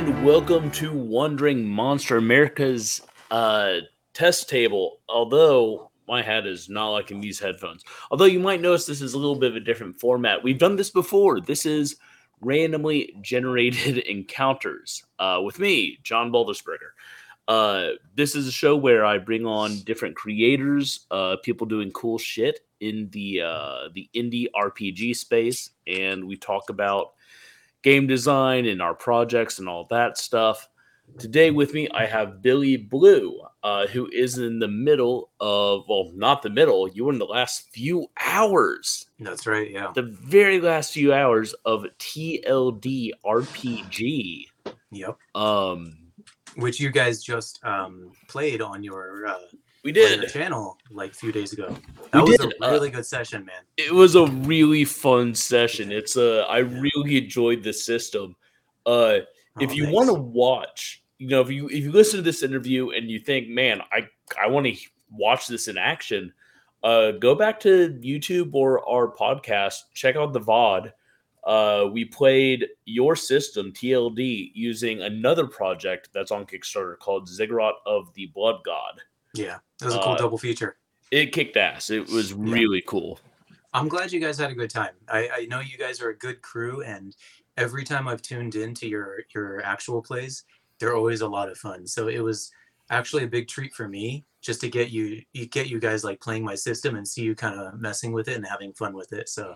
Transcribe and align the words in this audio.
And 0.00 0.24
welcome 0.24 0.70
to 0.70 0.94
Wandering 0.94 1.62
Monster 1.68 2.16
America's 2.16 3.02
uh, 3.30 3.80
test 4.14 4.48
table. 4.48 5.00
Although 5.10 5.90
my 6.08 6.22
hat 6.22 6.46
is 6.46 6.70
not 6.70 6.88
liking 6.88 7.20
these 7.20 7.38
headphones. 7.38 7.84
Although 8.10 8.24
you 8.24 8.40
might 8.40 8.62
notice 8.62 8.86
this 8.86 9.02
is 9.02 9.12
a 9.12 9.18
little 9.18 9.36
bit 9.36 9.50
of 9.50 9.56
a 9.56 9.60
different 9.60 10.00
format. 10.00 10.42
We've 10.42 10.56
done 10.56 10.76
this 10.76 10.88
before. 10.88 11.38
This 11.38 11.66
is 11.66 11.96
randomly 12.40 13.14
generated 13.20 13.98
encounters 14.10 15.04
uh, 15.18 15.42
with 15.44 15.58
me, 15.58 15.98
John 16.02 16.32
Baldersberger. 16.32 16.92
Uh, 17.46 17.90
this 18.14 18.34
is 18.34 18.46
a 18.46 18.52
show 18.52 18.78
where 18.78 19.04
I 19.04 19.18
bring 19.18 19.44
on 19.44 19.80
different 19.80 20.16
creators, 20.16 21.04
uh, 21.10 21.36
people 21.42 21.66
doing 21.66 21.92
cool 21.92 22.16
shit 22.16 22.60
in 22.80 23.10
the 23.10 23.42
uh, 23.42 23.90
the 23.92 24.08
indie 24.16 24.46
RPG 24.56 25.14
space, 25.14 25.72
and 25.86 26.24
we 26.24 26.38
talk 26.38 26.70
about 26.70 27.12
game 27.82 28.06
design 28.06 28.66
and 28.66 28.80
our 28.82 28.94
projects 28.94 29.58
and 29.58 29.68
all 29.68 29.86
that 29.90 30.18
stuff. 30.18 30.68
Today 31.18 31.50
with 31.50 31.74
me, 31.74 31.88
I 31.92 32.06
have 32.06 32.40
Billy 32.40 32.76
Blue, 32.76 33.40
uh, 33.64 33.86
who 33.88 34.08
is 34.12 34.38
in 34.38 34.58
the 34.60 34.68
middle 34.68 35.30
of, 35.40 35.84
well, 35.88 36.12
not 36.14 36.40
the 36.42 36.50
middle, 36.50 36.86
you 36.88 37.04
were 37.04 37.12
in 37.12 37.18
the 37.18 37.24
last 37.26 37.68
few 37.70 38.06
hours, 38.24 39.06
That's 39.18 39.46
right. 39.46 39.70
Yeah. 39.70 39.90
the 39.94 40.02
very 40.02 40.60
last 40.60 40.92
few 40.92 41.12
hours 41.12 41.52
of 41.64 41.84
TLD 41.98 43.10
RPG. 43.24 44.46
Yep. 44.92 45.18
Um, 45.34 45.98
Which 46.56 46.78
you 46.78 46.90
guys 46.90 47.22
just 47.22 47.64
um, 47.64 48.12
played 48.28 48.62
on 48.62 48.84
your, 48.84 49.26
uh, 49.26 49.38
we 49.82 49.92
did. 49.92 50.28
channel 50.28 50.78
like 50.90 51.12
a 51.12 51.14
few 51.14 51.32
days 51.32 51.52
ago. 51.52 51.68
We 51.68 52.08
That 52.12 52.22
was 52.24 52.38
did, 52.38 52.52
a 52.60 52.66
uh, 52.66 52.70
really 52.70 52.90
good 52.90 53.06
session, 53.06 53.44
man. 53.44 53.62
It 53.76 53.92
was 53.92 54.14
a 54.14 54.26
really 54.26 54.84
fun 54.84 55.34
session. 55.34 55.90
It's 55.90 56.16
a, 56.16 56.42
I 56.48 56.58
really 56.58 57.16
enjoyed 57.18 57.62
the 57.62 57.72
system. 57.72 58.36
Uh, 58.84 59.20
if 59.60 59.70
Oh, 59.70 59.72
you 59.72 59.90
want 59.90 60.08
to 60.08 60.14
watch, 60.14 61.02
you 61.18 61.28
know, 61.28 61.40
if 61.40 61.50
you 61.50 61.68
if 61.68 61.84
you 61.84 61.92
listen 61.92 62.18
to 62.18 62.22
this 62.22 62.42
interview 62.42 62.90
and 62.90 63.10
you 63.10 63.18
think, 63.18 63.48
man, 63.48 63.80
I 63.92 64.08
I 64.40 64.48
want 64.48 64.66
to 64.66 64.76
watch 65.10 65.46
this 65.46 65.68
in 65.68 65.76
action, 65.76 66.32
uh, 66.82 67.12
go 67.12 67.34
back 67.34 67.60
to 67.60 67.98
YouTube 68.02 68.54
or 68.54 68.86
our 68.88 69.12
podcast, 69.14 69.74
check 69.94 70.16
out 70.16 70.32
the 70.32 70.40
VOD. 70.40 70.92
Uh, 71.44 71.88
we 71.90 72.04
played 72.04 72.68
your 72.84 73.16
system 73.16 73.72
TLD 73.72 74.52
using 74.54 75.02
another 75.02 75.46
project 75.46 76.10
that's 76.12 76.30
on 76.30 76.44
Kickstarter 76.44 76.98
called 76.98 77.28
Ziggurat 77.28 77.74
of 77.86 78.12
the 78.14 78.26
Blood 78.26 78.60
God. 78.64 79.00
Yeah, 79.34 79.58
it 79.80 79.84
was 79.84 79.94
a 79.94 79.98
cool 79.98 80.12
uh, 80.12 80.18
double 80.18 80.38
feature. 80.38 80.76
It 81.10 81.32
kicked 81.32 81.56
ass. 81.56 81.90
It 81.90 82.08
was 82.08 82.32
really 82.32 82.82
cool. 82.86 83.20
I'm 83.72 83.88
glad 83.88 84.12
you 84.12 84.20
guys 84.20 84.38
had 84.38 84.50
a 84.50 84.54
good 84.54 84.70
time. 84.70 84.94
I, 85.08 85.28
I 85.28 85.46
know 85.46 85.60
you 85.60 85.78
guys 85.78 86.00
are 86.00 86.10
a 86.10 86.16
good 86.16 86.42
crew, 86.42 86.82
and 86.82 87.14
every 87.56 87.84
time 87.84 88.08
I've 88.08 88.22
tuned 88.22 88.54
into 88.54 88.88
your 88.88 89.20
your 89.34 89.62
actual 89.62 90.02
plays, 90.02 90.44
they're 90.78 90.96
always 90.96 91.20
a 91.20 91.28
lot 91.28 91.48
of 91.48 91.58
fun. 91.58 91.86
So 91.86 92.08
it 92.08 92.20
was 92.20 92.50
actually 92.90 93.24
a 93.24 93.28
big 93.28 93.48
treat 93.48 93.72
for 93.74 93.88
me 93.88 94.24
just 94.40 94.60
to 94.62 94.68
get 94.68 94.90
you, 94.90 95.22
you 95.32 95.46
get 95.46 95.68
you 95.68 95.78
guys 95.78 96.02
like 96.02 96.20
playing 96.20 96.44
my 96.44 96.54
system 96.54 96.96
and 96.96 97.06
see 97.06 97.22
you 97.22 97.34
kind 97.34 97.58
of 97.58 97.78
messing 97.78 98.12
with 98.12 98.28
it 98.28 98.36
and 98.36 98.46
having 98.46 98.72
fun 98.72 98.94
with 98.94 99.12
it. 99.12 99.28
So 99.28 99.54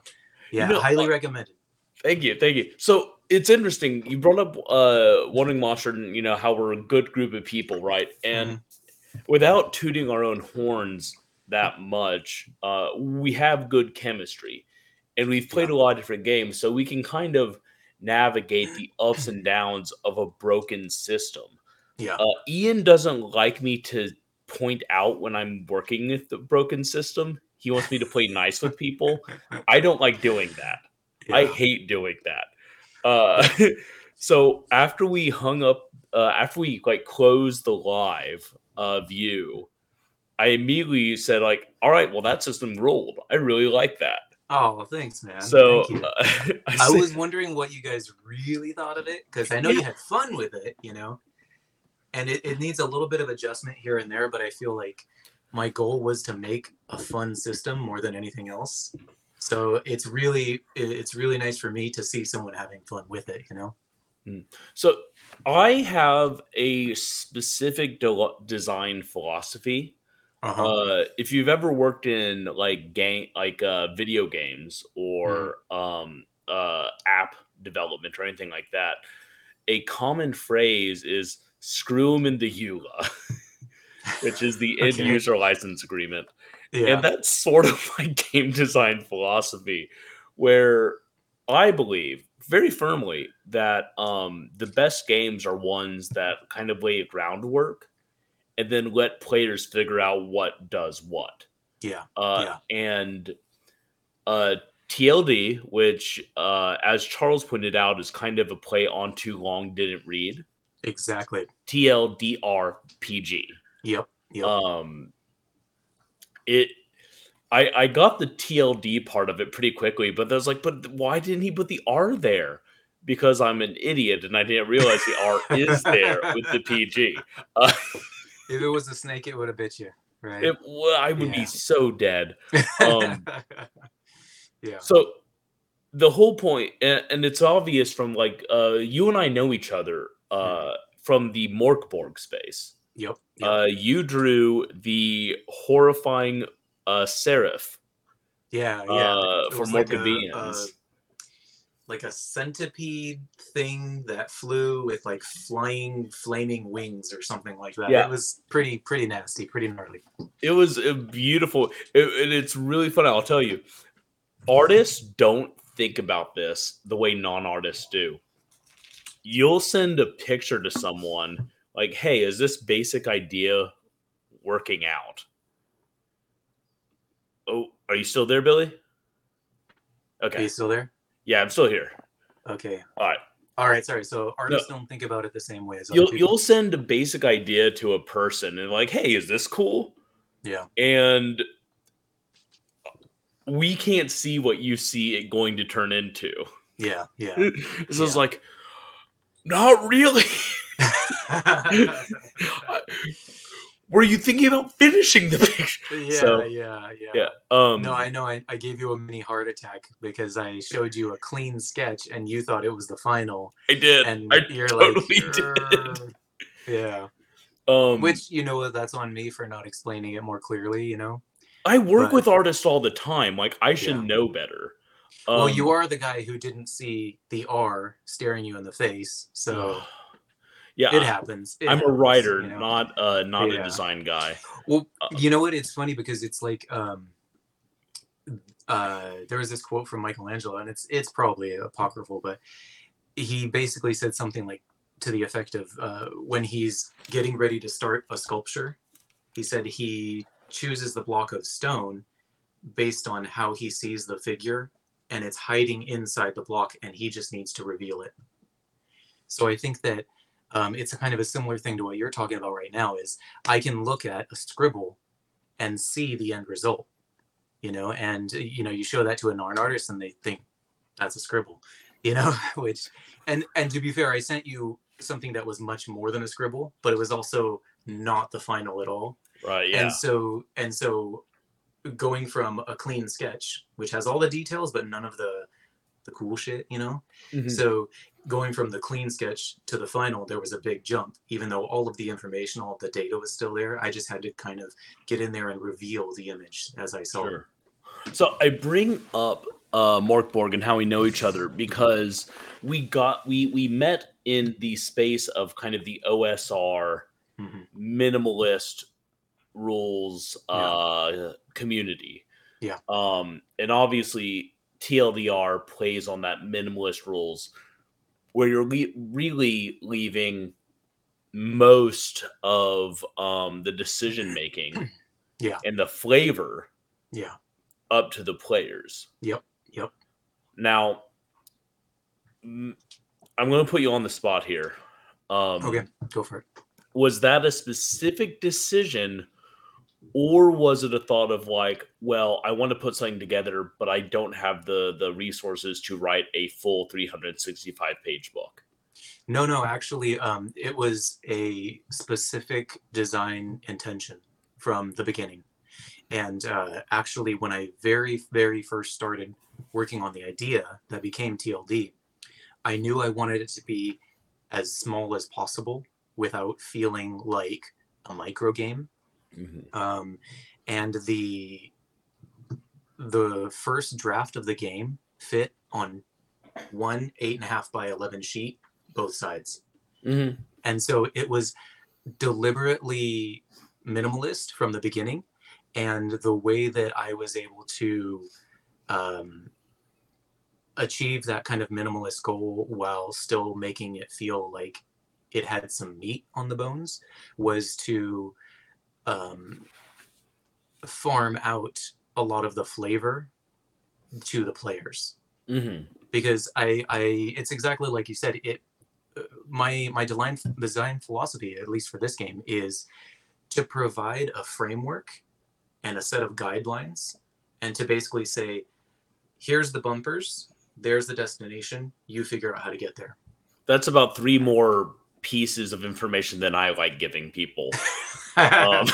yeah, 0.52 0.68
know, 0.68 0.80
highly 0.80 1.06
uh, 1.06 1.08
recommended. 1.08 1.54
Thank 2.02 2.22
you, 2.22 2.36
thank 2.38 2.56
you. 2.56 2.72
So 2.76 3.12
it's 3.30 3.48
interesting. 3.48 4.04
You 4.06 4.18
brought 4.18 4.38
up 4.38 4.56
uh 4.68 5.30
Wandering 5.32 5.58
Monster 5.58 5.90
and 5.90 6.14
you 6.14 6.22
know 6.22 6.36
how 6.36 6.52
we're 6.54 6.74
a 6.74 6.82
good 6.82 7.10
group 7.12 7.32
of 7.32 7.44
people, 7.44 7.82
right? 7.82 8.08
And 8.22 8.60
without 9.28 9.72
tooting 9.72 10.10
our 10.10 10.24
own 10.24 10.40
horns 10.40 11.16
that 11.48 11.80
much, 11.80 12.48
uh, 12.62 12.88
we 12.98 13.32
have 13.32 13.68
good 13.68 13.94
chemistry, 13.94 14.64
and 15.16 15.28
we've 15.28 15.48
played 15.48 15.70
a 15.70 15.76
lot 15.76 15.92
of 15.92 15.96
different 15.98 16.24
games, 16.24 16.58
so 16.58 16.70
we 16.70 16.84
can 16.84 17.02
kind 17.02 17.36
of 17.36 17.58
navigate 18.00 18.74
the 18.74 18.90
ups 18.98 19.28
and 19.28 19.44
downs 19.44 19.92
of 20.04 20.18
a 20.18 20.26
broken 20.26 20.90
system. 20.90 21.44
Yeah. 21.98 22.16
Uh, 22.16 22.34
Ian 22.48 22.82
doesn't 22.82 23.20
like 23.20 23.62
me 23.62 23.78
to 23.78 24.10
point 24.46 24.82
out 24.90 25.20
when 25.20 25.34
I'm 25.34 25.66
working 25.68 26.08
with 26.08 26.28
the 26.28 26.38
broken 26.38 26.84
system. 26.84 27.38
He 27.56 27.70
wants 27.70 27.90
me 27.90 27.98
to 27.98 28.06
play 28.06 28.26
nice 28.26 28.60
with 28.60 28.76
people. 28.76 29.20
I 29.68 29.80
don't 29.80 30.00
like 30.00 30.20
doing 30.20 30.50
that. 30.58 30.80
I 31.32 31.46
hate 31.46 31.88
doing 31.88 32.16
that. 32.24 32.44
Uh, 33.08 33.48
so 34.16 34.66
after 34.70 35.06
we 35.06 35.30
hung 35.30 35.62
up, 35.62 35.83
uh, 36.14 36.32
after 36.36 36.60
we 36.60 36.80
like 36.86 37.04
closed 37.04 37.64
the 37.64 37.72
live 37.72 38.56
uh, 38.76 39.00
view, 39.00 39.68
I 40.38 40.48
immediately 40.48 41.16
said 41.16 41.42
like, 41.42 41.68
"All 41.82 41.90
right, 41.90 42.10
well 42.10 42.22
that 42.22 42.42
system 42.42 42.74
rolled. 42.74 43.18
I 43.30 43.34
really 43.34 43.66
like 43.66 43.98
that." 43.98 44.20
Oh, 44.50 44.84
thanks, 44.84 45.24
man. 45.24 45.40
so 45.40 45.84
Thank 45.84 46.00
you. 46.00 46.06
uh, 46.06 46.12
I, 46.68 46.88
I 46.88 46.90
was 46.90 47.14
wondering 47.14 47.54
what 47.54 47.72
you 47.72 47.82
guys 47.82 48.12
really 48.24 48.72
thought 48.72 48.98
of 48.98 49.08
it 49.08 49.24
because 49.26 49.50
I 49.50 49.60
know 49.60 49.70
you 49.70 49.82
had 49.82 49.96
fun 49.96 50.36
with 50.36 50.54
it, 50.54 50.76
you 50.82 50.92
know, 50.92 51.18
and 52.12 52.28
it, 52.28 52.44
it 52.44 52.60
needs 52.60 52.78
a 52.78 52.84
little 52.84 53.08
bit 53.08 53.20
of 53.20 53.28
adjustment 53.30 53.78
here 53.78 53.98
and 53.98 54.10
there, 54.10 54.28
but 54.28 54.40
I 54.40 54.50
feel 54.50 54.76
like 54.76 55.06
my 55.52 55.70
goal 55.70 56.00
was 56.00 56.22
to 56.24 56.36
make 56.36 56.72
a 56.90 56.98
fun 56.98 57.34
system 57.34 57.78
more 57.78 58.00
than 58.00 58.14
anything 58.14 58.48
else. 58.48 58.94
So 59.38 59.80
it's 59.84 60.06
really 60.06 60.60
it's 60.76 61.14
really 61.14 61.38
nice 61.38 61.58
for 61.58 61.70
me 61.70 61.90
to 61.90 62.02
see 62.02 62.24
someone 62.24 62.54
having 62.54 62.80
fun 62.88 63.04
with 63.08 63.28
it, 63.28 63.44
you 63.50 63.56
know. 63.56 64.44
so. 64.74 64.96
I 65.46 65.72
have 65.82 66.40
a 66.54 66.94
specific 66.94 68.00
de- 68.00 68.30
design 68.46 69.02
philosophy. 69.02 69.96
Uh-huh. 70.42 70.66
Uh, 70.66 71.04
if 71.16 71.32
you've 71.32 71.48
ever 71.48 71.72
worked 71.72 72.06
in 72.06 72.44
like 72.44 72.92
game, 72.92 73.28
like 73.34 73.62
uh, 73.62 73.94
video 73.94 74.26
games 74.26 74.84
or 74.94 75.56
um, 75.70 76.24
uh, 76.48 76.88
app 77.06 77.34
development 77.62 78.18
or 78.18 78.24
anything 78.24 78.50
like 78.50 78.66
that, 78.72 78.96
a 79.68 79.80
common 79.82 80.32
phrase 80.34 81.02
is 81.04 81.38
"screw 81.60 82.12
them 82.12 82.26
in 82.26 82.36
the 82.36 82.50
EULA," 82.50 83.10
which 84.22 84.42
is 84.42 84.58
the 84.58 84.78
end 84.82 84.98
user 84.98 85.36
license 85.36 85.82
agreement, 85.82 86.28
yeah. 86.72 86.88
and 86.88 87.02
that's 87.02 87.30
sort 87.30 87.64
of 87.64 87.90
my 87.98 88.06
game 88.08 88.50
design 88.50 89.00
philosophy, 89.00 89.88
where 90.36 90.96
I 91.48 91.70
believe 91.70 92.26
very 92.48 92.70
firmly 92.70 93.28
that 93.46 93.92
um, 93.98 94.50
the 94.56 94.66
best 94.66 95.06
games 95.06 95.46
are 95.46 95.56
ones 95.56 96.08
that 96.10 96.48
kind 96.48 96.70
of 96.70 96.82
lay 96.82 97.02
groundwork 97.04 97.88
and 98.58 98.70
then 98.70 98.92
let 98.92 99.20
players 99.20 99.66
figure 99.66 100.00
out 100.00 100.26
what 100.26 100.70
does 100.70 101.02
what. 101.02 101.44
yeah. 101.80 102.04
Uh, 102.16 102.58
And 102.70 103.34
uh, 104.26 104.56
TLD, 104.88 105.58
which, 105.70 106.22
uh, 106.36 106.76
as 106.84 107.04
Charles 107.04 107.44
pointed 107.44 107.74
out, 107.76 107.98
is 107.98 108.10
kind 108.10 108.38
of 108.38 108.50
a 108.50 108.56
play 108.56 108.86
on 108.86 109.14
too 109.14 109.38
long, 109.38 109.74
didn't 109.74 110.02
read. 110.06 110.44
Exactly. 110.84 111.46
TLDRPG. 111.66 113.46
Yep. 113.82 114.08
Yep. 114.32 114.46
Um, 114.46 115.12
it. 116.46 116.70
I, 117.54 117.70
I 117.76 117.86
got 117.86 118.18
the 118.18 118.26
TLD 118.26 119.06
part 119.06 119.30
of 119.30 119.40
it 119.40 119.52
pretty 119.52 119.70
quickly, 119.70 120.10
but 120.10 120.30
I 120.30 120.34
was 120.34 120.48
like, 120.48 120.60
but 120.60 120.88
why 120.88 121.20
didn't 121.20 121.42
he 121.42 121.52
put 121.52 121.68
the 121.68 121.80
R 121.86 122.16
there? 122.16 122.62
Because 123.04 123.40
I'm 123.40 123.62
an 123.62 123.76
idiot 123.80 124.24
and 124.24 124.36
I 124.36 124.42
didn't 124.42 124.68
realize 124.68 124.98
the 125.06 125.16
R 125.22 125.40
is 125.56 125.80
there 125.84 126.20
with 126.34 126.50
the 126.52 126.60
PG. 126.60 127.16
Uh, 127.56 127.72
if 128.50 128.60
it 128.60 128.68
was 128.68 128.88
a 128.88 128.94
snake, 128.94 129.28
it 129.28 129.38
would 129.38 129.46
have 129.46 129.56
bit 129.56 129.78
you, 129.78 129.90
right? 130.20 130.42
it, 130.42 130.56
well, 130.66 131.00
I 131.00 131.12
would 131.12 131.28
Yeah. 131.28 131.40
be 131.40 131.46
so 131.46 131.92
dead. 131.92 132.34
um, 132.80 133.24
yeah. 134.62 134.78
So 134.80 135.12
the 135.92 136.10
whole 136.10 136.34
point, 136.34 136.72
and, 136.82 137.04
and 137.10 137.24
it's 137.24 137.40
obvious 137.40 137.92
from 137.92 138.14
like 138.14 138.44
uh, 138.52 138.74
you 138.74 139.08
and 139.08 139.16
I 139.16 139.28
know 139.28 139.52
each 139.52 139.70
other 139.70 140.08
uh, 140.32 140.72
from 141.02 141.30
the 141.30 141.48
Morkborg 141.48 142.18
space. 142.18 142.74
Yep. 142.96 143.16
yep. 143.36 143.48
Uh, 143.48 143.66
you 143.66 144.02
drew 144.02 144.66
the 144.74 145.36
horrifying 145.48 146.44
uh, 146.86 147.06
Seraph 147.06 147.78
yeah. 148.54 148.84
Yeah. 148.86 148.92
uh, 148.92 149.50
for 149.50 149.66
more 149.66 149.80
like 149.80 149.88
a, 149.88 149.96
convenience. 149.96 150.36
uh, 150.36 150.66
like 151.88 152.04
a 152.04 152.12
centipede 152.12 153.20
thing 153.52 154.04
that 154.06 154.30
flew 154.30 154.86
with 154.86 155.04
like 155.04 155.22
flying 155.22 156.08
flaming 156.10 156.70
wings 156.70 157.12
or 157.12 157.20
something 157.20 157.58
like 157.58 157.74
that. 157.74 157.90
Yeah. 157.90 158.04
It 158.04 158.10
was 158.10 158.42
pretty 158.48 158.78
pretty 158.78 159.06
nasty, 159.06 159.44
pretty 159.44 159.68
gnarly. 159.68 160.02
it 160.40 160.52
was 160.52 160.78
a 160.78 160.94
beautiful, 160.94 161.72
it, 161.94 162.22
and 162.22 162.32
it's 162.32 162.54
really 162.54 162.90
fun. 162.90 163.06
I'll 163.06 163.22
tell 163.22 163.42
you, 163.42 163.60
artists 164.48 165.00
don't 165.00 165.52
think 165.76 165.98
about 165.98 166.34
this 166.34 166.80
the 166.86 166.96
way 166.96 167.12
non-artists 167.12 167.88
do. 167.90 168.18
You'll 169.24 169.60
send 169.60 169.98
a 169.98 170.06
picture 170.06 170.62
to 170.62 170.70
someone 170.70 171.50
like, 171.74 171.92
"Hey, 171.92 172.20
is 172.20 172.38
this 172.38 172.58
basic 172.58 173.08
idea 173.08 173.72
working 174.42 174.84
out?" 174.86 175.24
Oh, 177.48 177.66
are 177.88 177.96
you 177.96 178.04
still 178.04 178.26
there, 178.26 178.42
Billy? 178.42 178.72
Okay. 180.22 180.38
Are 180.38 180.42
you 180.42 180.48
still 180.48 180.68
there? 180.68 180.92
Yeah, 181.24 181.42
I'm 181.42 181.50
still 181.50 181.68
here. 181.68 181.90
Okay. 182.48 182.82
All 182.96 183.08
right. 183.08 183.18
All 183.56 183.68
right, 183.68 183.84
sorry. 183.84 184.04
So 184.04 184.32
artists 184.38 184.68
don't 184.68 184.88
think 184.88 185.02
about 185.02 185.24
it 185.24 185.32
the 185.32 185.40
same 185.40 185.66
way 185.66 185.78
as 185.78 185.88
You'll 185.92 186.06
people. 186.06 186.18
you'll 186.18 186.38
send 186.38 186.74
a 186.74 186.78
basic 186.78 187.24
idea 187.24 187.70
to 187.72 187.92
a 187.94 188.02
person 188.02 188.58
and 188.58 188.70
like, 188.70 188.90
"Hey, 188.90 189.14
is 189.14 189.28
this 189.28 189.46
cool?" 189.46 189.94
Yeah. 190.42 190.66
and 190.76 191.42
we 193.46 193.74
can't 193.76 194.10
see 194.10 194.38
what 194.38 194.58
you 194.58 194.76
see 194.76 195.16
it 195.16 195.30
going 195.30 195.56
to 195.56 195.64
turn 195.64 195.92
into. 195.92 196.32
Yeah. 196.78 197.04
Yeah. 197.18 197.34
so 197.90 198.04
it's 198.04 198.16
like, 198.16 198.40
Not 199.44 199.86
really. 199.88 200.24
Were 203.94 204.02
you 204.02 204.18
thinking 204.18 204.48
about 204.48 204.72
finishing 204.76 205.30
the 205.30 205.38
picture? 205.56 205.96
yeah, 205.96 206.18
So, 206.20 206.42
yeah, 206.42 206.90
yeah, 207.00 207.10
Yeah. 207.14 207.28
Um, 207.50 207.80
No, 207.80 207.92
I 207.94 208.10
know. 208.10 208.26
I, 208.26 208.42
I 208.48 208.56
gave 208.56 208.80
you 208.80 208.92
a 208.92 208.98
mini 208.98 209.20
heart 209.20 209.46
attack 209.48 209.86
because 210.02 210.36
I 210.36 210.58
showed 210.58 210.94
you 210.96 211.14
a 211.14 211.18
clean 211.18 211.60
sketch 211.60 212.08
and 212.12 212.28
you 212.28 212.42
thought 212.42 212.64
it 212.64 212.70
was 212.74 212.88
the 212.88 212.96
final, 212.96 213.54
I 213.70 213.74
did. 213.74 214.06
and 214.06 214.28
I 214.34 214.40
you're 214.50 214.66
totally 214.68 215.20
like, 215.20 215.32
did. 215.32 216.14
Yeah. 216.66 217.06
Um, 217.68 218.00
Which 218.00 218.30
you 218.30 218.42
know 218.44 218.68
that's 218.70 218.94
on 218.94 219.12
me 219.14 219.30
for 219.30 219.46
not 219.46 219.66
explaining 219.66 220.14
it 220.14 220.22
more 220.22 220.40
clearly. 220.40 220.84
You 220.84 220.96
know. 220.98 221.22
I 221.64 221.78
work 221.78 222.10
but- 222.10 222.14
with 222.16 222.28
artists 222.28 222.66
all 222.66 222.80
the 222.80 222.90
time. 222.90 223.36
Like 223.36 223.56
I 223.62 223.74
should 223.74 223.96
Yeah. 223.96 224.02
know 224.02 224.28
better. 224.28 224.72
well, 225.28 225.42
Um, 225.48 225.50
you 225.54 225.70
are 225.70 225.86
the 225.86 225.96
guy 225.96 226.22
who 226.22 226.36
didn't 226.36 226.68
see 226.68 227.18
the 227.30 227.46
R 227.46 227.96
staring 228.06 228.44
you 228.44 228.58
in 228.58 228.64
the 228.64 228.72
face, 228.72 229.28
so 229.32 229.80
yeah. 230.76 230.94
it 230.94 231.02
happens. 231.02 231.56
It 231.60 231.68
I'm 231.68 231.82
a 231.82 231.92
writer, 231.92 232.42
you 232.42 232.48
know? 232.48 232.58
not 232.58 232.98
uh, 232.98 233.22
not 233.24 233.50
Yeah. 233.50 233.60
a 233.60 233.64
design 233.64 234.04
guy. 234.04 234.36
Well, 234.66 234.86
Uh, 235.00 235.08
you 235.16 235.30
know 235.30 235.40
what? 235.40 235.54
It's 235.54 235.72
funny 235.72 235.94
because 235.94 236.22
it's 236.22 236.42
like 236.42 236.66
um, 236.70 237.08
uh, 238.68 239.12
there 239.28 239.38
was 239.38 239.50
this 239.50 239.62
quote 239.62 239.86
from 239.88 240.00
Michelangelo, 240.00 240.56
and 240.58 240.68
it's 240.68 240.86
it's 240.90 241.10
probably 241.10 241.56
apocryphal, 241.56 242.20
but 242.22 242.38
he 243.16 243.46
basically 243.46 243.94
said 243.94 244.14
something 244.14 244.46
like 244.46 244.62
to 245.00 245.10
the 245.10 245.22
effect 245.22 245.54
of 245.54 245.70
uh, 245.80 246.06
when 246.16 246.44
he's 246.44 246.92
getting 247.10 247.36
ready 247.36 247.60
to 247.60 247.68
start 247.68 248.04
a 248.10 248.16
sculpture, 248.16 248.78
he 249.34 249.42
said 249.42 249.66
he 249.66 250.26
chooses 250.48 250.94
the 250.94 251.02
block 251.02 251.32
of 251.32 251.44
stone 251.46 252.04
based 252.76 253.06
on 253.08 253.24
how 253.24 253.54
he 253.54 253.68
sees 253.68 254.06
the 254.06 254.18
figure, 254.18 254.70
and 255.10 255.24
it's 255.24 255.36
hiding 255.36 255.82
inside 255.82 256.34
the 256.34 256.42
block, 256.42 256.74
and 256.82 256.94
he 256.94 257.10
just 257.10 257.32
needs 257.32 257.52
to 257.52 257.64
reveal 257.64 258.00
it. 258.00 258.12
So 259.26 259.46
I 259.46 259.56
think 259.56 259.80
that 259.82 260.06
um, 260.54 260.74
it's 260.74 260.92
a 260.92 260.96
kind 260.96 261.12
of 261.14 261.20
a 261.20 261.24
similar 261.24 261.58
thing 261.58 261.76
to 261.76 261.84
what 261.84 261.96
you're 261.96 262.10
talking 262.10 262.38
about 262.38 262.52
right 262.54 262.72
now. 262.72 262.96
Is 262.96 263.18
I 263.46 263.60
can 263.60 263.84
look 263.84 264.04
at 264.04 264.26
a 264.32 264.36
scribble 264.36 264.98
and 265.58 265.80
see 265.80 266.16
the 266.16 266.32
end 266.32 266.48
result, 266.48 266.86
you 267.62 267.72
know, 267.72 267.92
and 267.92 268.32
uh, 268.34 268.38
you 268.38 268.62
know, 268.62 268.70
you 268.70 268.84
show 268.84 269.04
that 269.04 269.18
to 269.18 269.30
a 269.30 269.34
non 269.34 269.58
artist 269.58 269.90
and 269.90 270.00
they 270.00 270.10
think 270.22 270.40
that's 270.98 271.16
a 271.16 271.20
scribble, 271.20 271.62
you 272.02 272.14
know, 272.14 272.32
which 272.56 272.88
and 273.26 273.44
and 273.56 273.70
to 273.72 273.80
be 273.80 273.92
fair, 273.92 274.12
I 274.12 274.20
sent 274.20 274.46
you 274.46 274.78
something 275.00 275.32
that 275.32 275.44
was 275.44 275.60
much 275.60 275.88
more 275.88 276.10
than 276.12 276.22
a 276.22 276.28
scribble, 276.28 276.72
but 276.82 276.92
it 276.92 276.98
was 276.98 277.10
also 277.10 277.60
not 277.86 278.30
the 278.30 278.40
final 278.40 278.80
at 278.80 278.88
all. 278.88 279.18
Right. 279.46 279.68
Yeah. 279.68 279.82
And 279.82 279.92
so 279.92 280.44
and 280.56 280.72
so 280.74 281.24
going 281.96 282.26
from 282.26 282.60
a 282.66 282.74
clean 282.74 283.08
sketch, 283.08 283.66
which 283.76 283.90
has 283.90 284.06
all 284.06 284.18
the 284.18 284.30
details 284.30 284.72
but 284.72 284.86
none 284.86 285.04
of 285.04 285.16
the 285.16 285.46
the 286.04 286.10
cool 286.12 286.36
shit, 286.36 286.66
you 286.70 286.78
know, 286.78 287.02
Mhm. 287.32 287.50
so 287.50 287.88
going 288.28 288.52
from 288.52 288.70
the 288.70 288.78
clean 288.78 289.10
sketch 289.10 289.56
to 289.66 289.76
the 289.78 289.86
final, 289.86 290.24
there 290.24 290.40
was 290.40 290.52
a 290.52 290.58
big 290.58 290.82
jump. 290.84 291.16
Even 291.28 291.48
though 291.48 291.66
all 291.66 291.88
of 291.88 291.96
the 291.96 292.08
information, 292.08 292.62
all 292.62 292.74
of 292.74 292.80
the 292.80 292.88
data 292.88 293.18
was 293.18 293.32
still 293.32 293.54
there, 293.54 293.82
I 293.82 293.90
just 293.90 294.08
had 294.08 294.22
to 294.22 294.30
kind 294.32 294.60
of 294.60 294.72
get 295.06 295.20
in 295.20 295.32
there 295.32 295.50
and 295.50 295.60
reveal 295.60 296.14
the 296.14 296.30
image 296.30 296.70
as 296.78 296.94
I 296.94 297.02
saw 297.02 297.26
it. 297.26 297.40
So 298.12 298.36
I 298.40 298.50
bring 298.50 299.00
up 299.14 299.44
uh, 299.72 300.00
Morkborg 300.00 300.54
and 300.54 300.62
how 300.62 300.76
we 300.76 300.84
know 300.84 301.04
each 301.06 301.22
other 301.22 301.48
because 301.48 302.30
we 302.62 302.82
got 302.82 303.26
we 303.26 303.46
we 303.46 303.66
met 303.68 304.12
in 304.24 304.54
the 304.58 304.76
space 304.76 305.28
of 305.28 305.54
kind 305.56 305.74
of 305.74 305.84
the 305.84 306.02
OSR 306.06 307.00
Mhm. 307.40 307.66
minimalist 307.76 308.84
rules 309.54 310.36
uh, 310.48 311.32
community. 311.54 312.24
Yeah. 312.60 312.78
Um, 312.88 313.42
and 313.58 313.72
obviously 313.72 314.54
TLDR 314.80 315.66
plays 315.66 316.06
on 316.08 316.20
that 316.22 316.38
minimalist 316.44 317.06
rules 317.06 317.50
where 318.34 318.48
you're 318.48 318.64
le- 318.68 318.92
really 318.96 319.78
leaving 319.80 320.52
most 321.32 322.24
of 322.42 323.04
um, 323.16 323.62
the 323.62 323.72
decision 323.72 324.34
making 324.34 324.90
Yeah. 325.40 325.58
and 325.64 325.78
the 325.78 325.86
flavor 325.86 326.68
Yeah. 327.12 327.34
up 327.90 328.10
to 328.12 328.22
the 328.22 328.34
players. 328.34 329.08
Yep, 329.22 329.42
yep. 329.72 329.90
Now, 330.56 331.04
I'm 332.44 332.76
going 333.38 333.64
to 333.64 333.70
put 333.70 333.80
you 333.80 333.92
on 333.92 334.02
the 334.02 334.08
spot 334.10 334.44
here. 334.44 334.74
Um, 335.30 335.64
Okay, 335.64 335.82
go 336.12 336.22
for 336.22 336.38
it. 336.38 336.44
Was 336.92 337.20
that 337.20 337.44
a 337.44 337.50
specific 337.50 338.40
decision, 338.40 339.26
or 340.12 340.50
was 340.50 340.84
it 340.84 340.94
a 340.94 341.00
thought 341.00 341.30
of 341.30 341.48
like, 341.48 341.86
well, 342.00 342.40
I 342.44 342.52
want 342.52 342.70
to 342.70 342.76
put 342.76 342.96
something 342.96 343.18
together, 343.18 343.72
but 343.78 343.88
I 343.88 344.00
don't 344.00 344.34
have 344.34 344.64
the 344.64 344.96
the 344.98 345.12
resources 345.12 345.80
to 345.82 345.96
write 345.96 346.26
a 346.34 346.48
full 346.48 346.88
365 346.88 347.94
page 348.04 348.32
book? 348.32 348.62
No, 349.26 349.46
no, 349.46 349.64
actually, 349.64 350.18
um, 350.18 350.52
it 350.54 350.76
was 350.76 351.18
a 351.28 351.80
specific 351.90 352.78
design 352.92 353.60
intention 353.68 354.18
from 354.58 354.92
the 354.92 355.04
beginning. 355.04 355.44
And 356.10 356.44
uh, 356.44 356.82
actually, 356.90 357.34
when 357.34 357.50
I 357.50 357.70
very, 357.82 358.20
very 358.32 358.62
first 358.62 358.94
started 358.94 359.34
working 359.72 360.02
on 360.02 360.12
the 360.12 360.24
idea 360.24 360.78
that 360.90 361.00
became 361.00 361.38
TLD, 361.38 361.92
I 362.64 362.76
knew 362.76 363.00
I 363.00 363.08
wanted 363.08 363.40
it 363.40 363.48
to 363.50 363.64
be 363.64 363.98
as 364.52 364.72
small 364.72 365.14
as 365.14 365.26
possible 365.26 365.84
without 366.16 366.60
feeling 366.60 367.20
like 367.24 367.64
a 368.06 368.14
micro 368.14 368.52
game. 368.52 368.88
Um, 369.72 370.18
and 370.66 370.94
the 371.06 371.72
the 372.98 373.50
first 373.50 373.96
draft 373.96 374.36
of 374.36 374.46
the 374.46 374.54
game 374.54 374.98
fit 375.18 375.52
on 375.72 376.02
one 376.70 377.12
eight 377.18 377.36
and 377.36 377.44
a 377.44 377.48
half 377.48 377.70
by 377.72 377.88
eleven 377.90 378.22
sheet, 378.22 378.58
both 378.94 379.14
sides 379.14 379.62
Mm-hmm. 380.06 380.42
and 380.64 380.82
so 380.82 381.06
it 381.14 381.30
was 381.30 381.54
deliberately 382.18 383.42
minimalist 383.86 384.52
from 384.52 384.70
the 384.70 384.80
beginning 384.80 385.24
and 385.74 386.10
the 386.22 386.34
way 386.34 386.68
that 386.68 386.92
i 386.94 387.14
was 387.14 387.36
able 387.36 387.64
to 387.68 388.26
um, 388.90 389.48
achieve 390.76 391.24
that 391.24 391.44
kind 391.44 391.62
of 391.62 391.70
minimalist 391.70 392.22
goal 392.22 392.66
while 392.68 393.12
still 393.12 393.54
making 393.54 393.96
it 393.96 394.12
feel 394.12 394.52
like 394.52 394.76
it 395.32 395.46
had 395.46 395.72
some 395.72 395.98
meat 395.98 396.26
on 396.34 396.50
the 396.50 396.54
bones 396.54 397.00
was 397.38 397.74
to 397.76 398.34
um, 399.06 399.64
farm 400.86 401.38
out 401.42 401.78
a 402.16 402.22
lot 402.22 402.44
of 402.44 402.54
the 402.54 402.64
flavor 402.64 403.28
to 404.24 404.44
the 404.44 404.52
players 404.52 405.16
Mm-hmm. 405.46 405.84
because 406.10 406.50
I, 406.56 406.82
I 406.88 407.34
it's 407.36 407.50
exactly 407.52 407.90
like 407.90 408.08
you 408.08 408.14
said 408.14 408.40
it 408.44 408.62
uh, 409.14 409.24
my 409.46 409.90
my 409.92 410.06
design 410.06 410.38
design 410.58 411.00
philosophy 411.00 411.58
at 411.60 411.68
least 411.68 411.90
for 411.90 411.98
this 411.98 412.16
game 412.16 412.42
is 412.46 412.86
to 413.50 413.62
provide 413.62 414.30
a 414.34 414.42
framework 414.42 415.08
and 415.82 415.98
a 415.98 416.00
set 416.00 416.22
of 416.22 416.30
guidelines 416.30 417.16
and 417.60 417.74
to 417.74 417.84
basically 417.84 418.24
say 418.24 418.62
here's 419.38 419.70
the 419.70 419.80
bumpers 419.80 420.48
there's 420.78 421.06
the 421.06 421.14
destination 421.14 421.92
you 422.06 422.24
figure 422.24 422.56
out 422.56 422.62
how 422.62 422.70
to 422.70 422.78
get 422.78 422.96
there 422.96 423.18
That's 423.66 423.88
about 423.88 424.16
three 424.16 424.38
more 424.38 424.92
pieces 425.20 425.74
of 425.74 425.84
information 425.84 426.40
than 426.40 426.54
I 426.54 426.70
like 426.70 426.98
giving 426.98 427.30
people. 427.30 427.70
Um, 428.36 428.86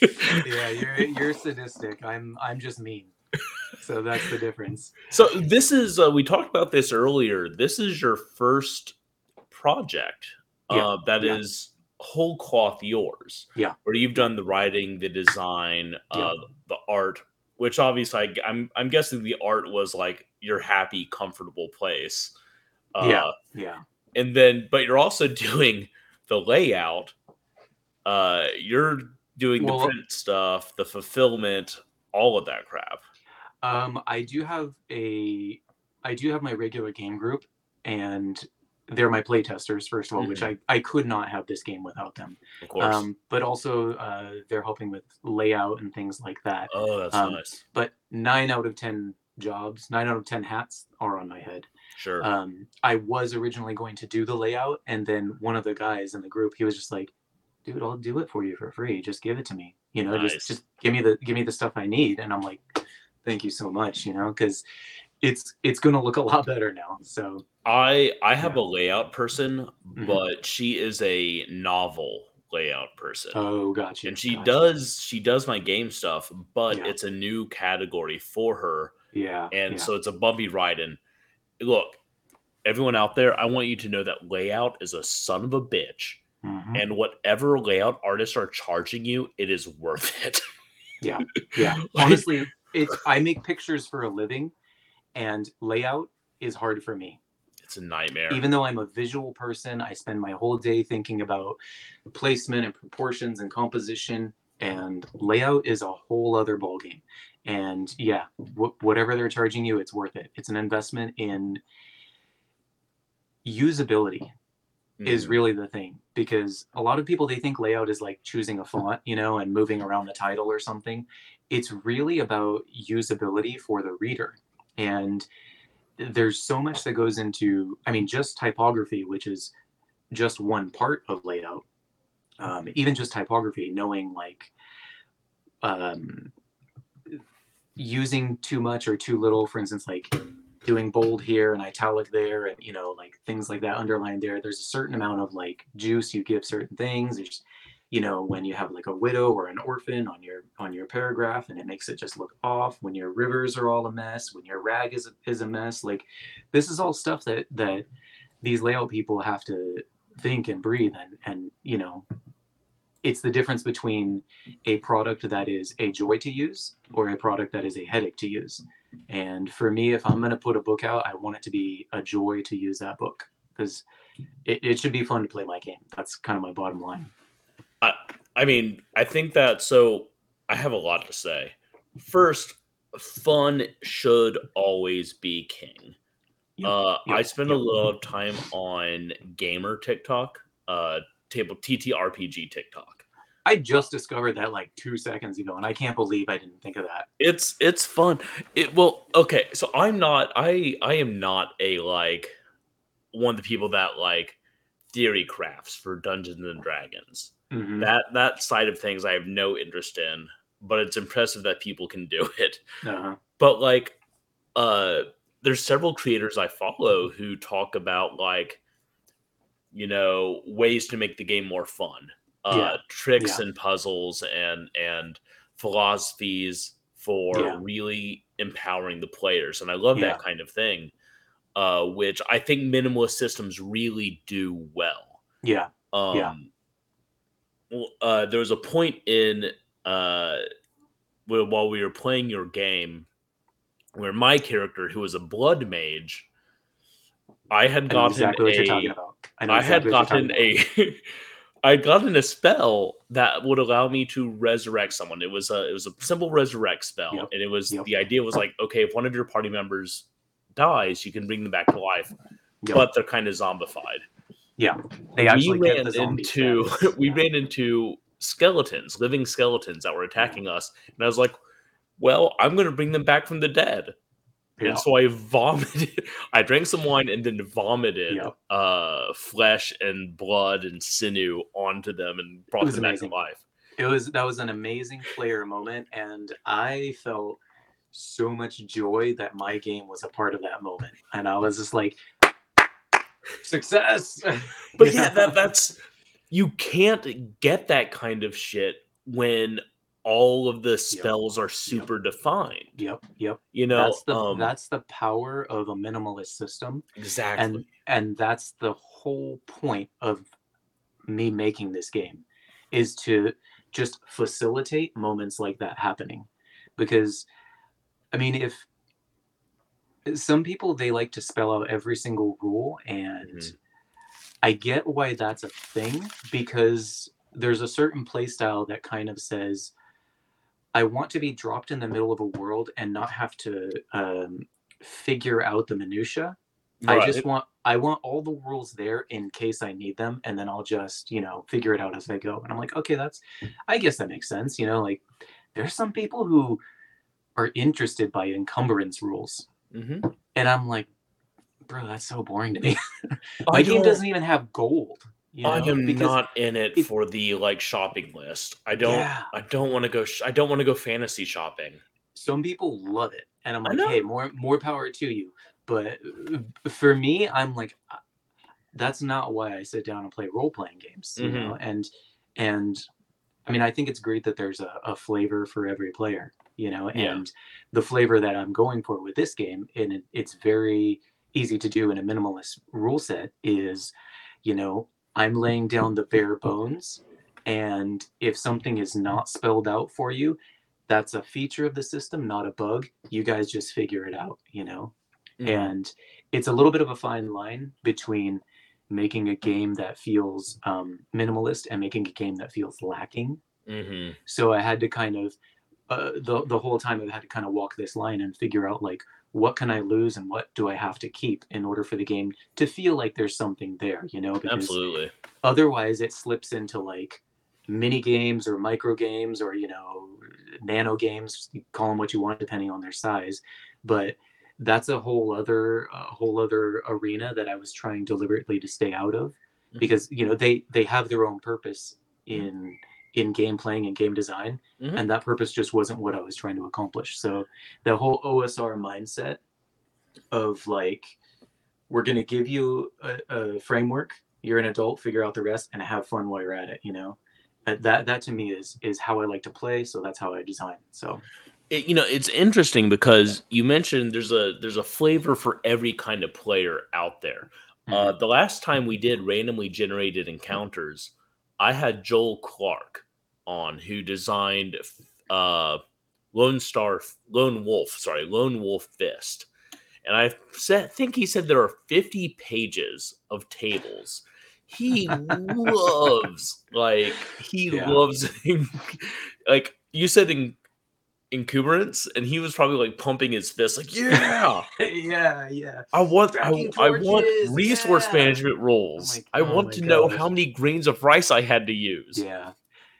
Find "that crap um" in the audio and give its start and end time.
32.46-34.02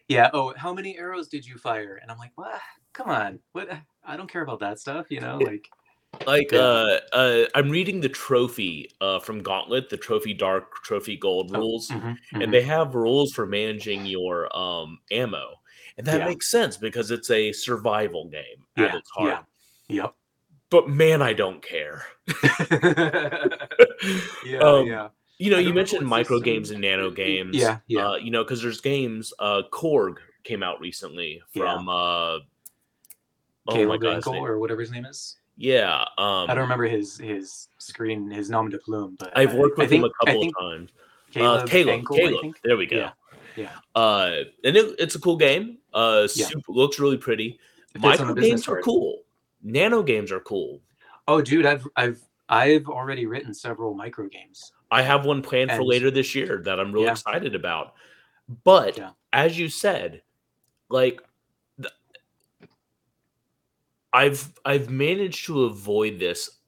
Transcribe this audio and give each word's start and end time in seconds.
yeah 0.08 0.30
oh 0.32 0.52
how 0.56 0.72
many 0.72 0.98
arrows 0.98 1.28
did 1.28 1.46
you 1.46 1.56
fire 1.56 1.98
and 2.02 2.10
i'm 2.10 2.18
like 2.18 2.32
what 2.36 2.60
come 2.92 3.08
on 3.08 3.38
what 3.52 3.68
i 4.04 4.16
don't 4.16 4.30
care 4.30 4.42
about 4.42 4.60
that 4.60 4.78
stuff 4.78 5.10
you 5.10 5.20
know 5.20 5.38
like 5.38 5.68
Like 6.26 6.52
Yeah. 6.52 6.60
uh 6.60 7.00
uh 7.12 7.44
I'm 7.54 7.70
reading 7.70 8.00
the 8.00 8.08
trophy 8.08 8.90
uh 9.00 9.20
from 9.20 9.42
Gauntlet, 9.42 9.90
the 9.90 9.96
trophy 9.98 10.34
dark, 10.34 10.74
trophy 10.84 11.16
gold 11.16 11.50
Oh, 11.54 11.60
rules, 11.60 11.90
mhm, 11.90 12.16
mhm. 12.32 12.42
and 12.42 12.52
they 12.54 12.62
have 12.62 12.94
rules 12.94 13.32
for 13.32 13.46
managing 13.46 14.06
your 14.06 14.54
um 14.56 14.98
ammo. 15.10 15.60
And 15.98 16.06
that 16.06 16.18
Yeah. 16.20 16.26
makes 16.26 16.50
sense 16.50 16.76
because 16.78 17.10
it's 17.10 17.30
a 17.30 17.52
survival 17.52 18.28
game 18.28 18.66
at 18.76 18.84
Yeah, 18.84 18.94
its 18.94 19.10
heart. 19.10 19.38
yeah. 19.88 20.08
But 20.70 20.88
man, 20.88 21.22
I 21.22 21.32
don't 21.32 21.62
care. 21.62 22.04
yeah 24.42 24.60
Um, 24.60 24.86
yeah 24.86 25.08
You 25.38 25.50
know, 25.50 25.58
you 25.58 25.74
mentioned 25.74 26.06
micro 26.06 26.38
games 26.40 26.70
and 26.70 26.80
nano 26.80 27.10
games. 27.10 27.56
yeah 27.56 27.78
yeah 27.86 28.10
Uh, 28.10 28.16
you 28.16 28.30
know, 28.30 28.44
because 28.44 28.62
there's 28.62 28.80
games. 28.80 29.32
Uh, 29.38 29.62
Korg 29.72 30.16
came 30.44 30.62
out 30.62 30.80
recently 30.80 31.42
Yeah. 31.54 31.74
from. 31.74 31.88
Uh, 31.88 31.92
oh 31.92 32.40
my 33.66 33.72
Caleb 33.74 34.00
god, 34.02 34.12
Winkle 34.14 34.32
name- 34.34 34.44
or 34.44 34.58
whatever 34.58 34.80
his 34.80 34.90
name 34.90 35.06
is 35.06 35.36
yeah. 35.56 36.02
Um, 36.18 36.48
i 36.50 36.54
don't 36.54 36.64
remember 36.64 36.84
his 36.86 37.16
his 37.16 37.68
screen 37.78 38.28
his 38.30 38.50
nom 38.50 38.68
de 38.68 38.78
plume 38.78 39.16
but 39.18 39.32
I've 39.36 39.54
I- 39.54 39.58
worked 39.58 39.78
I 39.78 39.82
with 39.82 39.90
think, 39.90 40.04
him 40.04 40.10
a 40.10 40.12
I 40.22 40.26
couple 40.32 40.48
of 40.48 40.54
times. 40.60 40.90
caleb, 41.32 41.60
uh, 41.62 41.66
Caleb, 41.66 41.94
Ankle, 41.94 42.16
I 42.16 42.18
Caleb. 42.18 42.40
think. 42.40 42.60
There 42.64 42.76
we 42.76 42.86
go. 42.86 42.96
Yeah, 42.96 43.10
yeah. 43.56 43.70
Uh, 43.94 44.30
and 44.64 44.76
it, 44.76 44.94
it's 44.98 45.14
a 45.14 45.20
cool 45.20 45.36
game. 45.36 45.78
Uh, 45.92 46.26
Yeah. 46.34 46.46
super, 46.46 46.72
looks 46.72 46.98
really 46.98 47.16
pretty. 47.18 47.58
It 47.94 48.00
fits 48.02 48.20
on 48.20 48.26
Micro 48.28 48.42
games 48.42 48.66
are 48.68 48.82
cool. 48.82 49.22
Nano 49.62 50.02
games 50.02 50.30
are 50.32 50.40
cool. 50.40 50.80
oh 51.28 51.40
dude 51.40 51.64
i've 51.64 51.86
i've 51.96 52.20
i've 52.50 52.86
already 52.88 53.24
written 53.24 53.54
several 53.54 53.94
micro 53.94 54.28
games 54.28 54.72
I 54.90 55.02
have 55.02 55.24
one 55.26 55.42
planned 55.42 55.70
for 55.72 55.82
later 55.82 56.10
this 56.10 56.34
year 56.34 56.62
that 56.64 56.78
I'm 56.78 56.92
really 56.92 57.06
Yeah. 57.06 57.12
excited 57.12 57.54
about. 57.54 57.94
But 58.64 58.96
Yeah. 58.98 59.10
as 59.32 59.58
you 59.58 59.68
said, 59.68 60.22
like 60.88 61.20
I've 64.12 64.52
I've 64.64 64.90
managed 64.90 65.46
to 65.46 65.64
avoid 65.64 66.18
this 66.18 66.58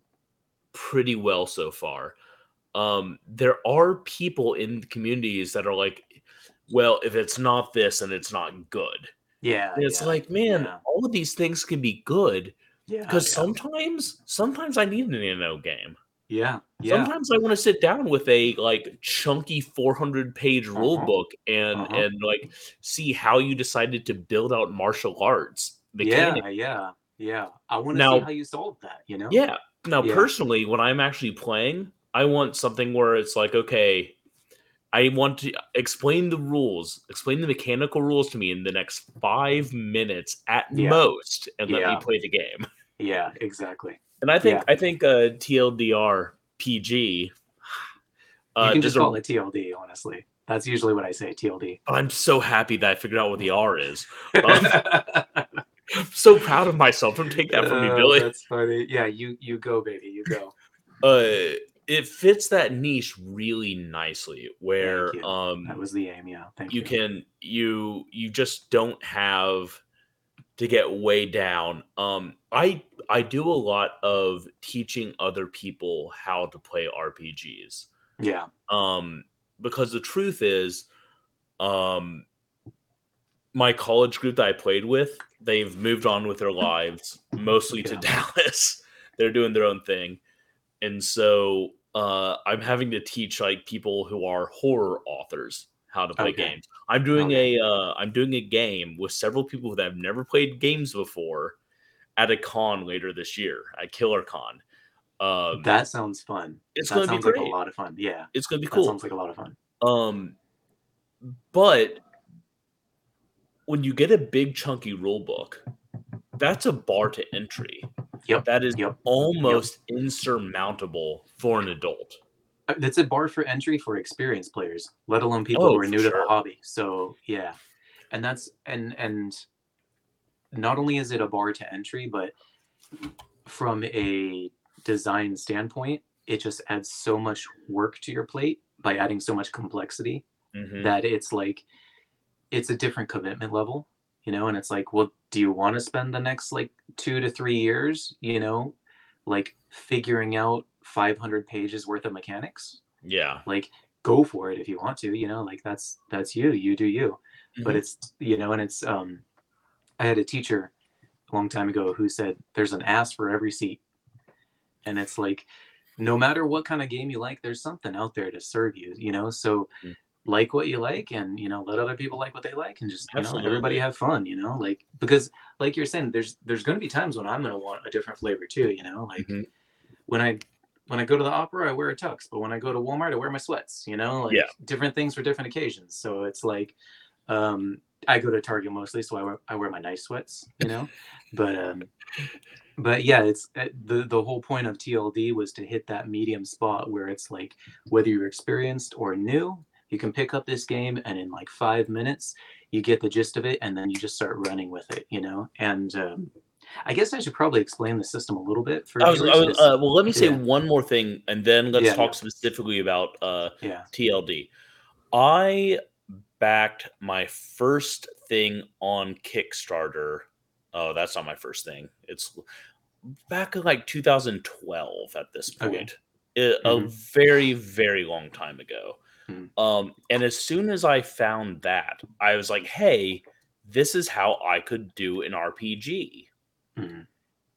pretty 0.72 1.14
well 1.14 1.46
so 1.46 1.70
far. 1.70 2.14
Um, 2.74 3.18
there 3.26 3.66
are 3.66 3.96
people 3.96 4.54
in 4.54 4.82
communities 4.84 5.52
that 5.52 5.66
are 5.66 5.74
like, 5.74 6.02
well, 6.70 7.00
if 7.04 7.14
it's 7.14 7.38
not 7.38 7.72
this 7.72 8.02
and 8.02 8.12
it's 8.12 8.32
not 8.32 8.68
good. 8.70 9.08
yeah 9.40 9.72
And 9.74 9.84
it's 9.84 10.00
yeah, 10.00 10.06
like, 10.08 10.28
man, 10.30 10.64
yeah. 10.64 10.78
all 10.84 11.06
of 11.06 11.12
these 11.12 11.34
things 11.34 11.64
can 11.64 11.80
be 11.80 12.02
good 12.04 12.52
yeah 12.88 13.02
because 13.02 13.26
yeah. 13.28 13.34
sometimes 13.34 14.22
sometimes 14.26 14.76
I 14.76 14.84
need 14.84 15.06
an 15.06 15.38
NO 15.38 15.58
game. 15.58 15.96
Yeah 16.28 16.58
yeah 16.80 16.96
Sometimes 17.04 17.30
I 17.30 17.38
want 17.38 17.52
to 17.52 17.56
sit 17.56 17.80
down 17.80 18.04
with 18.08 18.28
a 18.28 18.54
like 18.54 18.98
chunky 19.00 19.60
400 19.60 20.34
page 20.34 20.66
rule 20.66 20.96
Uh-huh. 20.96 21.06
book 21.06 21.28
and 21.46 21.80
Uh-huh. 21.80 21.96
and 21.96 22.14
like 22.22 22.50
see 22.80 23.12
how 23.12 23.38
you 23.38 23.54
decided 23.54 24.04
to 24.06 24.14
build 24.14 24.52
out 24.52 24.72
martial 24.72 25.22
arts 25.22 25.80
yeah 25.94 26.04
mechanics. 26.34 26.56
yeah 26.56 26.90
yeah 27.18 27.46
i 27.68 27.78
want 27.78 27.96
to 27.96 28.04
Now- 28.04 28.18
see 28.18 28.24
how 28.24 28.30
you 28.30 28.44
solved 28.44 28.82
that 28.82 29.00
you 29.06 29.18
know 29.18 29.28
Yeah. 29.30 29.56
Now, 29.86 30.02
Yeah. 30.02 30.14
personally, 30.14 30.64
when 30.64 30.80
I'm 30.80 30.98
actually 30.98 31.30
playing, 31.30 31.92
I 32.12 32.24
want 32.24 32.56
something 32.56 32.92
where 32.92 33.14
it's 33.14 33.36
like, 33.36 33.54
okay, 33.54 34.16
I 34.92 35.10
want 35.10 35.38
to 35.38 35.52
explain 35.76 36.28
the 36.28 36.38
rules, 36.38 37.04
explain 37.08 37.40
the 37.40 37.46
mechanical 37.46 38.02
rules 38.02 38.28
to 38.30 38.38
me 38.38 38.50
in 38.50 38.64
the 38.64 38.72
next 38.72 39.02
five 39.20 39.72
minutes 39.72 40.42
at 40.48 40.64
Yeah. 40.74 40.90
most, 40.90 41.48
and 41.60 41.70
let 41.70 41.82
Yeah. 41.82 41.90
me 41.94 42.00
play 42.00 42.18
the 42.18 42.28
game. 42.28 42.66
yeah 42.98 43.30
exactly 43.40 43.96
And 44.22 44.30
I 44.30 44.38
think 44.38 44.56
Yeah. 44.58 44.64
I 44.72 44.76
think 44.76 45.02
uh, 45.04 45.30
TLDR 45.38 46.30
PG. 46.58 46.94
you 47.24 47.30
Uh, 48.56 48.72
can 48.72 48.80
does 48.80 48.92
just 48.94 48.96
a- 48.96 49.00
call 49.00 49.14
it 49.14 49.24
tld 49.24 49.72
honestly 49.78 50.24
that's 50.46 50.66
usually 50.66 50.94
what 50.94 51.04
i 51.04 51.10
say 51.12 51.34
tld 51.34 51.80
I'm 51.86 52.08
so 52.08 52.40
happy 52.40 52.76
that 52.78 52.90
I 52.90 52.94
figured 52.94 53.18
out 53.20 53.30
what 53.30 53.38
the 53.40 53.50
R 53.50 53.78
is. 53.78 54.06
Um, 54.44 54.66
I'm 55.94 56.06
so 56.12 56.38
proud 56.38 56.66
of 56.66 56.76
myself. 56.76 57.16
Don't 57.16 57.30
take 57.30 57.50
that 57.52 57.68
from 57.68 57.82
me, 57.82 57.88
Oh, 57.90 57.96
Billy. 57.96 58.20
That's 58.20 58.42
funny. 58.42 58.86
Yeah, 58.88 59.06
you 59.06 59.36
you 59.40 59.58
go, 59.58 59.80
baby, 59.82 60.06
you 60.08 60.24
go. 60.24 60.54
Uh, 61.02 61.54
it 61.86 62.08
fits 62.08 62.48
that 62.48 62.72
niche 62.72 63.14
really 63.22 63.74
nicely, 63.76 64.50
where 64.58 65.12
um 65.24 65.66
That 65.68 65.76
was 65.78 65.92
the 65.92 66.08
aim. 66.08 66.26
Yeah, 66.26 66.44
thank 66.56 66.72
you 66.72 66.80
you. 66.80 66.86
can 66.86 67.24
you 67.40 68.04
you 68.10 68.30
just 68.30 68.70
don't 68.70 69.02
have 69.04 69.78
to 70.56 70.66
get 70.66 70.90
way 70.90 71.26
down. 71.26 71.82
Um, 71.96 72.36
I 72.52 72.82
I 73.08 73.22
do 73.22 73.44
a 73.44 73.52
lot 73.52 73.92
of 74.02 74.46
teaching 74.62 75.14
other 75.18 75.46
people 75.46 76.12
how 76.16 76.46
to 76.46 76.58
play 76.58 76.88
RPGs. 76.88 77.86
Yeah, 78.18 78.46
um 78.70 79.24
because 79.60 79.92
the 79.92 80.00
truth 80.00 80.42
is 80.42 80.86
um 81.60 82.24
my 83.54 83.72
college 83.72 84.18
group 84.18 84.36
that 84.36 84.46
i 84.46 84.52
played 84.52 84.84
with 84.84 85.16
they've 85.40 85.76
moved 85.76 86.06
on 86.06 86.26
with 86.26 86.38
their 86.38 86.52
lives 86.52 87.20
mostly 87.32 87.82
to 87.82 87.96
dallas 87.96 88.82
they're 89.18 89.32
doing 89.32 89.52
their 89.52 89.64
own 89.64 89.80
thing 89.82 90.18
and 90.82 91.02
so 91.02 91.70
uh 91.94 92.36
i'm 92.46 92.60
having 92.60 92.90
to 92.90 93.00
teach 93.00 93.40
like 93.40 93.64
people 93.64 94.04
who 94.04 94.26
are 94.26 94.50
horror 94.52 95.00
authors 95.06 95.68
how 95.96 96.06
to 96.06 96.14
play 96.14 96.28
Okay. 96.28 96.50
games 96.50 96.68
i'm 96.88 97.02
doing 97.02 97.26
Okay. 97.26 97.56
a 97.56 97.64
uh 97.64 97.94
i'm 97.96 98.12
doing 98.12 98.34
a 98.34 98.40
game 98.40 98.96
with 98.98 99.10
several 99.12 99.42
people 99.42 99.74
that 99.74 99.82
have 99.84 99.96
never 99.96 100.24
played 100.24 100.60
games 100.60 100.92
before 100.92 101.54
at 102.18 102.30
a 102.30 102.36
con 102.36 102.84
later 102.86 103.12
this 103.12 103.36
year 103.36 103.64
at 103.82 103.92
Killer 103.92 104.22
Con. 104.22 104.60
Um, 105.20 105.62
that 105.64 105.86
sounds 105.88 106.22
fun. 106.22 106.58
it's 106.74 106.88
that 106.88 106.94
going 106.94 107.08
to 107.08 107.16
be 107.16 107.22
sounds 107.22 107.26
like 107.26 107.36
a 107.36 107.48
lot 107.56 107.68
of 107.68 107.74
fun. 107.74 107.94
Yeah, 107.98 108.24
it's 108.32 108.46
to 108.46 108.58
be 108.58 108.66
that 108.66 108.72
cool. 108.72 108.86
sounds 108.86 109.02
like 109.02 109.12
a 109.12 109.14
lot 109.14 109.28
of 109.28 109.36
fun. 109.36 109.54
Um, 109.82 110.36
but 111.52 111.98
when 113.66 113.84
you 113.84 113.92
get 113.92 114.10
a 114.12 114.18
big 114.18 114.54
chunky 114.54 114.94
rule 114.94 115.20
book, 115.20 115.62
that's 116.38 116.64
a 116.66 116.72
bar 116.72 117.10
to 117.10 117.24
entry. 117.34 117.82
Yep, 118.28 118.44
That 118.46 118.64
is 118.64 118.74
yep, 118.78 118.96
almost 119.04 119.80
insurmountable 119.88 121.26
for 121.38 121.60
an 121.60 121.68
adult. 121.68 122.14
Uh, 122.68 122.74
It's 122.78 122.98
a 122.98 123.04
bar 123.04 123.28
for 123.28 123.44
entry 123.44 123.78
for 123.78 123.96
experienced 123.96 124.52
players, 124.52 124.90
let 125.06 125.22
alone 125.22 125.44
people 125.44 125.64
Oh, 125.64 125.72
who 125.74 125.80
are 125.80 125.86
new 125.88 126.02
to 126.02 126.10
the 126.10 126.24
hobby. 126.28 126.58
So 126.62 127.16
yeah, 127.26 127.54
and 128.12 128.24
that's 128.24 128.50
and 128.66 128.98
and 128.98 129.36
not 130.52 130.78
only 130.78 130.98
is 130.98 131.10
it 131.10 131.20
a 131.20 131.26
bar 131.28 131.52
to 131.52 131.72
entry, 131.72 132.06
but 132.06 132.32
from 133.46 133.84
a 133.84 134.50
design 134.84 135.36
standpoint, 135.36 136.02
it 136.26 136.38
just 136.38 136.60
adds 136.68 136.90
so 136.92 137.18
much 137.18 137.46
work 137.68 137.98
to 138.00 138.12
your 138.12 138.24
plate 138.24 138.60
by 138.80 138.96
adding 138.96 139.20
so 139.20 139.34
much 139.34 139.52
complexity 139.52 140.24
Mhm. 140.54 140.82
that 140.84 141.04
it's 141.04 141.32
like 141.32 141.64
it's 142.50 142.70
a 142.70 142.76
different 142.76 143.08
commitment 143.08 143.52
level 143.52 143.88
you 144.24 144.32
know 144.32 144.48
and 144.48 144.56
it's 144.56 144.70
like 144.70 144.92
well 144.92 145.12
do 145.30 145.40
you 145.40 145.50
want 145.50 145.74
to 145.74 145.80
spend 145.80 146.14
the 146.14 146.20
next 146.20 146.52
like 146.52 146.70
two 146.96 147.20
to 147.20 147.30
three 147.30 147.56
years 147.56 148.14
you 148.20 148.38
know 148.38 148.74
like 149.26 149.56
figuring 149.70 150.36
out 150.36 150.66
500 150.94 151.46
pages 151.46 151.86
worth 151.86 152.04
of 152.04 152.12
mechanics 152.12 152.80
Yeah. 153.02 153.40
like 153.46 153.70
go 154.02 154.22
for 154.24 154.50
it 154.52 154.58
if 154.60 154.68
you 154.68 154.78
want 154.78 154.96
to 154.98 155.14
you 155.16 155.26
know 155.28 155.42
like 155.42 155.62
that's 155.64 155.98
that's 156.10 156.36
you 156.36 156.52
you 156.52 156.76
do 156.76 156.86
you 156.86 157.18
but 157.64 157.74
Mhm. 157.74 157.78
it's 157.78 158.14
you 158.20 158.36
know 158.36 158.52
and 158.52 158.62
it's 158.62 158.82
um 158.84 159.22
i 159.98 160.06
had 160.06 160.18
a 160.18 160.24
teacher 160.24 160.72
a 161.30 161.34
long 161.34 161.48
time 161.48 161.68
ago 161.68 161.92
who 161.92 162.08
said 162.08 162.36
there's 162.54 162.72
an 162.72 162.82
ass 162.82 163.12
for 163.12 163.30
every 163.30 163.50
seat 163.50 163.80
and 164.84 164.98
it's 164.98 165.18
like 165.18 165.46
no 165.98 166.16
matter 166.16 166.46
what 166.46 166.64
kind 166.64 166.82
of 166.82 166.88
game 166.88 167.10
you 167.10 167.18
like 167.18 167.42
there's 167.42 167.62
something 167.62 167.96
out 167.96 168.14
there 168.14 168.30
to 168.30 168.40
serve 168.40 168.76
you 168.76 168.94
you 168.96 169.12
know 169.12 169.28
so 169.30 169.68
Mm. 169.84 169.96
like 170.28 170.54
what 170.54 170.66
you 170.68 170.78
like 170.78 171.12
and 171.12 171.38
you 171.38 171.48
know 171.48 171.62
let 171.62 171.78
other 171.78 171.96
people 171.96 172.18
like 172.18 172.34
what 172.34 172.42
they 172.42 172.52
like 172.52 172.80
and 172.80 172.90
just 172.90 173.08
you 173.14 173.22
know 173.22 173.38
everybody 173.38 173.78
have 173.78 173.96
fun 173.96 174.24
you 174.26 174.36
know 174.36 174.56
like 174.58 174.84
because 175.00 175.30
like 175.60 175.76
you're 175.76 175.86
saying 175.86 176.10
there's 176.10 176.36
there's 176.44 176.62
going 176.64 176.76
to 176.76 176.80
be 176.80 176.88
times 176.88 177.16
when 177.16 177.26
i'm 177.26 177.42
going 177.42 177.52
to 177.52 177.58
want 177.58 177.86
a 177.86 177.90
different 177.90 178.18
flavor 178.18 178.46
too 178.46 178.70
you 178.70 178.82
know 178.82 179.04
like 179.04 179.26
Mhm. 179.28 179.44
when 180.06 180.20
i 180.20 180.38
when 180.88 181.00
i 181.00 181.04
go 181.04 181.16
to 181.16 181.24
the 181.24 181.30
opera 181.30 181.68
i 181.68 181.72
wear 181.72 181.90
a 181.90 181.96
tux 181.96 182.28
but 182.30 182.40
when 182.40 182.52
i 182.52 182.58
go 182.58 182.72
to 182.72 182.78
walmart 182.78 183.12
i 183.12 183.16
wear 183.16 183.30
my 183.30 183.38
sweats 183.38 183.84
you 183.86 183.96
know 183.96 184.22
like 184.22 184.36
Yeah. 184.36 184.44
different 184.64 184.94
things 184.94 185.14
for 185.14 185.22
different 185.22 185.48
occasions. 185.48 185.96
So 185.96 186.24
it's 186.24 186.44
like 186.44 186.74
um 187.28 187.78
i 188.06 188.18
go 188.18 188.30
to 188.30 188.40
target 188.40 188.72
mostly 188.72 189.02
so 189.02 189.16
i 189.16 189.22
wear, 189.22 189.38
I 189.48 189.56
wear 189.56 189.70
my 189.70 189.80
nice 189.80 190.04
sweats 190.04 190.46
you 190.58 190.68
know? 190.68 190.88
But 191.32 191.56
um 191.56 191.82
but 192.78 193.04
yeah 193.04 193.22
it's 193.22 193.48
uh, 193.56 193.66
the 193.84 194.04
the 194.04 194.22
whole 194.22 194.40
point 194.40 194.66
of 194.66 194.78
tld 194.78 195.34
was 195.34 195.52
to 195.52 195.66
hit 195.66 195.86
that 195.86 196.08
medium 196.08 196.44
spot 196.44 196.90
where 196.90 197.08
it's 197.08 197.30
like 197.30 197.54
whether 197.88 198.08
you're 198.08 198.26
experienced 198.26 198.94
or 198.96 199.16
new 199.16 199.64
you 199.88 199.98
can 199.98 200.12
pick 200.12 200.34
up 200.34 200.46
this 200.46 200.64
game 200.66 201.00
and 201.04 201.18
in 201.18 201.30
like 201.30 201.48
five 201.48 201.88
minutes 201.88 202.34
you 202.70 202.82
get 202.82 203.00
the 203.00 203.08
gist 203.08 203.36
of 203.36 203.46
it 203.46 203.58
and 203.62 203.76
then 203.76 203.88
you 203.88 203.98
just 203.98 204.14
start 204.16 204.36
running 204.46 204.70
with 204.70 204.88
it 204.90 205.06
you 205.08 205.20
know? 205.20 205.48
And 205.58 205.94
um, 205.96 206.30
i 206.84 206.92
guess 206.92 207.12
i 207.12 207.18
should 207.20 207.32
probably 207.34 207.60
explain 207.60 207.98
the 207.98 208.04
system 208.04 208.36
a 208.36 208.42
little 208.42 208.62
bit 208.62 208.88
for 208.88 209.04
I 209.04 209.10
was, 209.10 209.20
I 209.22 209.36
was 209.36 209.58
uh, 209.58 209.76
well. 209.80 209.92
Let 209.92 210.04
me 210.04 210.12
say 210.12 210.26
yeah. 210.28 210.36
one 210.36 210.66
more 210.66 210.82
thing, 210.82 211.22
and 211.28 211.44
then 211.44 211.72
let's 211.72 211.84
Yeah, 211.86 211.94
talk 211.94 212.10
yeah. 212.12 212.18
specifically 212.18 212.80
about 212.80 213.16
uh, 213.22 213.50
TLD. 213.92 214.48
I 215.12 215.78
backed 216.38 216.88
my 217.00 217.26
first 217.26 218.08
thing 218.28 218.62
on 218.80 219.14
Kickstarter. 219.24 220.20
Oh, 220.74 220.92
that's 220.92 221.14
not 221.16 221.24
my 221.24 221.34
first 221.34 221.64
thing. 221.64 221.88
It's 222.08 222.38
back 223.30 223.56
in 223.56 223.62
like 223.62 223.86
2012 223.86 225.16
at 225.16 225.26
this 225.32 225.50
Okay. 225.60 225.78
point. 225.78 225.96
It- 226.34 226.60
A 226.64 226.68
Mhm. 226.70 226.90
very, 227.14 227.52
very 227.54 228.04
long 228.04 228.30
time 228.30 228.60
ago. 228.60 228.98
Mhm. 229.30 229.50
Um, 229.58 229.94
and 230.10 230.22
as 230.22 230.38
soon 230.38 230.68
as 230.70 230.84
I 230.84 231.00
found 231.00 231.62
that, 231.62 232.00
I 232.20 232.36
was 232.36 232.50
like, 232.50 232.66
hey, 232.66 233.22
this 233.64 233.94
is 233.94 234.08
how 234.08 234.38
I 234.44 234.60
could 234.60 234.94
do 234.94 235.22
an 235.22 235.32
RPG. 235.32 236.28
Mhm. 236.78 237.06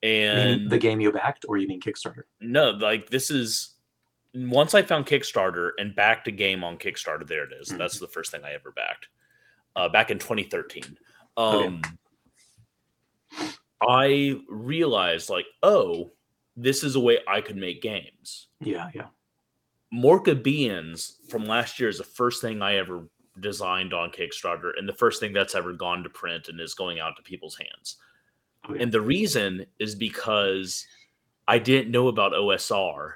And 0.01 0.69
the 0.69 0.77
game 0.77 1.01
you 1.01 1.11
backed 1.11 1.45
or 1.49 1.57
you 1.57 1.67
mean 1.67 1.81
kickstarter 1.81 2.23
no, 2.39 2.69
like 2.71 3.09
this 3.09 3.29
is 3.29 3.75
once 4.33 4.73
I 4.75 4.83
found 4.83 5.07
Kickstarter 5.07 5.71
and 5.79 5.95
backed 5.95 6.27
a 6.27 6.31
game 6.31 6.63
on 6.63 6.77
Kickstarter, 6.77 7.27
there 7.27 7.43
it 7.45 7.51
is. 7.59 7.69
Mhm. 7.69 7.79
That's 7.79 7.97
the 7.99 8.07
first 8.07 8.31
thing 8.31 8.43
I 8.45 8.53
ever 8.53 8.71
backed. 8.71 9.07
Uh, 9.75 9.89
back 9.89 10.11
in 10.11 10.19
2013. 10.19 10.83
Okay. 11.37 11.65
Um 11.67 11.81
I 13.81 14.39
realized 14.49 15.29
like, 15.29 15.45
oh, 15.63 16.11
this 16.55 16.83
is 16.83 16.95
a 16.95 16.99
way 16.99 17.19
I 17.27 17.41
could 17.41 17.55
make 17.57 17.81
games. 17.81 18.47
yeah 18.61 18.89
yeah 18.93 19.07
Morka 19.93 20.35
Beans 20.41 21.17
from 21.29 21.45
last 21.45 21.79
year 21.79 21.89
is 21.89 21.97
the 21.97 22.03
first 22.03 22.41
thing 22.41 22.61
I 22.61 22.75
ever 22.75 23.07
designed 23.39 23.93
on 23.93 24.11
Kickstarter 24.11 24.71
and 24.77 24.87
the 24.87 24.93
first 24.93 25.19
thing 25.19 25.33
that's 25.33 25.55
ever 25.55 25.73
gone 25.73 26.03
to 26.03 26.09
print 26.09 26.47
and 26.49 26.59
is 26.59 26.73
going 26.75 26.99
out 26.99 27.15
to 27.15 27.23
people's 27.23 27.57
hands. 27.57 27.97
Oh, 28.69 28.73
okay. 28.73 28.83
And 28.83 28.91
the 28.91 29.01
reason 29.01 29.65
is 29.79 29.95
because 29.95 30.85
I 31.47 31.59
didn't 31.59 31.91
know 31.91 32.07
about 32.07 32.33
OSR 32.33 33.13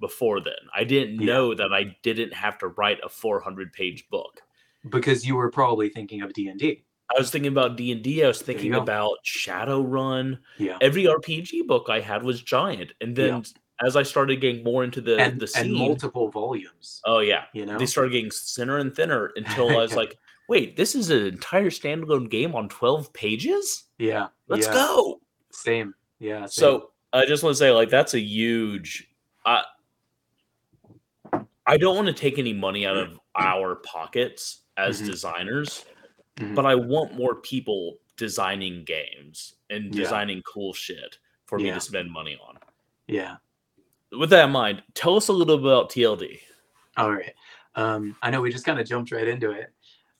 before 0.00 0.40
then. 0.40 0.54
I 0.74 0.84
didn't 0.84 1.20
Yeah. 1.20 1.26
know 1.26 1.54
that 1.54 1.72
I 1.72 1.96
didn't 2.02 2.32
have 2.34 2.58
to 2.58 2.68
write 2.68 2.98
a 3.02 3.08
400 3.08 3.72
page 3.72 4.08
book. 4.10 4.40
because 4.88 5.24
you 5.24 5.36
were 5.36 5.48
probably 5.48 5.88
thinking 5.88 6.22
of 6.22 6.32
d&d 6.32 6.82
I 7.14 7.18
was 7.18 7.30
thinking 7.30 7.52
about 7.52 7.76
D&D, 7.76 8.24
I 8.24 8.28
was 8.28 8.40
thinking 8.42 8.74
about 8.74 9.18
Shadowrun. 9.24 10.38
yeah 10.58 10.78
Every 10.80 11.04
RPG 11.04 11.66
book 11.66 11.86
I 11.90 12.00
had 12.00 12.22
was 12.22 12.40
giant. 12.42 12.92
And 13.00 13.14
then 13.14 13.44
as 13.84 13.96
I 13.96 14.02
started 14.02 14.40
getting 14.40 14.64
more 14.64 14.82
into 14.82 15.00
the 15.00 15.18
and, 15.20 15.38
the 15.38 15.52
and 15.56 15.72
multiple 15.72 16.30
volumes 16.30 17.00
oh 17.04 17.18
yeah, 17.20 17.44
you 17.52 17.66
know 17.66 17.78
they 17.78 17.86
started 17.86 18.12
getting 18.12 18.30
thinner 18.30 18.78
and 18.78 18.94
thinner 18.94 19.30
until 19.36 19.68
I 19.70 19.82
was 19.82 19.94
like, 20.02 20.18
wait, 20.52 20.76
this 20.76 20.94
is 20.94 21.08
an 21.10 21.26
entire 21.26 21.70
standalone 21.70 22.28
game 22.28 22.54
on 22.54 22.68
12 22.68 23.10
pages? 23.14 23.84
yeah 23.98 24.28
Let's 24.48 24.66
yeah. 24.66 24.72
go. 24.74 25.20
same 25.50 25.94
yeah 26.18 26.40
same. 26.46 26.48
So 26.50 26.90
I 27.14 27.24
just 27.26 27.42
want 27.42 27.52
to 27.54 27.58
say, 27.58 27.70
like, 27.70 27.88
that's 27.90 28.14
a 28.14 28.20
huge. 28.20 29.08
I 29.46 29.64
I 31.66 31.76
don't 31.76 31.94
want 31.96 32.08
to 32.08 32.12
take 32.14 32.38
any 32.38 32.52
money 32.52 32.86
out 32.86 32.96
of 32.96 33.20
our 33.36 33.76
pockets 33.76 34.62
as 34.76 35.00
Mhm. 35.00 35.06
designers, 35.06 35.84
Mhm. 36.36 36.54
but 36.54 36.66
I 36.66 36.74
want 36.74 37.14
more 37.14 37.36
people 37.36 37.98
designing 38.16 38.84
games 38.84 39.54
and 39.70 39.94
Yeah. 39.94 40.02
designing 40.04 40.42
cool 40.42 40.72
shit 40.72 41.18
for 41.46 41.58
me 41.58 41.70
to 41.70 41.80
spend 41.80 42.10
money 42.10 42.36
on. 42.46 42.58
yeah 43.08 43.36
With 44.12 44.28
that 44.30 44.44
in 44.46 44.50
mind, 44.52 44.82
tell 44.94 45.16
us 45.16 45.28
a 45.28 45.32
little 45.32 45.56
bit 45.56 45.66
about 45.66 45.88
TLD. 45.90 46.40
All 46.98 47.10
right. 47.10 47.34
Um, 47.74 48.14
I 48.22 48.30
know 48.30 48.42
we 48.42 48.52
just 48.52 48.66
kind 48.66 48.78
of 48.78 48.86
jumped 48.86 49.10
right 49.12 49.26
into 49.26 49.50
it. 49.52 49.72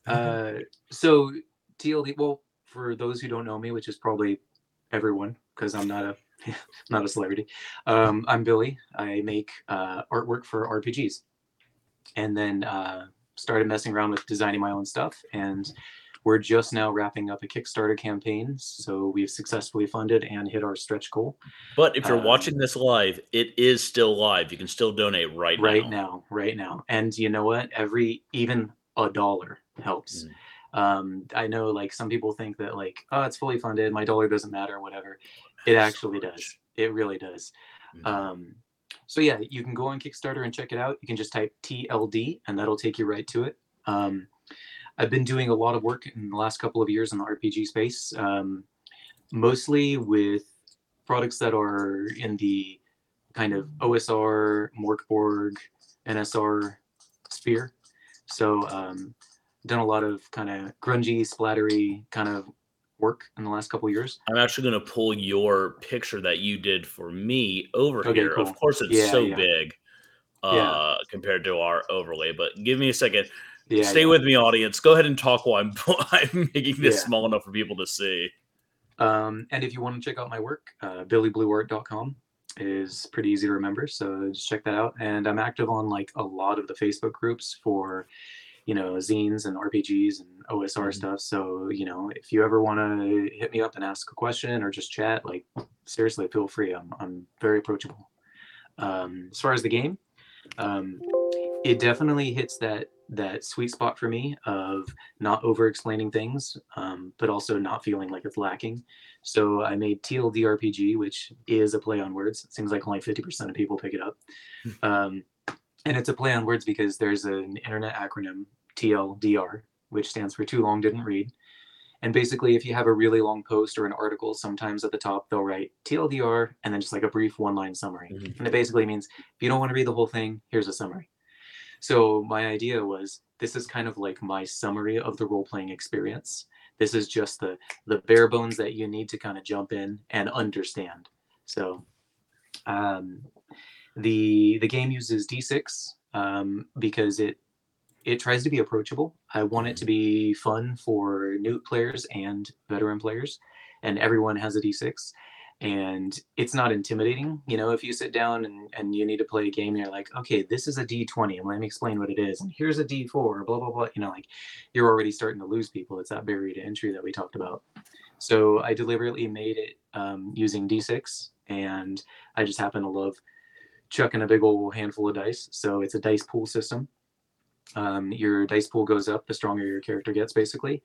Uh, 0.06 0.54
so 0.90 1.32
TLD. 1.78 2.16
Well, 2.18 2.42
for 2.66 2.96
those 2.96 3.20
who 3.20 3.28
don't 3.28 3.44
know 3.44 3.58
me, 3.58 3.70
which 3.70 3.88
is 3.88 3.96
probably 3.96 4.40
everyone, 4.92 5.36
because 5.54 5.74
I'm 5.74 5.88
not 5.88 6.04
a 6.04 6.16
not 6.90 7.04
a 7.04 7.08
celebrity. 7.08 7.46
Um, 7.86 8.24
I'm 8.28 8.42
Billy. 8.44 8.78
I 8.96 9.20
make 9.22 9.50
uh, 9.68 10.02
artwork 10.12 10.44
for 10.44 10.80
RPGs, 10.80 11.20
and 12.16 12.36
then 12.36 12.64
uh, 12.64 13.06
started 13.36 13.68
messing 13.68 13.92
around 13.92 14.10
with 14.10 14.26
designing 14.26 14.60
my 14.60 14.70
own 14.70 14.84
stuff. 14.84 15.20
And 15.32 15.70
we're 16.24 16.38
just 16.38 16.72
now 16.72 16.90
wrapping 16.90 17.30
up 17.30 17.42
a 17.42 17.48
Kickstarter 17.48 17.98
campaign, 17.98 18.54
so 18.56 19.08
we've 19.08 19.30
successfully 19.30 19.86
funded 19.86 20.24
and 20.24 20.48
hit 20.48 20.62
our 20.62 20.76
stretch 20.76 21.10
goal 21.10 21.36
But 21.76 21.96
if 21.96 22.06
you're 22.06 22.18
Um, 22.18 22.24
watching 22.24 22.56
this 22.58 22.76
live, 22.76 23.18
it 23.32 23.58
is 23.58 23.82
still 23.82 24.16
live. 24.16 24.52
You 24.52 24.58
can 24.58 24.68
still 24.68 24.92
donate 24.92 25.34
right, 25.34 25.58
right 25.60 25.88
now. 25.88 25.90
Right 25.90 25.90
now 25.90 26.24
right 26.30 26.56
now 26.56 26.84
and 26.88 27.16
you 27.18 27.28
know 27.28 27.44
what 27.44 27.70
every 27.72 28.22
even 28.32 28.72
a 28.96 29.10
dollar 29.10 29.58
helps. 29.80 30.24
Mm. 30.24 30.78
um 30.78 31.26
i 31.34 31.46
know 31.46 31.70
like 31.70 31.92
some 31.92 32.08
people 32.08 32.32
think 32.32 32.56
that 32.56 32.76
like 32.76 32.96
oh 33.12 33.22
it's 33.22 33.36
fully 33.36 33.58
funded 33.58 33.92
my 33.92 34.04
dollar 34.04 34.28
doesn't 34.28 34.50
matter 34.50 34.80
whatever. 34.80 35.18
It 35.66 35.76
actually 35.76 36.20
does. 36.20 36.56
it 36.76 36.92
really 36.92 37.18
does. 37.18 37.52
Mhm. 37.96 38.06
um 38.06 38.54
so 39.06 39.20
yeah 39.20 39.38
you 39.40 39.62
can 39.62 39.74
go 39.74 39.86
on 39.86 40.00
kickstarter 40.00 40.44
and 40.44 40.54
check 40.54 40.72
it 40.72 40.78
out. 40.78 40.98
You 41.02 41.06
can 41.06 41.16
just 41.16 41.32
type 41.32 41.54
tld 41.62 42.40
and 42.46 42.58
that'll 42.58 42.76
take 42.76 42.98
you 42.98 43.06
right 43.06 43.26
to 43.28 43.44
it. 43.44 43.58
Um 43.86 44.28
i've 44.98 45.10
been 45.10 45.24
doing 45.24 45.48
a 45.48 45.54
lot 45.54 45.74
of 45.74 45.82
work 45.82 46.06
in 46.06 46.28
the 46.28 46.36
last 46.36 46.58
couple 46.58 46.82
of 46.82 46.88
years 46.90 47.12
in 47.12 47.18
the 47.18 47.24
rpg 47.24 47.64
space 47.64 48.12
um 48.18 48.62
mostly 49.32 49.96
with 49.96 50.42
products 51.06 51.38
that 51.38 51.54
are 51.54 52.06
in 52.18 52.36
the 52.36 52.78
kind 53.32 53.52
of 53.54 53.68
OSR, 53.80 54.68
Morkborg, 54.78 55.56
NSR 56.06 56.76
sphere. 57.30 57.72
So 58.26 58.68
um, 58.68 59.14
done 59.66 59.78
a 59.78 59.84
lot 59.84 60.04
of 60.04 60.28
kind 60.30 60.50
of 60.50 60.72
grungy, 60.80 61.20
splattery 61.20 62.04
kind 62.10 62.28
of 62.28 62.46
work 62.98 63.24
in 63.36 63.44
the 63.44 63.50
last 63.50 63.70
couple 63.70 63.88
of 63.88 63.92
years. 63.94 64.20
I'm 64.28 64.36
actually 64.36 64.70
going 64.70 64.84
to 64.84 64.92
pull 64.92 65.12
your 65.14 65.72
picture 65.80 66.20
that 66.20 66.38
you 66.38 66.58
did 66.58 66.86
for 66.86 67.10
me 67.10 67.68
over 67.74 68.06
Okay, 68.06 68.20
here. 68.20 68.34
cool. 68.34 68.48
Of 68.48 68.56
course, 68.56 68.80
it's 68.80 68.92
Yeah, 68.92 69.10
so 69.10 69.24
yeah. 69.24 69.36
big 69.36 69.74
uh, 70.42 70.54
Yeah. 70.54 70.96
compared 71.10 71.44
to 71.44 71.58
our 71.58 71.82
overlay, 71.90 72.32
but 72.32 72.52
give 72.62 72.78
me 72.78 72.88
a 72.88 72.94
second. 72.94 73.28
Stay 73.82 74.04
with 74.06 74.22
me, 74.22 74.36
audience. 74.36 74.80
Go 74.80 74.92
ahead 74.92 75.06
and 75.06 75.16
talk 75.18 75.46
while 75.46 75.60
I'm, 75.60 75.72
I'm 76.12 76.50
making 76.54 76.76
this 76.80 77.02
small 77.02 77.24
enough 77.26 77.44
for 77.44 77.52
people 77.52 77.76
to 77.76 77.86
see. 77.86 78.28
Um, 78.98 79.46
and 79.50 79.64
if 79.64 79.72
you 79.72 79.80
want 79.80 79.94
to 79.94 80.00
check 80.00 80.18
out 80.18 80.28
my 80.28 80.38
work, 80.38 80.66
uh, 80.82 81.04
billyblueart.com 81.04 82.14
is 82.58 83.06
pretty 83.12 83.30
easy 83.30 83.46
to 83.46 83.52
remember. 83.52 83.86
So 83.86 84.28
just 84.32 84.46
check 84.46 84.62
that 84.64 84.74
out. 84.74 84.94
And 85.00 85.26
I'm 85.26 85.38
active 85.38 85.70
on 85.70 85.88
like 85.88 86.12
a 86.16 86.22
lot 86.22 86.58
of 86.58 86.66
the 86.68 86.74
Facebook 86.74 87.12
groups 87.12 87.58
for, 87.64 88.06
you 88.66 88.74
know, 88.74 88.94
zines 88.94 89.46
and 89.46 89.56
RPGs 89.56 90.20
and 90.20 90.28
OSR 90.50 90.88
Mhm. 90.88 90.94
stuff. 90.94 91.20
So, 91.20 91.68
you 91.70 91.84
know, 91.84 92.10
if 92.14 92.30
you 92.32 92.44
ever 92.44 92.62
want 92.62 92.78
to 92.78 93.30
hit 93.36 93.52
me 93.52 93.60
up 93.60 93.74
and 93.74 93.84
ask 93.84 94.10
a 94.12 94.14
question 94.14 94.62
or 94.62 94.70
just 94.70 94.90
chat, 94.92 95.24
like 95.24 95.46
seriously, 95.86 96.28
feel 96.28 96.46
free. 96.48 96.72
I'm, 96.74 96.92
I'm 97.00 97.26
very 97.40 97.58
approachable. 97.58 98.10
Um, 98.78 99.28
as 99.32 99.40
far 99.40 99.52
as 99.52 99.62
the 99.62 99.68
game, 99.68 99.98
um, 100.58 101.02
it 101.64 101.78
definitely 101.78 102.32
hits 102.32 102.56
that 102.58 102.88
that 103.08 103.44
sweet 103.44 103.70
spot 103.70 103.98
for 103.98 104.08
me 104.08 104.34
of 104.46 104.88
not 105.20 105.44
over 105.44 105.66
explaining 105.66 106.10
things, 106.10 106.56
um, 106.76 107.12
but 107.18 107.28
also 107.28 107.58
not 107.58 107.84
feeling 107.84 108.08
like 108.08 108.24
it's 108.24 108.38
lacking. 108.38 108.82
So 109.22 109.62
I 109.62 109.76
made 109.76 110.02
TLDRPG, 110.02 110.96
which 110.96 111.30
is 111.46 111.74
a 111.74 111.78
play 111.78 112.00
on 112.00 112.14
words. 112.14 112.42
It 112.44 112.54
seems 112.54 112.72
like 112.72 112.86
only 112.88 113.00
50% 113.00 113.50
of 113.50 113.54
people 113.54 113.76
pick 113.76 113.92
it 113.92 114.00
up. 114.00 114.16
Um, 114.82 115.24
and 115.84 115.96
it's 115.96 116.08
a 116.08 116.14
play 116.14 116.32
on 116.32 116.44
words 116.44 116.64
because 116.64 116.96
there's 116.96 117.24
an 117.24 117.56
internet 117.58 117.94
acronym, 117.94 118.44
TLDR, 118.76 119.62
which 119.88 120.08
stands 120.08 120.34
for 120.34 120.44
Too 120.44 120.62
Long 120.62 120.80
Didn't 120.80 121.04
Read. 121.04 121.32
And 122.02 122.12
basically, 122.12 122.56
if 122.56 122.64
you 122.64 122.74
have 122.74 122.86
a 122.86 122.92
really 122.92 123.20
long 123.20 123.44
post 123.44 123.78
or 123.78 123.86
an 123.86 123.92
article, 123.92 124.34
sometimes 124.34 124.82
at 124.82 124.90
the 124.90 124.98
top 124.98 125.28
they'll 125.30 125.44
write 125.44 125.70
TLDR 125.84 126.50
and 126.64 126.74
then 126.74 126.80
just 126.80 126.92
like 126.92 127.04
a 127.04 127.08
brief 127.08 127.38
one 127.38 127.54
line 127.54 127.74
summary. 127.74 128.10
Mhm. 128.12 128.38
And 128.38 128.48
it 128.48 128.50
basically 128.50 128.84
means 128.84 129.06
if 129.06 129.40
you 129.40 129.48
don't 129.48 129.60
want 129.60 129.70
to 129.70 129.74
read 129.74 129.86
the 129.86 129.94
whole 129.94 130.08
thing, 130.08 130.40
here's 130.48 130.68
a 130.68 130.72
summary. 130.72 131.08
So 131.80 132.22
my 132.24 132.46
idea 132.46 132.84
was 132.84 133.22
this 133.38 133.54
is 133.54 133.66
kind 133.66 133.86
of 133.86 133.98
like 133.98 134.22
my 134.22 134.44
summary 134.44 134.98
of 134.98 135.16
the 135.16 135.26
role 135.26 135.44
playing 135.44 135.68
experience. 135.68 136.46
This 136.78 136.94
is 136.94 137.06
just 137.06 137.38
the 137.38 137.56
the 137.86 137.98
bare 137.98 138.28
bones 138.28 138.56
that 138.56 138.74
you 138.74 138.88
need 138.88 139.08
to 139.10 139.18
kind 139.18 139.38
of 139.38 139.44
jump 139.44 139.72
in 139.72 140.00
and 140.10 140.28
understand. 140.28 141.08
So 141.46 141.84
um, 142.66 143.22
the 143.96 144.58
the 144.60 144.68
game 144.68 144.90
uses 144.90 145.26
D6 145.26 145.88
um, 146.14 146.66
because 146.78 147.20
it 147.20 147.36
it 148.04 148.18
tries 148.18 148.42
to 148.44 148.50
be 148.50 148.58
approachable. 148.58 149.14
I 149.32 149.44
want 149.44 149.68
it 149.68 149.76
to 149.78 149.84
be 149.84 150.34
fun 150.34 150.76
for 150.76 151.36
new 151.40 151.60
players 151.60 152.06
and 152.14 152.50
veteran 152.68 152.98
players, 152.98 153.38
and 153.82 153.98
everyone 153.98 154.36
has 154.36 154.56
a 154.56 154.60
D6 154.60 155.12
and 155.62 156.18
it's 156.36 156.54
not 156.54 156.72
intimidating. 156.72 157.40
You 157.46 157.56
know, 157.56 157.70
if 157.70 157.84
you 157.84 157.92
sit 157.92 158.12
down 158.12 158.44
and, 158.44 158.68
and 158.76 158.94
you 158.94 159.06
need 159.06 159.18
to 159.18 159.24
play 159.24 159.46
a 159.46 159.50
game, 159.50 159.76
you're 159.76 159.88
like, 159.88 160.08
okay, 160.16 160.42
this 160.42 160.66
is 160.66 160.76
a 160.76 160.84
D20, 160.84 161.38
and 161.38 161.46
let 161.46 161.60
me 161.60 161.66
explain 161.66 162.00
what 162.00 162.10
it 162.10 162.18
is, 162.18 162.40
and 162.40 162.52
here's 162.54 162.80
a 162.80 162.84
D4, 162.84 163.46
blah 163.46 163.60
blah 163.60 163.70
blah. 163.70 163.86
You 163.94 164.02
know, 164.02 164.10
like 164.10 164.26
you're 164.74 164.88
already 164.88 165.12
starting 165.12 165.40
to 165.40 165.46
lose 165.46 165.70
people. 165.70 166.00
It's 166.00 166.10
that 166.10 166.26
barrier 166.26 166.52
to 166.54 166.60
entry 166.60 166.92
that 166.92 167.02
we 167.02 167.12
talked 167.12 167.36
about. 167.36 167.62
So 168.18 168.60
I 168.60 168.74
deliberately 168.74 169.28
made 169.28 169.56
it 169.56 169.78
um, 169.94 170.32
using 170.34 170.68
D6, 170.68 171.28
and 171.48 172.02
I 172.36 172.42
just 172.42 172.58
happen 172.58 172.82
to 172.82 172.88
love 172.88 173.14
chucking 173.92 174.22
a 174.22 174.26
big 174.26 174.42
old 174.42 174.74
handful 174.74 175.08
of 175.08 175.14
dice. 175.14 175.48
So 175.52 175.82
it's 175.82 175.94
a 175.94 176.00
dice 176.00 176.22
pool 176.22 176.46
system. 176.46 176.88
Um, 177.76 178.10
your 178.10 178.46
dice 178.46 178.66
pool 178.66 178.84
goes 178.84 179.06
up 179.06 179.26
the 179.26 179.34
stronger 179.34 179.66
your 179.66 179.80
character 179.80 180.12
gets, 180.12 180.32
basically. 180.32 180.82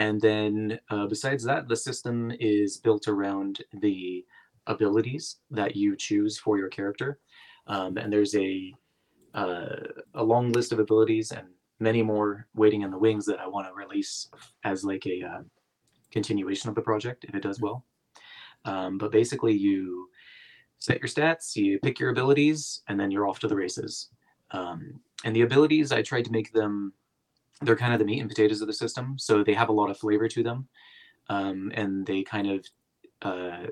And 0.00 0.20
then 0.20 0.78
uh, 0.90 1.06
besides 1.06 1.44
that, 1.44 1.68
the 1.68 1.76
system 1.76 2.32
is 2.40 2.76
built 2.76 3.06
around 3.06 3.62
the 3.80 4.24
abilities 4.66 5.36
that 5.52 5.76
you 5.76 5.96
choose 5.96 6.36
for 6.36 6.58
your 6.58 6.68
character. 6.68 7.20
Um, 7.68 7.96
and 7.96 8.12
there's 8.12 8.34
a 8.34 8.74
uh, 9.34 9.76
a 10.14 10.22
long 10.22 10.52
list 10.52 10.72
of 10.72 10.78
abilities 10.78 11.30
and 11.32 11.46
many 11.80 12.02
more 12.02 12.48
waiting 12.54 12.82
in 12.82 12.90
the 12.90 12.98
wings 12.98 13.24
that 13.26 13.38
I 13.38 13.46
want 13.46 13.68
to 13.68 13.74
release 13.74 14.28
as 14.64 14.84
like 14.84 15.06
a 15.06 15.22
uh, 15.22 15.42
continuation 16.10 16.68
of 16.68 16.74
the 16.74 16.82
project 16.82 17.24
if 17.24 17.34
it 17.34 17.42
does 17.42 17.60
well. 17.60 17.84
Um, 18.64 18.98
but 18.98 19.12
basically, 19.12 19.54
you 19.54 20.08
set 20.78 21.00
your 21.00 21.08
stats, 21.08 21.56
you 21.56 21.78
pick 21.80 21.98
your 21.98 22.10
abilities, 22.10 22.82
and 22.88 22.98
then 22.98 23.10
you're 23.10 23.28
off 23.28 23.40
to 23.40 23.48
the 23.48 23.56
races. 23.56 24.08
Um, 24.52 25.00
and 25.24 25.34
the 25.34 25.42
abilities, 25.42 25.92
I 25.92 26.02
tried 26.02 26.24
to 26.26 26.32
make 26.32 26.52
them 26.52 26.92
they're 27.60 27.76
kind 27.76 27.92
of 27.92 27.98
the 27.98 28.04
meat 28.04 28.20
and 28.20 28.28
potatoes 28.28 28.60
of 28.60 28.66
the 28.66 28.72
system 28.72 29.18
so 29.18 29.42
they 29.42 29.54
have 29.54 29.68
a 29.68 29.72
lot 29.72 29.90
of 29.90 29.98
flavor 29.98 30.28
to 30.28 30.42
them 30.42 30.68
um, 31.28 31.70
and 31.74 32.06
they 32.06 32.22
kind 32.22 32.50
of 32.50 32.66
uh, 33.22 33.66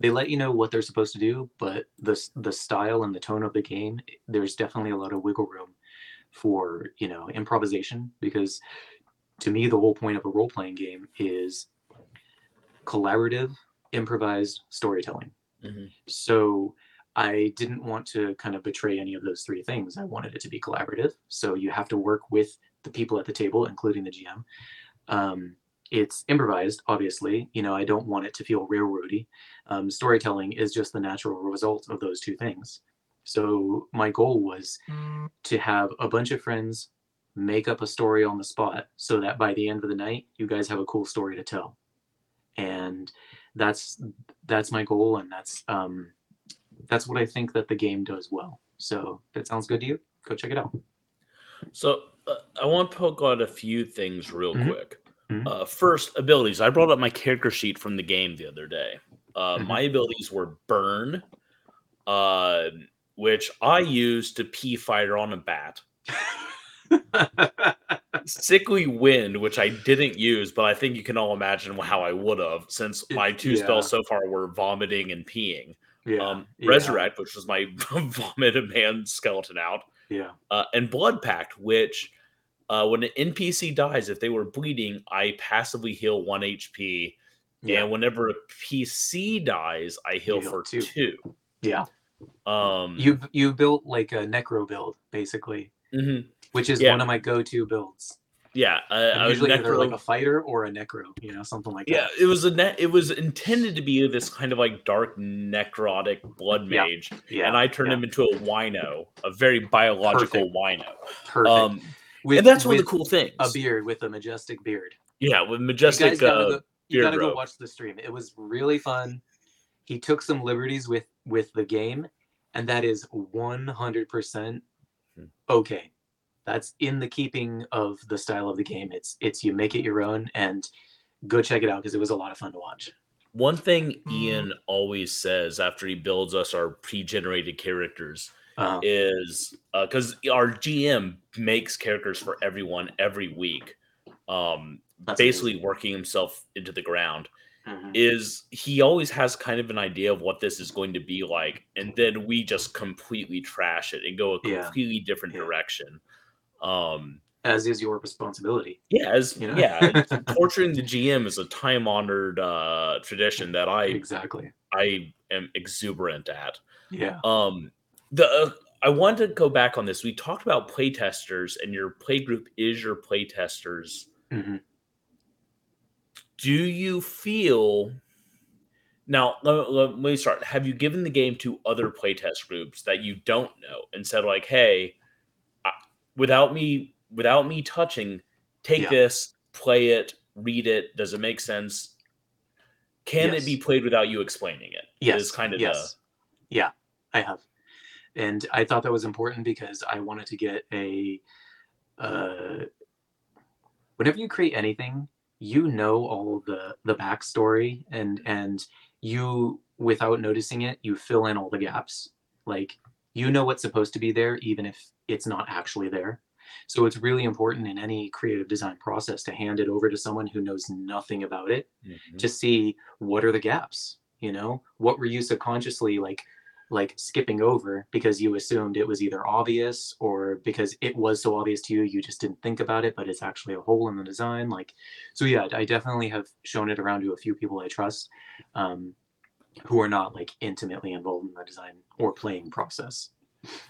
they 0.00 0.10
let 0.10 0.28
you 0.28 0.36
know 0.36 0.50
what 0.50 0.70
they're 0.70 0.82
supposed 0.82 1.12
to 1.12 1.18
do 1.18 1.48
but 1.58 1.84
the, 2.00 2.20
the 2.36 2.52
style 2.52 3.04
and 3.04 3.14
the 3.14 3.20
tone 3.20 3.42
of 3.42 3.52
the 3.52 3.62
game 3.62 4.00
there's 4.26 4.56
definitely 4.56 4.90
a 4.90 4.96
lot 4.96 5.12
of 5.12 5.22
wiggle 5.22 5.46
room 5.46 5.68
for 6.30 6.86
you 6.98 7.08
know 7.08 7.28
improvisation 7.30 8.10
because 8.20 8.60
to 9.40 9.50
me 9.50 9.66
the 9.66 9.78
whole 9.78 9.94
point 9.94 10.16
of 10.16 10.24
a 10.24 10.28
role-playing 10.28 10.74
game 10.74 11.06
is 11.18 11.68
collaborative 12.84 13.54
improvised 13.92 14.62
storytelling 14.68 15.30
Mhm. 15.64 15.90
so 16.08 16.74
I 17.16 17.52
didn't 17.56 17.82
want 17.84 18.06
to 18.08 18.34
kind 18.36 18.54
of 18.54 18.62
betray 18.62 18.98
any 18.98 19.14
of 19.14 19.22
those 19.22 19.42
three 19.42 19.62
things. 19.62 19.96
I 19.96 20.04
wanted 20.04 20.34
it 20.36 20.40
to 20.42 20.48
be 20.48 20.60
collaborative. 20.60 21.14
So 21.28 21.54
you 21.54 21.70
have 21.70 21.88
to 21.88 21.96
work 21.96 22.30
with 22.30 22.56
the 22.84 22.90
people 22.90 23.18
at 23.18 23.26
the 23.26 23.32
table, 23.32 23.66
including 23.66 24.04
the 24.04 24.10
GM. 24.10 24.44
Um, 25.08 25.56
it's 25.90 26.24
improvised, 26.28 26.82
obviously. 26.86 27.48
You 27.54 27.62
know, 27.62 27.74
I 27.74 27.84
don't 27.84 28.06
want 28.06 28.26
it 28.26 28.34
to 28.34 28.44
feel 28.44 28.68
railroady. 28.68 29.26
Um, 29.66 29.90
storytelling 29.90 30.52
is 30.52 30.72
just 30.72 30.92
the 30.92 31.00
natural 31.00 31.40
result 31.42 31.86
of 31.88 31.98
those 32.00 32.20
two 32.20 32.36
things. 32.36 32.82
So 33.24 33.88
my 33.92 34.10
goal 34.10 34.40
was 34.42 34.78
to 35.44 35.58
have 35.58 35.90
a 35.98 36.08
bunch 36.08 36.30
of 36.30 36.42
friends 36.42 36.90
make 37.36 37.68
up 37.68 37.82
a 37.82 37.86
story 37.86 38.24
on 38.24 38.38
the 38.38 38.44
spot 38.44 38.88
so 38.96 39.20
that 39.20 39.38
by 39.38 39.54
the 39.54 39.68
end 39.68 39.82
of 39.84 39.90
the 39.90 39.96
night, 39.96 40.26
you 40.36 40.46
guys 40.46 40.68
have 40.68 40.78
a 40.80 40.84
cool 40.86 41.04
story 41.04 41.36
to 41.36 41.42
tell. 41.44 41.78
And 42.56 43.12
that's 43.58 44.02
that's 44.46 44.72
my 44.72 44.82
goal, 44.84 45.18
and 45.18 45.30
that's 45.30 45.64
um, 45.68 46.08
that's 46.88 47.06
what 47.06 47.18
I 47.18 47.26
think 47.26 47.52
that 47.52 47.68
the 47.68 47.74
game 47.74 48.04
does 48.04 48.28
well. 48.30 48.60
So 48.78 49.20
if 49.28 49.34
that 49.34 49.46
sounds 49.46 49.66
good 49.66 49.80
to 49.80 49.86
you, 49.86 50.00
go 50.24 50.34
check 50.34 50.50
it 50.50 50.58
out. 50.58 50.76
So 51.72 52.02
uh, 52.26 52.36
I 52.62 52.66
want 52.66 52.90
to 52.92 52.96
poke 52.96 53.20
out 53.22 53.42
a 53.42 53.46
few 53.46 53.84
things 53.84 54.32
real 54.32 54.54
Mhm. 54.54 54.66
quick. 54.66 54.96
Mhm. 55.30 55.46
Uh, 55.46 55.64
first, 55.64 56.16
abilities. 56.16 56.60
I 56.60 56.70
brought 56.70 56.90
up 56.90 56.98
my 56.98 57.10
character 57.10 57.50
sheet 57.50 57.78
from 57.78 57.96
the 57.96 58.02
game 58.02 58.36
the 58.36 58.46
other 58.46 58.66
day. 58.66 58.98
Uh, 59.34 59.58
Mhm. 59.58 59.66
My 59.66 59.80
abilities 59.80 60.32
were 60.32 60.56
burn, 60.68 61.22
uh, 62.06 62.70
which 63.16 63.50
I 63.60 63.80
used 63.80 64.36
to 64.36 64.44
pee 64.44 64.76
fighter 64.76 65.18
on 65.18 65.32
a 65.32 65.36
bat. 65.36 65.80
Sickly 68.26 68.86
wind, 68.86 69.36
which 69.36 69.58
I 69.58 69.68
didn't 69.68 70.18
use, 70.18 70.52
but 70.52 70.64
I 70.64 70.74
think 70.74 70.96
you 70.96 71.02
can 71.02 71.16
all 71.16 71.34
imagine 71.34 71.76
how 71.78 72.02
I 72.02 72.12
would 72.12 72.38
have, 72.38 72.64
since 72.68 73.04
my 73.10 73.32
two 73.32 73.52
yeah. 73.52 73.64
spells 73.64 73.88
so 73.88 74.02
far 74.04 74.28
were 74.28 74.48
vomiting 74.48 75.12
and 75.12 75.26
peeing. 75.26 75.76
yeah, 76.04 76.18
um, 76.18 76.46
yeah, 76.58 76.68
Resurrect, 76.68 77.18
which 77.18 77.34
was 77.34 77.46
my 77.46 77.66
vomit 77.76 78.56
a 78.56 78.62
man 78.62 79.04
skeleton 79.06 79.58
out, 79.58 79.82
Yeah, 80.08 80.30
uh, 80.50 80.64
and 80.74 80.90
Blood 80.90 81.22
Pact, 81.22 81.58
which 81.58 82.10
uh, 82.70 82.86
when 82.86 83.02
an 83.02 83.10
NPC 83.18 83.74
dies, 83.74 84.08
if 84.08 84.20
they 84.20 84.28
were 84.28 84.44
bleeding, 84.44 85.02
I 85.10 85.36
passively 85.38 85.92
heal 85.92 86.22
one 86.22 86.42
HP, 86.42 87.14
yeah, 87.62 87.82
and 87.82 87.90
whenever 87.90 88.28
a 88.28 88.34
PC 88.62 89.44
dies, 89.44 89.98
I 90.06 90.16
heal 90.16 90.40
for 90.40 90.62
two. 90.62 90.82
two. 90.82 91.16
yeah. 91.62 91.86
Um, 92.46 92.96
You 92.98 93.20
you 93.32 93.52
built 93.52 93.86
like 93.86 94.12
a 94.12 94.26
necro 94.26 94.66
build 94.66 94.96
basically, 95.10 95.70
mhm. 95.94 96.26
Which 96.52 96.70
is 96.70 96.80
Yeah. 96.80 96.90
one 96.92 97.00
of 97.00 97.06
my 97.06 97.18
go-to 97.18 97.66
builds. 97.66 98.18
yeah, 98.54 98.80
uh, 98.90 98.94
I 99.14 99.26
was 99.26 99.34
usually 99.38 99.52
either 99.52 99.76
like 99.76 99.92
a 99.92 99.98
fighter 99.98 100.40
or 100.42 100.64
a 100.64 100.70
necro, 100.70 101.04
you 101.20 101.32
know, 101.32 101.42
something 101.42 101.72
like 101.72 101.88
Yeah, 101.88 102.02
that. 102.02 102.10
Yeah, 102.18 102.24
it 102.24 102.26
was 102.26 102.44
a 102.44 102.50
net. 102.50 102.76
It 102.78 102.86
was 102.86 103.10
intended 103.10 103.76
to 103.76 103.82
be 103.82 104.06
this 104.08 104.28
kind 104.30 104.52
of 104.52 104.58
like 104.58 104.84
dark 104.84 105.16
necrotic 105.18 106.20
blood 106.36 106.66
mage, 106.66 107.10
Yeah, 107.28 107.46
and 107.48 107.56
I 107.56 107.66
turned 107.66 107.90
yeah. 107.90 107.98
him 107.98 108.04
into 108.04 108.24
a 108.24 108.36
wino, 108.38 109.06
a 109.22 109.30
very 109.30 109.60
biological 109.60 110.50
Perfect. 110.50 110.56
wino. 110.56 110.94
perfect. 111.26 111.48
Um, 111.48 111.80
with, 112.24 112.38
and 112.38 112.46
that's 112.46 112.64
one 112.64 112.74
of 112.74 112.80
the 112.80 112.86
cool 112.86 113.04
things. 113.04 113.32
a 113.38 113.48
beard 113.52 113.84
with 113.84 114.02
a 114.02 114.08
majestic 114.08 114.62
beard. 114.64 114.94
Yeah, 115.20 115.42
with 115.42 115.60
You 115.60 115.66
majestic. 115.66 116.10
guys 116.12 116.20
gotta 116.20 116.40
uh, 116.40 116.48
go, 116.50 116.60
you 116.88 117.02
gotta 117.02 117.16
go 117.18 117.34
watch 117.34 117.56
the 117.58 117.66
stream. 117.66 117.98
It 118.02 118.12
was 118.12 118.32
really 118.36 118.78
fun. 118.78 119.20
He 119.84 119.98
took 119.98 120.20
some 120.22 120.42
liberties 120.42 120.88
with 120.88 121.04
with 121.26 121.52
the 121.52 121.64
game, 121.64 122.08
and 122.54 122.68
that 122.68 122.82
is 122.84 123.06
one 123.12 123.68
hundred 123.68 124.08
percent 124.08 124.62
Hmm. 125.16 125.24
okay. 125.50 125.92
That's 126.48 126.74
in 126.80 126.98
the 126.98 127.08
keeping 127.08 127.62
of 127.72 127.98
the 128.08 128.16
style 128.16 128.48
of 128.48 128.56
the 128.56 128.64
game. 128.64 128.88
It's 128.90 129.16
it's 129.20 129.44
you 129.44 129.52
make 129.52 129.74
it 129.74 129.82
your 129.84 130.00
own, 130.02 130.30
and 130.34 130.66
go 131.26 131.42
check 131.42 131.62
it 131.62 131.68
out 131.68 131.82
because 131.82 131.94
it 131.94 132.00
was 132.00 132.08
a 132.08 132.16
lot 132.16 132.32
of 132.32 132.38
fun 132.38 132.52
to 132.52 132.58
watch. 132.58 132.90
One 133.32 133.56
thing 133.56 134.00
Mm. 134.06 134.12
Ian 134.12 134.52
always 134.66 135.12
says 135.14 135.60
after 135.60 135.86
he 135.86 135.94
builds 135.94 136.34
us 136.34 136.54
our 136.54 136.70
pre-generated 136.70 137.58
characters 137.58 138.30
Uh, 138.56 138.80
is 138.82 139.54
because 139.72 140.16
our 140.32 140.48
GM 140.50 141.18
makes 141.36 141.76
characters 141.76 142.18
for 142.18 142.38
everyone 142.42 142.90
every 142.98 143.28
week, 143.28 143.76
um, 144.28 144.80
That's 145.04 145.18
basically 145.18 145.52
amazing. 145.52 145.66
working 145.66 145.92
himself 145.92 146.44
into 146.56 146.72
the 146.72 146.82
ground. 146.82 147.28
mhm. 147.66 147.90
Is 147.94 148.44
he 148.50 148.80
always 148.80 149.10
has 149.10 149.36
kind 149.36 149.60
of 149.60 149.68
an 149.68 149.76
idea 149.76 150.10
of 150.10 150.22
what 150.22 150.40
this 150.40 150.58
is 150.58 150.70
going 150.70 150.94
to 150.94 151.00
be 151.00 151.22
like, 151.22 151.66
and 151.76 151.94
then 151.96 152.24
we 152.26 152.42
just 152.42 152.72
completely 152.72 153.42
trash 153.42 153.92
it 153.92 154.02
and 154.06 154.16
go 154.16 154.36
a 154.36 154.40
Yeah. 154.42 154.62
completely 154.62 155.00
different 155.00 155.34
Yeah. 155.34 155.42
direction. 155.42 156.00
Um, 156.60 157.20
as 157.44 157.66
is 157.66 157.80
your 157.80 157.98
responsibility. 157.98 158.80
Yeah, 158.90 159.10
as 159.10 159.36
You 159.40 159.48
know? 159.48 159.56
yeah, 159.56 160.02
torturing 160.36 160.72
the 160.72 160.82
GM 160.82 161.26
is 161.26 161.38
a 161.38 161.44
time 161.46 161.88
honored 161.88 162.38
uh, 162.38 162.98
tradition 163.02 163.52
that 163.52 163.68
I 163.68 163.84
Exactly. 163.84 164.52
I 164.72 165.12
am 165.30 165.50
exuberant 165.54 166.28
at. 166.28 166.58
Yeah. 166.90 167.20
Um, 167.24 167.70
the 168.12 168.26
uh, 168.26 168.50
I 168.82 168.90
wanted 168.90 169.28
to 169.28 169.34
go 169.34 169.48
back 169.48 169.78
on 169.78 169.86
this. 169.86 170.04
We 170.04 170.14
talked 170.14 170.42
about 170.42 170.70
playtesters, 170.70 171.56
and 171.62 171.72
your 171.72 171.90
play 171.90 172.20
group 172.20 172.48
is 172.56 172.82
your 172.82 172.96
playtesters. 172.96 174.06
hmm 174.32 174.56
Do 176.38 176.52
you 176.52 177.00
feel 177.00 177.92
now? 179.06 179.36
Let, 179.42 179.70
let 179.70 179.98
me 179.98 180.16
start. 180.16 180.44
Have 180.44 180.66
you 180.66 180.74
given 180.74 181.02
the 181.02 181.10
game 181.10 181.36
to 181.36 181.58
other 181.66 181.90
playtest 181.90 182.46
groups 182.48 182.82
that 182.82 183.00
you 183.02 183.16
don't 183.24 183.50
know 183.60 183.82
and 183.92 184.06
said 184.06 184.24
like, 184.24 184.44
"Hey, 184.44 184.94
without 186.18 186.52
me, 186.52 186.94
without 187.14 187.46
me 187.46 187.62
touching, 187.62 188.20
take 188.62 188.82
Yeah. 188.82 188.90
this, 188.90 189.34
play 189.52 189.88
it, 189.90 190.14
read 190.34 190.66
it. 190.66 190.94
Does 190.96 191.14
it 191.14 191.20
make 191.20 191.40
sense? 191.40 191.94
Can 193.06 193.32
Yes. 193.32 193.42
it 193.42 193.46
be 193.46 193.56
played 193.56 193.84
without 193.84 194.08
you 194.08 194.20
explaining 194.20 194.72
it? 194.72 194.84
Yes. 195.00 195.22
is 195.22 195.32
kind 195.32 195.54
of 195.54 195.60
yes. 195.60 195.96
Yeah, 196.50 196.72
I 197.14 197.22
have. 197.22 197.40
And 198.16 198.44
I 198.52 198.64
thought 198.64 198.82
that 198.82 198.92
was 198.92 199.04
important 199.04 199.44
because 199.44 199.82
I 199.88 200.00
wanted 200.00 200.26
to 200.26 200.36
get 200.36 200.64
a 200.72 201.22
uh 201.98 202.64
whenever 203.96 204.18
you 204.18 204.28
create 204.28 204.54
anything, 204.54 205.08
you 205.38 205.68
know 205.68 206.06
all 206.06 206.40
the 206.46 206.76
the 206.84 206.94
backstory 206.94 207.84
and 207.90 208.20
and 208.26 208.66
you 209.00 209.60
without 209.78 210.20
noticing 210.20 210.62
it, 210.62 210.78
you 210.82 210.96
fill 210.96 211.26
in 211.26 211.36
all 211.36 211.48
the 211.48 211.58
gaps. 211.58 212.10
Like 212.44 212.78
you 213.14 213.30
know 213.30 213.44
what's 213.44 213.62
supposed 213.62 213.92
to 213.94 213.98
be 213.98 214.12
there 214.12 214.36
even 214.38 214.66
if 214.66 214.90
it's 215.08 215.26
not 215.26 215.46
actually 215.48 215.88
there. 215.88 216.20
So 216.66 216.86
it's 216.86 216.96
really 216.98 217.24
important 217.24 217.66
in 217.66 217.78
any 217.78 218.08
creative 218.10 218.48
design 218.48 218.76
process 218.78 219.22
to 219.24 219.32
hand 219.32 219.60
it 219.60 219.68
over 219.68 219.88
to 219.90 219.96
someone 219.96 220.26
who 220.26 220.40
knows 220.40 220.68
nothing 220.70 221.22
about 221.24 221.50
it 221.50 221.68
Mhm. 221.86 222.18
to 222.18 222.28
see 222.28 222.76
what 222.98 223.24
are 223.24 223.32
the 223.32 223.38
gaps 223.40 223.98
you 224.20 224.32
know 224.32 224.62
what 224.78 224.98
were 224.98 225.06
you 225.06 225.22
subconsciously 225.22 225.98
like 226.00 226.22
like 226.70 226.92
skipping 226.96 227.40
over 227.40 227.86
because 227.92 228.20
you 228.20 228.34
assumed 228.34 228.76
it 228.76 228.86
was 228.86 229.00
either 229.00 229.24
obvious 229.26 229.94
or 230.00 230.36
because 230.44 230.76
it 230.80 230.94
was 230.96 231.22
so 231.22 231.36
obvious 231.36 231.62
to 231.62 231.72
you 231.74 231.82
you 231.82 232.02
just 232.02 232.20
didn't 232.20 232.42
think 232.42 232.58
about 232.60 232.84
it 232.84 232.94
but 232.96 233.08
it's 233.08 233.22
actually 233.22 233.54
a 233.54 233.60
hole 233.60 233.88
in 233.88 233.96
the 233.96 234.02
design 234.02 234.48
like 234.50 234.74
so 235.14 235.24
yeah 235.24 235.46
i 235.52 235.64
definitely 235.64 236.08
have 236.08 236.26
shown 236.42 236.68
it 236.68 236.80
around 236.80 237.00
to 237.02 237.12
a 237.12 237.16
few 237.16 237.34
people 237.34 237.60
i 237.60 237.68
trust 237.68 238.08
um, 238.56 238.92
who 239.66 239.80
are 239.80 239.88
not 239.88 240.14
like 240.16 240.32
intimately 240.40 240.92
involved 240.92 241.28
in 241.28 241.34
the 241.34 241.44
design 241.44 241.76
or 242.00 242.12
playing 242.12 242.50
process 242.50 243.10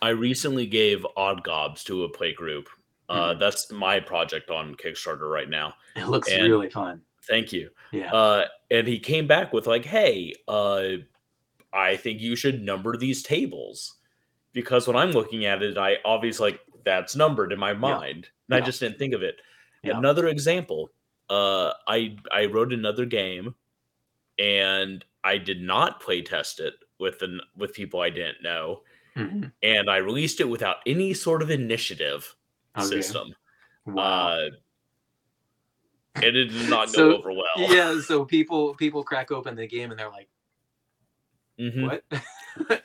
I 0.03 0.11
recently 0.11 0.67
gave 0.67 1.07
Odd 1.17 1.45
Gobs 1.45 1.85
to 1.85 2.05
a 2.05 2.09
play 2.09 2.33
group. 2.33 2.69
Uh, 3.09 3.35
Mhm. 3.35 3.39
That's 3.41 3.71
my 3.73 4.01
project 4.01 4.51
on 4.51 4.75
Kickstarter 4.75 5.31
right 5.31 5.49
now. 5.49 5.75
it 5.97 6.07
looks 6.07 6.31
And- 6.31 6.43
really 6.45 6.71
fun 6.71 7.03
Thank 7.27 7.53
you. 7.53 7.71
yeah 7.93 8.13
Uh, 8.15 8.47
and 8.71 8.87
he 8.87 8.99
came 8.99 9.27
back 9.27 9.53
with 9.53 9.67
like, 9.67 9.85
"Hey, 9.85 10.33
uh, 10.47 10.99
I 11.73 11.97
think 11.97 12.21
you 12.21 12.37
should 12.37 12.63
number 12.63 12.97
these 12.97 13.23
tables 13.23 13.97
because 14.53 14.87
when 14.87 14.97
I'm 14.97 15.11
looking 15.13 15.45
at 15.45 15.63
it, 15.63 15.77
I 15.77 15.99
obviously 16.05 16.53
like 16.53 16.61
that's 16.85 17.15
numbered 17.17 17.53
in 17.53 17.59
my 17.59 17.73
mind, 17.75 18.31
and 18.49 18.55
I 18.55 18.65
just 18.65 18.81
didn't 18.81 18.99
think 18.99 19.13
of 19.15 19.23
it." 19.23 19.41
Yeah. 19.83 19.99
Another 19.99 20.29
example, 20.29 20.91
uh, 21.29 21.73
I 21.87 22.17
I 22.33 22.47
wrote 22.47 22.73
another 22.73 23.05
game, 23.05 23.55
and 24.39 25.05
I 25.25 25.39
did 25.39 25.61
not 25.61 26.01
play 26.01 26.23
test 26.23 26.61
it 26.61 26.75
with 26.99 27.23
an 27.23 27.41
with 27.57 27.75
people 27.75 28.01
I 28.01 28.11
didn't 28.11 28.43
know, 28.43 28.83
Mhm. 29.19 29.53
and 29.63 29.91
I 29.91 29.97
released 29.99 30.41
it 30.41 30.49
without 30.49 30.77
any 30.87 31.13
sort 31.15 31.43
of 31.43 31.51
initiative 31.51 32.35
Okay. 32.77 32.87
system. 32.87 33.35
wow 33.87 34.29
Uh, 34.39 34.51
and 36.17 36.25
it 36.37 36.45
did 36.47 36.69
not 36.71 36.93
go 36.93 37.15
over 37.19 37.33
well. 37.33 37.45
yeah 37.57 38.01
so 38.01 38.25
people 38.25 38.75
people 38.75 39.03
crack 39.03 39.31
open 39.31 39.55
the 39.57 39.67
game 39.67 39.91
and 39.91 39.99
they're 39.99 40.11
like 40.11 40.29
mm-hmm. 41.59 41.87
what? 41.87 42.05
and, 42.11 42.23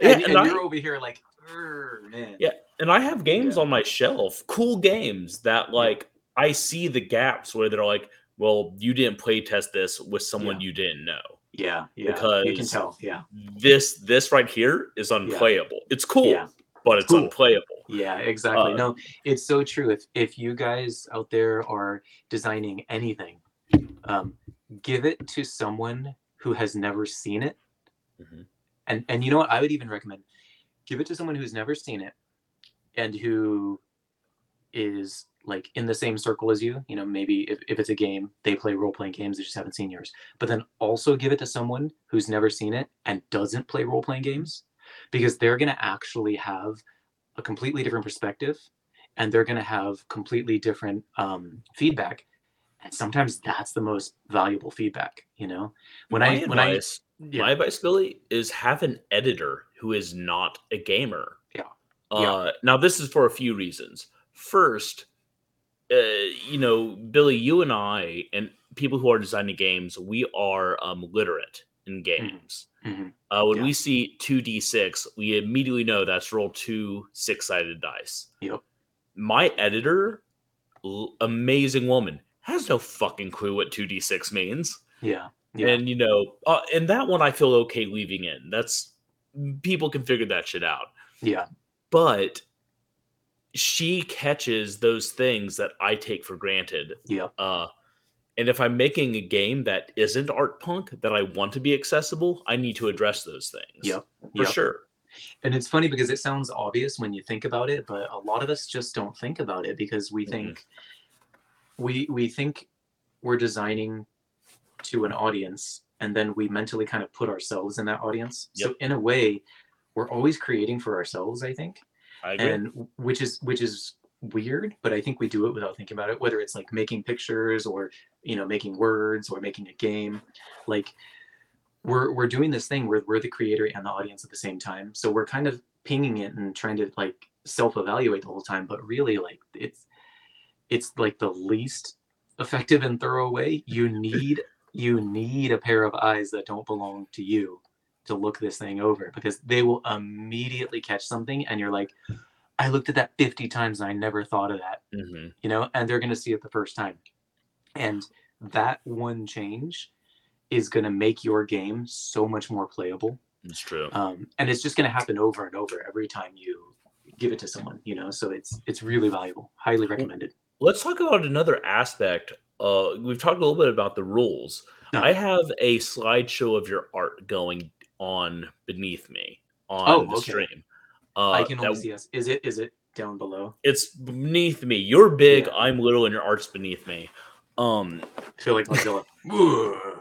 Yeah, 0.02 0.10
and 0.12 0.24
and 0.24 0.38
I- 0.38 0.46
you're 0.46 0.62
over 0.62 0.76
here 0.76 1.00
like, 1.00 1.22
man. 2.10 2.36
Yeah, 2.40 2.52
And 2.80 2.92
I 2.92 3.00
have 3.00 3.24
games 3.24 3.56
Yeah. 3.56 3.62
on 3.64 3.70
my 3.70 3.84
shelf, 3.84 4.44
cool 4.48 4.78
games 4.78 5.40
that 5.40 5.72
like 5.72 6.10
I 6.36 6.52
see 6.52 6.88
the 6.88 7.02
gaps 7.02 7.54
where 7.54 7.70
they're 7.70 7.86
like, 7.86 8.10
well, 8.38 8.74
you 8.78 8.94
didn't 8.96 9.20
play 9.20 9.42
test 9.42 9.72
this 9.74 10.00
with 10.00 10.24
someone 10.24 10.60
you 10.62 10.72
didn't 10.74 11.06
know. 11.06 11.22
Yeah, 11.54 11.86
yeah. 11.96 12.12
Because 12.12 12.46
you 12.46 12.56
can 12.56 12.66
tell. 12.68 12.98
Yeah, 13.00 13.22
This 13.56 13.96
this 14.00 14.32
right 14.32 14.50
here 14.50 14.90
is 14.98 15.12
unplayable. 15.12 15.80
It's 15.90 16.06
cool, 16.06 16.28
Yeah. 16.28 16.48
but 16.84 16.98
it's 17.00 17.08
Cool. 17.08 17.24
unplayable. 17.26 17.84
yeah, 17.88 18.18
exactly. 18.18 18.74
Uh, 18.74 18.76
no, 18.78 18.96
it's 19.26 19.46
so 19.46 19.64
true. 19.64 19.90
If 19.92 20.04
if 20.16 20.38
you 20.38 20.56
guys 20.56 21.08
out 21.14 21.30
there 21.30 21.64
are 21.70 22.02
designing 22.30 22.86
anything, 22.90 23.40
um, 24.06 24.34
give 24.82 25.06
it 25.06 25.26
to 25.28 25.44
someone 25.44 26.16
who 26.38 26.54
has 26.54 26.76
never 26.76 27.06
seen 27.06 27.44
it. 27.44 27.58
Mhm. 28.22 28.46
And 28.88 29.06
and 29.08 29.24
you 29.24 29.32
know 29.32 29.38
what? 29.38 29.52
I 29.52 29.62
would 29.62 29.72
even 29.72 29.90
recommend 29.90 30.24
give 30.86 31.00
it 31.00 31.08
to 31.08 31.16
someone 31.16 31.36
who's 31.36 31.54
never 31.54 31.74
seen 31.74 32.02
it 32.02 32.14
and 32.96 33.16
who 33.16 33.80
is 34.74 35.28
like 35.46 35.70
in 35.76 35.86
the 35.86 35.94
same 35.94 36.18
circle 36.18 36.52
as 36.52 36.62
you 36.62 36.84
you 36.88 36.96
know 36.96 37.06
maybe 37.06 37.42
if, 37.44 37.60
if 37.68 37.80
it's 37.80 37.90
a 37.90 37.96
game 37.96 38.30
they 38.44 38.56
play 38.56 38.74
role-playing 38.74 39.12
games 39.12 39.38
they 39.38 39.44
just 39.44 39.56
haven't 39.56 39.76
seen 39.76 39.92
yours 39.92 40.12
but 40.40 40.48
then 40.48 40.64
also 40.80 41.16
give 41.16 41.32
it 41.32 41.40
to 41.40 41.46
someone 41.46 41.92
who's 42.06 42.30
never 42.30 42.50
seen 42.50 42.74
it 42.74 42.88
and 43.06 43.22
doesn't 43.30 43.68
play 43.68 43.84
role-playing 43.84 44.22
games 44.22 44.64
because 45.12 45.38
they're 45.38 45.58
going 45.58 45.70
to 45.70 45.86
actually 45.86 46.36
have 46.36 46.76
a 47.38 47.42
completely 47.42 47.84
different 47.84 48.06
perspective 48.06 48.58
and 49.18 49.32
they're 49.32 49.44
going 49.44 49.58
to 49.58 49.64
have 49.64 50.08
completely 50.08 50.58
different 50.58 51.04
um, 51.18 51.62
feedback 51.76 52.26
and 52.84 52.94
sometimes 52.94 53.40
that's 53.40 53.74
the 53.74 53.82
most 53.82 54.16
valuable 54.30 54.72
feedback 54.72 55.24
you 55.38 55.48
know 55.48 55.74
when 56.10 56.22
my 56.22 56.42
i 56.42 56.46
when 56.46 56.60
i 56.60 56.80
yeah, 57.32 57.42
my 57.42 57.52
advice, 57.52 57.80
Billy, 57.80 58.22
is 58.30 58.52
have 58.52 58.84
an 58.84 59.00
editor 59.12 59.66
who 59.80 59.94
is 59.94 60.14
not 60.14 60.58
a 60.72 60.78
gamer. 60.84 61.38
Yeah. 61.56 61.64
Uh, 62.12 62.20
Yeah. 62.20 62.52
Now, 62.64 62.78
this 62.78 63.00
is 63.00 63.10
for 63.10 63.26
a 63.26 63.32
few 63.32 63.56
reasons. 63.56 64.08
First, 64.34 65.06
uh, 65.94 66.50
you 66.50 66.58
know, 66.58 66.96
Billy, 66.96 67.36
you 67.36 67.62
and 67.62 67.72
I, 67.72 68.24
and 68.34 68.50
people 68.76 68.98
who 69.00 69.12
are 69.12 69.20
designing 69.20 69.56
games, 69.56 69.98
we 70.00 70.26
are 70.36 70.84
um, 70.84 71.06
literate 71.12 71.64
in 71.86 72.02
games. 72.02 72.68
Mhm. 72.86 73.14
Uh, 73.32 73.44
when 73.46 73.58
Yeah. 73.58 73.64
we 73.64 73.74
see 73.74 74.16
2d6, 74.20 75.08
we 75.18 75.38
immediately 75.38 75.84
know 75.84 76.06
that's 76.06 76.32
roll 76.34 76.50
two 76.50 77.08
six 77.14 77.48
sided 77.48 77.82
dice. 77.82 78.28
Yep. 78.42 78.62
My 79.16 79.48
editor, 79.58 80.24
l- 80.84 81.16
amazing 81.22 81.88
woman, 81.88 82.20
has 82.42 82.68
no 82.70 82.78
fucking 82.78 83.32
clue 83.32 83.56
what 83.56 83.72
2d6 83.72 84.32
means. 84.32 84.80
yeah 85.02 85.30
yeah 85.56 85.68
And, 85.68 85.88
you 85.88 85.96
know, 85.96 86.36
uh, 86.48 86.62
and 86.74 86.88
that 86.90 87.08
one 87.08 87.22
I 87.22 87.32
feel 87.32 87.54
okay 87.56 87.86
leaving 87.86 88.24
in. 88.24 88.50
That's 88.50 88.94
people 89.62 89.90
can 89.90 90.04
figure 90.04 90.26
that 90.28 90.48
shit 90.48 90.64
out. 90.64 90.88
yeah 91.22 91.46
But 91.90 92.42
she 93.56 94.02
catches 94.04 94.80
those 94.80 95.12
things 95.12 95.58
that 95.58 95.72
I 95.80 95.96
take 95.96 96.24
for 96.26 96.36
granted 96.38 96.94
yeah 97.06 97.28
uh, 97.38 97.68
and 98.38 98.50
if 98.50 98.60
I'm 98.60 98.76
making 98.78 99.16
a 99.16 99.22
game 99.22 99.64
that 99.66 99.92
isn't 99.96 100.30
art 100.30 100.60
punk 100.60 100.90
that 101.02 101.14
I 101.14 101.22
want 101.22 101.54
to 101.54 101.60
be 101.60 101.74
accessible, 101.74 102.42
I 102.48 102.56
need 102.56 102.76
to 102.78 102.88
address 102.88 103.24
those 103.24 103.50
things. 103.50 103.86
Yep, 103.86 104.06
For 104.36 104.44
yep. 104.44 104.48
sure. 104.48 104.80
And 105.44 105.54
it's 105.54 105.68
funny 105.68 105.88
because 105.88 106.10
it 106.10 106.18
sounds 106.18 106.50
obvious 106.50 106.98
when 106.98 107.14
you 107.14 107.22
think 107.22 107.46
about 107.46 107.70
it, 107.70 107.86
but 107.86 108.10
a 108.12 108.18
lot 108.18 108.42
of 108.42 108.50
us 108.50 108.66
just 108.66 108.96
don't 108.96 109.16
think 109.18 109.40
about 109.40 109.68
it 109.68 109.78
because 109.78 110.12
we 110.12 110.26
Mhm. 110.26 110.32
think 110.32 110.66
we 111.78 112.08
we 112.10 112.28
think 112.28 112.70
we're 113.22 113.38
designing 113.38 114.06
to 114.84 115.06
an 115.06 115.14
audience 115.14 115.82
and 116.00 116.16
then 116.16 116.34
we 116.36 116.50
mentally 116.50 116.86
kind 116.86 117.04
of 117.04 117.14
put 117.14 117.30
ourselves 117.30 117.78
in 117.78 117.86
that 117.86 118.02
audience. 118.02 118.50
So 118.54 118.74
in 118.80 118.92
a 118.92 119.00
way, 119.00 119.44
we're 119.96 120.10
always 120.10 120.38
creating 120.38 120.80
for 120.80 120.96
ourselves, 120.96 121.44
I 121.44 121.54
think. 121.54 121.80
And 122.40 122.88
which 122.98 123.22
is 123.22 123.40
which 123.42 123.62
is 123.62 123.94
weird, 124.22 124.76
but 124.82 124.94
I 124.94 125.02
think 125.02 125.20
we 125.20 125.28
do 125.28 125.48
it 125.48 125.54
without 125.54 125.76
thinking 125.76 125.96
about 125.96 126.10
it, 126.10 126.20
whether 126.20 126.40
it's 126.40 126.56
like 126.56 126.72
making 126.72 127.04
pictures 127.04 127.66
or 127.66 127.92
you 128.24 128.36
know, 128.36 128.46
making 128.46 128.78
words 128.78 129.30
or 129.30 129.42
making 129.42 129.68
a 129.68 129.74
game. 129.74 130.22
Like 130.68 130.94
we're 131.84 132.14
we're 132.14 132.28
doing 132.28 132.52
this 132.52 132.68
thing 132.68 132.88
where 132.88 133.02
we're 133.06 133.20
the 133.20 133.28
creator 133.28 133.70
and 133.76 133.86
the 133.86 133.90
audience 133.90 134.24
at 134.24 134.30
the 134.30 134.38
same 134.38 134.60
time. 134.60 134.94
So 134.94 135.12
we're 135.12 135.26
kind 135.26 135.48
of 135.48 135.62
pinging 135.84 136.18
it 136.20 136.34
and 136.34 136.56
trying 136.56 136.78
to 136.78 136.92
like 136.98 137.28
self-evaluate 137.46 138.22
the 138.22 138.28
whole 138.28 138.42
time, 138.42 138.66
but 138.66 138.86
really 138.86 139.18
like 139.18 139.40
it's 139.54 139.86
it's 140.70 140.94
like 140.98 141.20
the 141.20 141.30
least 141.30 141.98
effective 142.40 142.84
and 142.84 143.00
thorough 143.00 143.30
way. 143.30 143.64
You 143.68 143.90
need 143.90 144.42
you 144.72 145.02
need 145.02 145.52
a 145.52 145.58
pair 145.58 145.84
of 145.84 145.94
eyes 145.96 146.32
that 146.32 146.46
don't 146.46 146.66
belong 146.66 147.08
to 147.12 147.24
you 147.24 147.60
to 148.06 148.16
look 148.16 148.40
this 148.40 148.58
thing 148.58 148.80
over 148.82 149.12
because 149.16 149.40
they 149.40 149.62
will 149.64 149.82
immediately 149.90 150.82
catch 150.82 151.06
something 151.06 151.46
and 151.48 151.60
you're 151.60 151.72
like 151.72 151.92
I 152.60 152.68
looked 152.68 152.88
at 152.90 152.96
that 152.96 153.12
50 153.18 153.48
times 153.48 153.82
and 153.82 153.90
I 153.90 153.94
never 153.94 154.24
thought 154.24 154.52
of 154.52 154.60
that 154.60 154.82
Mhm. 154.94 155.34
you 155.42 155.50
know, 155.50 155.70
and 155.74 155.90
they're 155.90 156.00
going 156.00 156.10
to 156.12 156.16
see 156.16 156.34
it 156.34 156.42
the 156.42 156.50
first 156.50 156.76
time. 156.76 157.00
And 157.76 158.04
that 158.42 158.82
one 158.84 159.26
change 159.26 159.92
is 160.52 160.70
going 160.70 160.84
to 160.84 160.92
make 160.92 161.24
your 161.24 161.46
game 161.46 161.88
so 161.88 162.28
much 162.28 162.52
more 162.52 162.68
playable. 162.68 163.20
It's 163.44 163.60
true. 163.60 163.90
Um, 163.92 164.28
and 164.38 164.50
it's 164.50 164.62
just 164.62 164.76
going 164.76 164.88
to 164.88 164.94
happen 164.94 165.18
over 165.18 165.48
and 165.48 165.56
over 165.56 165.84
every 165.88 166.08
time 166.08 166.34
you 166.36 166.76
give 167.18 167.32
it 167.32 167.40
to 167.40 167.48
someone, 167.48 167.80
you 167.86 167.96
know, 167.96 168.12
so 168.12 168.30
it's, 168.30 168.60
it's 168.68 168.84
really 168.84 169.10
valuable. 169.10 169.52
Highly 169.56 169.88
recommended. 169.88 170.34
let's 170.60 170.84
talk 170.84 171.00
about 171.00 171.26
another 171.26 171.64
aspect. 171.66 172.34
Uh, 172.60 172.92
we've 173.00 173.18
talked 173.20 173.38
a 173.38 173.40
little 173.40 173.56
bit 173.56 173.68
about 173.68 173.96
the 173.96 174.04
rules. 174.04 174.64
No. 174.94 175.02
I 175.02 175.12
have 175.12 175.46
a 175.58 175.80
slideshow 175.80 176.56
of 176.58 176.70
your 176.70 176.88
art 176.94 177.26
going 177.28 177.72
on 178.04 178.46
beneath 178.66 179.10
me 179.10 179.40
on 179.70 179.90
Oh, 179.90 180.06
the 180.06 180.12
okay. 180.18 180.32
stream. 180.32 180.64
Uh, 181.16 181.32
I 181.32 181.44
can 181.44 181.58
that- 181.60 181.68
only 181.70 181.80
see 181.82 181.94
us. 181.94 182.10
Is 182.12 182.28
it? 182.28 182.44
Is 182.44 182.60
it 182.60 182.74
down 182.96 183.18
below? 183.18 183.56
it's 183.64 183.90
beneath 183.90 184.64
me. 184.64 184.76
You're 184.76 185.10
big, 185.10 185.46
Yeah. 185.48 185.54
I'm 185.56 185.80
little, 185.80 186.06
and 186.06 186.14
your 186.14 186.22
art's 186.22 186.48
beneath 186.48 186.86
me. 186.86 187.10
Um, 187.58 188.02
I 188.18 188.42
feel 188.42 188.54
like 188.56 188.68
Godzilla. 188.68 189.04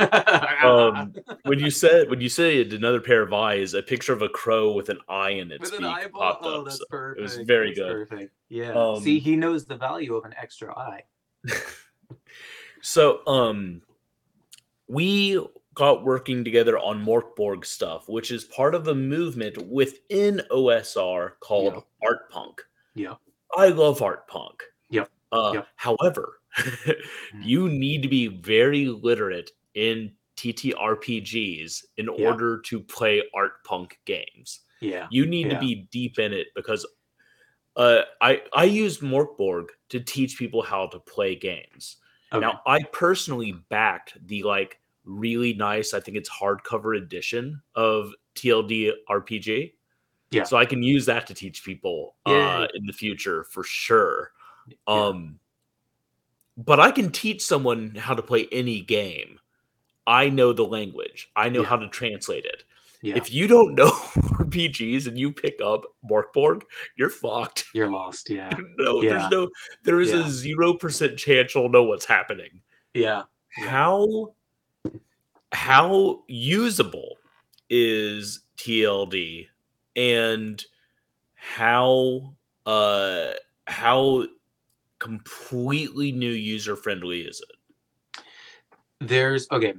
um, 0.64 1.14
when 1.44 1.58
you 1.58 1.70
said 1.70 2.08
when 2.10 2.20
you 2.20 2.28
said 2.30 2.72
another 2.72 3.00
pair 3.00 3.22
of 3.22 3.32
eyes, 3.32 3.74
a 3.74 3.82
picture 3.82 4.12
of 4.12 4.22
a 4.22 4.28
crow 4.28 4.72
with 4.72 4.88
an 4.88 4.98
eye 5.08 5.30
in 5.30 5.50
its 5.52 5.60
With 5.62 5.72
beak 5.72 5.80
an 5.80 5.86
eyeball. 5.86 6.20
popped 6.20 6.44
Oh, 6.46 6.58
up. 6.60 6.64
that's 6.66 6.78
so- 6.78 6.84
perfect. 6.90 7.22
was 7.22 7.36
very 7.46 7.68
That's 7.68 7.78
good. 7.78 8.08
Perfect. 8.08 8.32
Yeah. 8.48 8.72
Um, 8.72 9.00
See, 9.02 9.18
he 9.18 9.36
knows 9.36 9.64
the 9.66 9.76
value 9.76 10.14
of 10.14 10.24
an 10.24 10.34
extra 10.40 10.76
eye. 10.76 11.02
So, 12.82 13.20
um, 13.26 13.82
we 14.88 15.38
got 15.74 16.04
working 16.04 16.44
together 16.44 16.78
on 16.78 17.04
Morkborg 17.04 17.64
stuff, 17.64 18.08
which 18.08 18.30
is 18.30 18.44
part 18.44 18.74
of 18.74 18.88
a 18.88 18.94
movement 18.94 19.56
within 19.68 20.42
OSR 20.50 21.32
called 21.40 21.74
Yeah. 21.74 22.08
Art 22.08 22.30
Punk. 22.30 22.62
Yeah. 22.94 23.14
I 23.56 23.68
love 23.68 24.02
Art 24.02 24.26
Punk. 24.28 24.62
Yeah. 24.88 25.04
Uh, 25.32 25.52
Yep. 25.54 25.68
However, 25.76 26.40
you 27.40 27.68
need 27.68 28.02
to 28.02 28.08
be 28.08 28.26
very 28.26 28.86
literate 28.86 29.50
in 29.74 30.12
TTRPGs 30.36 31.84
in 31.98 32.06
Yeah. 32.06 32.26
order 32.28 32.60
to 32.62 32.80
play 32.80 33.22
Art 33.34 33.62
Punk 33.64 33.98
games. 34.04 34.60
Yeah. 34.80 35.06
You 35.10 35.26
need 35.26 35.50
to 35.50 35.58
be 35.58 35.86
deep 35.92 36.18
in 36.18 36.32
it 36.32 36.48
because 36.56 36.86
uh, 37.76 38.02
I 38.20 38.42
I 38.52 38.64
used 38.64 39.00
Morkborg 39.02 39.66
to 39.90 40.00
teach 40.00 40.36
people 40.38 40.62
how 40.62 40.86
to 40.88 40.98
play 40.98 41.36
games. 41.36 41.96
Okay. 42.32 42.40
Now, 42.40 42.62
I 42.66 42.82
personally 42.92 43.52
backed 43.68 44.18
the 44.26 44.42
like 44.42 44.80
really 45.10 45.54
nice, 45.54 45.92
I 45.94 46.00
think 46.00 46.16
it's 46.16 46.30
hardcover 46.30 46.96
edition 46.96 47.60
of 47.74 48.12
TLD 48.34 48.92
RPG. 49.08 49.72
Yeah. 50.30 50.44
So 50.44 50.56
I 50.56 50.64
can 50.64 50.82
use 50.82 51.06
that 51.06 51.26
to 51.26 51.34
teach 51.34 51.64
people 51.64 52.14
Yeah. 52.26 52.60
uh, 52.60 52.68
in 52.74 52.86
the 52.86 52.92
future 52.92 53.44
for 53.44 53.64
sure. 53.64 54.32
Yeah. 54.68 54.76
Um, 54.86 55.40
but 56.56 56.78
I 56.78 56.90
can 56.90 57.10
teach 57.10 57.42
someone 57.42 57.94
how 57.96 58.14
to 58.14 58.22
play 58.22 58.46
any 58.52 58.80
game. 58.80 59.38
I 60.06 60.28
know 60.28 60.52
the 60.52 60.64
language. 60.64 61.30
I 61.34 61.48
know 61.48 61.62
Yeah. 61.62 61.68
how 61.68 61.76
to 61.76 61.88
translate 61.88 62.44
it. 62.44 62.64
yeah. 63.02 63.16
If 63.16 63.32
you 63.32 63.46
don't 63.48 63.74
know 63.74 63.90
RPGs 64.38 65.06
and 65.06 65.18
you 65.18 65.32
pick 65.32 65.60
up 65.62 65.82
Morkborg, 66.08 66.62
you're 66.96 67.08
fucked. 67.10 67.64
You're 67.74 67.90
lost. 67.90 68.28
Yeah. 68.30 68.50
No, 68.78 69.00
there's 69.02 69.30
no 69.30 69.48
there 69.84 70.00
is 70.00 70.12
a 70.12 70.28
zero 70.30 70.74
percent 70.74 71.18
chance 71.18 71.54
you'll 71.54 71.68
know 71.70 71.82
what's 71.84 72.04
happening. 72.04 72.60
Yeah. 72.94 73.22
How 73.56 74.34
how 75.52 76.22
usable 76.28 77.16
is 77.68 78.42
TLD 78.56 79.48
and 79.96 80.64
how 81.34 82.34
uh 82.66 83.32
how 83.66 84.24
completely 84.98 86.12
new 86.12 86.32
user 86.32 86.76
friendly 86.76 87.22
is 87.22 87.40
it? 87.40 87.56
There's 89.00 89.46
okay. 89.50 89.74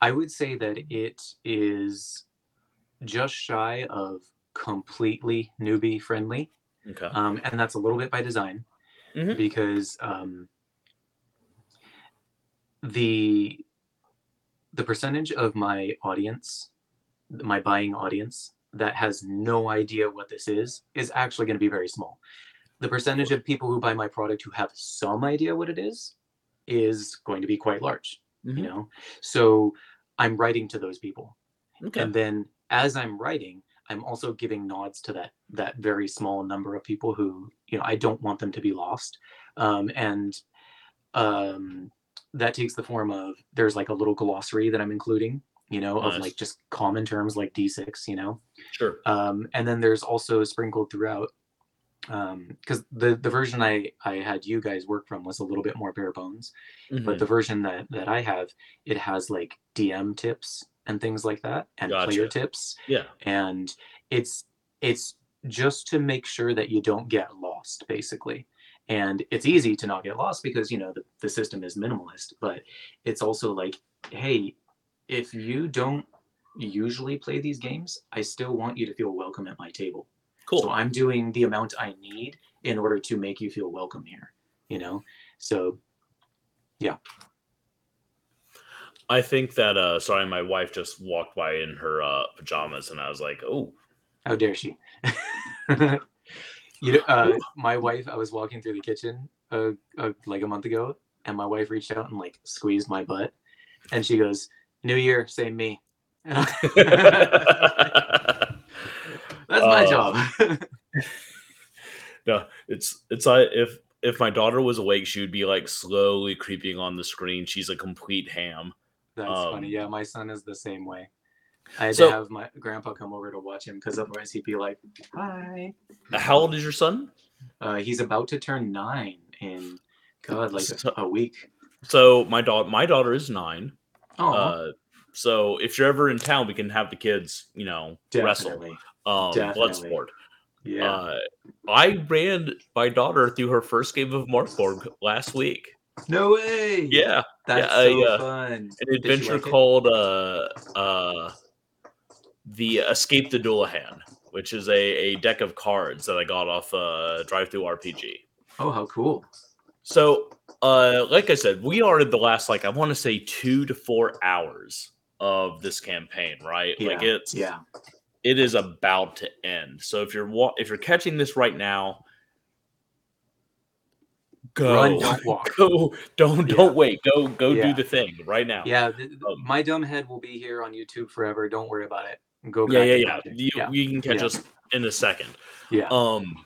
I 0.00 0.10
would 0.10 0.30
say 0.30 0.56
that 0.56 0.78
it 0.90 1.22
is 1.44 2.24
just 3.04 3.34
shy 3.34 3.84
of 3.90 4.22
completely 4.54 5.52
newbie 5.60 6.00
friendly, 6.00 6.50
Okay. 6.90 7.08
um, 7.12 7.40
and 7.44 7.58
that's 7.58 7.74
a 7.74 7.78
little 7.78 7.98
bit 7.98 8.10
by 8.10 8.22
design 8.22 8.64
Mhm. 9.16 9.36
because 9.36 9.96
um, 10.00 10.48
the 12.82 13.64
the 14.74 14.84
percentage 14.84 15.32
of 15.32 15.54
my 15.54 15.96
audience, 16.02 16.70
my 17.30 17.60
buying 17.60 17.94
audience, 17.94 18.52
that 18.72 18.94
has 18.94 19.22
no 19.22 19.68
idea 19.70 20.10
what 20.10 20.28
this 20.28 20.48
is, 20.48 20.82
is 20.94 21.12
actually 21.14 21.46
going 21.46 21.54
to 21.54 21.60
be 21.60 21.68
very 21.68 21.88
small. 21.88 22.18
The 22.80 22.88
percentage 22.88 23.30
of 23.30 23.44
people 23.44 23.68
who 23.68 23.80
buy 23.80 23.94
my 23.94 24.08
product 24.08 24.42
who 24.42 24.50
have 24.50 24.70
some 24.74 25.24
idea 25.24 25.54
what 25.54 25.70
it 25.70 25.78
is 25.78 26.16
is 26.66 27.16
going 27.24 27.40
to 27.40 27.46
be 27.46 27.56
quite 27.56 27.82
large 27.82 28.20
you 28.42 28.52
Mhm. 28.54 28.62
know 28.64 28.88
so 29.22 29.72
i'm 30.18 30.36
writing 30.36 30.66
to 30.68 30.78
those 30.78 30.98
people 30.98 31.36
Okay. 31.86 32.00
and 32.02 32.12
then 32.14 32.46
as 32.70 32.96
i'm 32.96 33.18
writing 33.18 33.62
i'm 33.90 34.02
also 34.04 34.32
giving 34.32 34.66
nods 34.66 35.00
to 35.02 35.12
that 35.12 35.32
that 35.50 35.76
very 35.76 36.08
small 36.08 36.42
number 36.42 36.74
of 36.74 36.82
people 36.84 37.14
who 37.14 37.50
you 37.68 37.78
know 37.78 37.84
i 37.86 37.96
don't 37.96 38.20
want 38.22 38.38
them 38.38 38.52
to 38.52 38.60
be 38.60 38.72
lost 38.72 39.18
um, 39.56 39.90
and 39.94 40.32
um, 41.14 41.90
that 42.34 42.52
takes 42.54 42.74
the 42.74 42.82
form 42.82 43.10
of 43.10 43.34
there's 43.54 43.76
like 43.76 43.88
a 43.88 43.94
little 43.94 44.14
glossary 44.14 44.68
that 44.70 44.80
i'm 44.80 44.90
including 44.92 45.40
you 45.70 45.80
know 45.80 45.98
of 45.98 46.18
like 46.18 46.36
just 46.36 46.58
common 46.70 47.04
terms 47.04 47.36
like 47.36 47.52
d6 47.54 48.06
you 48.06 48.16
know 48.16 48.40
Sure. 48.72 48.98
um, 49.06 49.46
and 49.54 49.66
then 49.66 49.80
there's 49.80 50.02
also 50.02 50.44
sprinkled 50.44 50.90
throughout 50.90 51.30
um 52.08 52.48
because 52.60 52.84
the 52.92 53.16
the 53.16 53.30
version 53.30 53.62
I 53.62 53.90
I 54.04 54.16
had 54.16 54.44
you 54.44 54.60
guys 54.60 54.86
work 54.86 55.08
from 55.08 55.24
was 55.24 55.38
a 55.38 55.44
little 55.44 55.62
bit 55.64 55.76
more 55.76 55.90
bare 55.94 56.12
bones, 56.12 56.52
Mhm. 56.92 57.04
but 57.06 57.18
the 57.18 57.24
version 57.24 57.62
that 57.62 57.86
that 57.90 58.08
I 58.08 58.20
have 58.20 58.48
it 58.84 58.98
has 58.98 59.30
like 59.30 59.54
DM 59.74 60.14
tips 60.14 60.64
and 60.86 61.00
things 61.00 61.24
like 61.24 61.40
that 61.42 61.66
and 61.78 61.90
player 61.90 62.28
tips 62.28 62.76
yeah. 62.88 63.04
and 63.22 63.74
it's 64.10 64.44
it's 64.82 65.14
just 65.48 65.86
to 65.88 65.98
make 65.98 66.26
sure 66.26 66.52
that 66.52 66.68
you 66.68 66.82
don't 66.82 67.08
get 67.08 67.36
lost 67.36 67.84
basically 67.88 68.46
and 68.88 69.24
it's 69.30 69.46
easy 69.46 69.74
to 69.74 69.86
not 69.86 70.04
get 70.04 70.16
lost 70.16 70.42
because 70.42 70.70
you 70.70 70.78
know 70.78 70.92
the, 70.94 71.02
the 71.20 71.28
system 71.28 71.64
is 71.64 71.76
minimalist 71.76 72.34
but 72.40 72.62
it's 73.04 73.22
also 73.22 73.52
like 73.52 73.76
hey 74.10 74.54
if 75.08 75.32
you 75.32 75.68
don't 75.68 76.04
usually 76.58 77.16
play 77.16 77.40
these 77.40 77.58
games 77.58 78.00
i 78.12 78.20
still 78.20 78.56
want 78.56 78.76
you 78.76 78.86
to 78.86 78.94
feel 78.94 79.10
welcome 79.10 79.48
at 79.48 79.58
my 79.58 79.70
table 79.70 80.06
Cool. 80.46 80.62
so 80.62 80.70
i'm 80.70 80.90
doing 80.90 81.32
the 81.32 81.44
amount 81.44 81.74
i 81.78 81.94
need 82.00 82.36
in 82.64 82.78
order 82.78 82.98
to 82.98 83.16
make 83.16 83.40
you 83.40 83.50
feel 83.50 83.72
welcome 83.72 84.04
here 84.04 84.32
you 84.68 84.78
know 84.78 85.02
so 85.38 85.78
yeah. 86.80 86.96
I 89.08 89.22
think 89.22 89.54
that 89.54 89.76
uh 89.76 90.00
sorry, 90.00 90.26
my 90.26 90.42
wife 90.42 90.72
just 90.72 91.00
walked 91.00 91.36
by 91.36 91.54
in 91.56 91.76
her 91.76 92.02
uh 92.02 92.24
pajamas 92.36 92.90
and 92.90 93.00
I 93.00 93.08
was 93.08 93.20
like, 93.20 93.42
oh, 93.44 93.72
How 94.26 94.36
dare 94.36 94.54
she? 94.54 94.76
you 96.84 96.92
know, 96.92 97.00
uh, 97.08 97.32
my 97.56 97.76
wife. 97.76 98.08
I 98.08 98.16
was 98.16 98.32
walking 98.32 98.60
through 98.60 98.74
the 98.74 98.80
kitchen 98.80 99.28
uh, 99.50 99.70
uh, 99.98 100.12
like 100.26 100.42
a 100.42 100.46
month 100.46 100.64
ago, 100.64 100.96
and 101.24 101.36
my 101.36 101.46
wife 101.46 101.70
reached 101.70 101.92
out 101.92 102.10
and 102.10 102.18
like 102.18 102.38
squeezed 102.44 102.88
my 102.88 103.04
butt, 103.04 103.32
and 103.92 104.04
she 104.04 104.18
goes, 104.18 104.48
"New 104.82 104.96
Year, 104.96 105.26
same 105.26 105.56
me." 105.56 105.80
That's 109.48 109.66
my 109.66 109.84
Uh, 109.84 109.90
job. 109.90 110.16
no, 112.26 112.46
it's 112.68 113.04
it's 113.10 113.26
like 113.26 113.48
if 113.52 113.78
if 114.02 114.20
my 114.20 114.30
daughter 114.30 114.60
was 114.60 114.78
awake, 114.78 115.06
she 115.06 115.20
would 115.20 115.32
be 115.32 115.44
like 115.44 115.68
slowly 115.68 116.34
creeping 116.34 116.78
on 116.78 116.96
the 116.96 117.04
screen. 117.04 117.46
She's 117.46 117.70
a 117.70 117.76
complete 117.76 118.30
ham. 118.30 118.72
That's 119.16 119.30
um, 119.30 119.52
funny. 119.52 119.68
Yeah, 119.68 119.86
my 119.86 120.02
son 120.02 120.30
is 120.30 120.42
the 120.42 120.54
same 120.54 120.84
way. 120.84 121.08
I 121.78 121.86
had 121.86 121.96
So- 121.96 122.08
to 122.08 122.12
have 122.14 122.30
my 122.30 122.48
grandpa 122.58 122.92
come 122.92 123.12
over 123.12 123.30
to 123.32 123.38
watch 123.38 123.66
him 123.66 123.76
because 123.76 123.98
otherwise 123.98 124.30
he'd 124.32 124.44
be 124.44 124.54
like, 124.56 124.78
"Hi." 125.14 125.74
How 126.12 126.36
old 126.38 126.54
is 126.54 126.62
your 126.62 126.72
son? 126.72 127.10
Uh, 127.60 127.76
he's 127.76 128.00
about 128.00 128.28
to 128.28 128.38
turn 128.38 128.70
nine 128.72 129.18
in 129.40 129.78
God, 130.22 130.52
like 130.52 130.64
So- 130.64 130.92
a, 130.96 131.06
week. 131.08 131.50
So 131.82 132.24
my 132.26 132.40
daughter, 132.40 132.68
my 132.70 132.86
daughter 132.86 133.12
is 133.12 133.28
nine. 133.28 133.72
Oh, 134.18 134.32
Uh, 134.32 134.72
so 135.12 135.58
if 135.58 135.76
you're 135.78 135.88
ever 135.88 136.08
in 136.10 136.18
town, 136.18 136.46
we 136.46 136.54
can 136.54 136.70
have 136.70 136.88
the 136.90 136.96
kids, 136.96 137.46
you 137.54 137.64
know, 137.64 137.98
wrestle, 138.14 138.50
definitely. 138.50 138.78
um, 139.06 139.52
blood 139.52 139.74
sport. 139.76 140.10
Yeah. 140.62 140.90
Uh, 140.90 141.18
I 141.68 141.96
ran 142.08 142.54
my 142.74 142.88
daughter 142.88 143.28
through 143.28 143.48
her 143.48 143.60
first 143.60 143.94
game 143.94 144.14
of 144.14 144.26
Morkborg 144.28 144.86
last 145.02 145.34
week. 145.34 145.68
no 146.08 146.32
way. 146.32 146.88
Yeah, 146.90 147.22
That's 147.46 147.70
I, 147.72 147.84
so 147.90 148.04
uh, 148.08 148.18
fun. 148.18 148.52
an 148.52 148.70
Did 148.86 148.94
adventure 149.04 149.34
like 149.34 149.46
it? 149.46 149.50
called 149.50 149.86
uh, 149.86 150.48
uh, 150.74 151.32
the 152.46 152.78
Escape 152.78 153.30
the 153.30 153.38
Dullahan, 153.38 153.98
which 154.30 154.52
is 154.52 154.68
a, 154.68 154.72
a 154.74 155.16
deck 155.16 155.40
of 155.40 155.54
cards 155.54 156.04
that 156.06 156.18
I 156.18 156.24
got 156.24 156.48
off 156.48 156.72
uh, 156.74 157.22
DriveThruRPG. 157.26 158.20
Oh, 158.58 158.70
how 158.70 158.86
cool. 158.86 159.24
So, 159.82 160.30
uh, 160.62 161.06
like 161.10 161.30
I 161.30 161.34
said, 161.34 161.62
we 161.62 161.82
are 161.82 162.00
in 162.00 162.10
the 162.10 162.16
last 162.18 162.48
like 162.48 162.64
I 162.64 162.68
want 162.68 162.90
to 162.90 162.94
say 162.94 163.18
two 163.18 163.66
to 163.66 163.74
four 163.74 164.14
hours 164.22 164.92
of 165.20 165.60
this 165.62 165.80
campaign, 165.80 166.36
right? 166.44 166.74
Yeah, 166.78 166.88
Like 166.90 167.02
it's 167.02 167.34
Yeah. 167.34 167.58
it 168.24 168.38
is 168.38 168.54
about 168.54 169.16
to 169.16 169.30
end. 169.44 169.80
So 169.82 170.02
if 170.02 170.14
you're 170.14 170.26
wa- 170.28 170.52
if 170.56 170.68
you're 170.68 170.78
catching 170.78 171.16
this 171.16 171.36
right 171.36 171.56
now, 171.56 172.04
go 174.54 174.74
Run, 174.74 174.98
don't 174.98 175.24
walk. 175.26 175.54
go 175.56 175.94
don't 176.16 176.48
Yeah. 176.48 176.56
don't 176.56 176.74
wait 176.74 177.00
go 177.04 177.26
go 177.28 177.50
Yeah. 177.52 177.68
do 177.68 177.82
the 177.82 177.88
thing 177.88 178.16
right 178.26 178.46
now. 178.46 178.62
Yeah. 178.66 178.90
th- 178.90 179.08
th- 179.10 179.20
Um, 179.26 179.42
my 179.44 179.62
dumb 179.62 179.82
head 179.82 180.08
will 180.08 180.20
be 180.20 180.38
here 180.38 180.62
on 180.62 180.72
YouTube 180.72 181.10
forever. 181.10 181.48
Don't 181.48 181.68
worry 181.68 181.84
about 181.84 182.06
it. 182.10 182.20
Go. 182.50 182.66
yeah, 182.70 182.78
back 182.80 182.88
yeah, 182.88 182.94
yeah. 182.96 183.32
You, 183.32 183.50
yeah. 183.56 183.70
you 183.70 183.88
can 183.90 184.00
catch 184.00 184.20
Yeah. 184.20 184.26
us 184.26 184.42
in 184.72 184.84
a 184.84 184.92
second. 184.92 185.28
Yeah. 185.70 185.88
Um, 185.90 186.44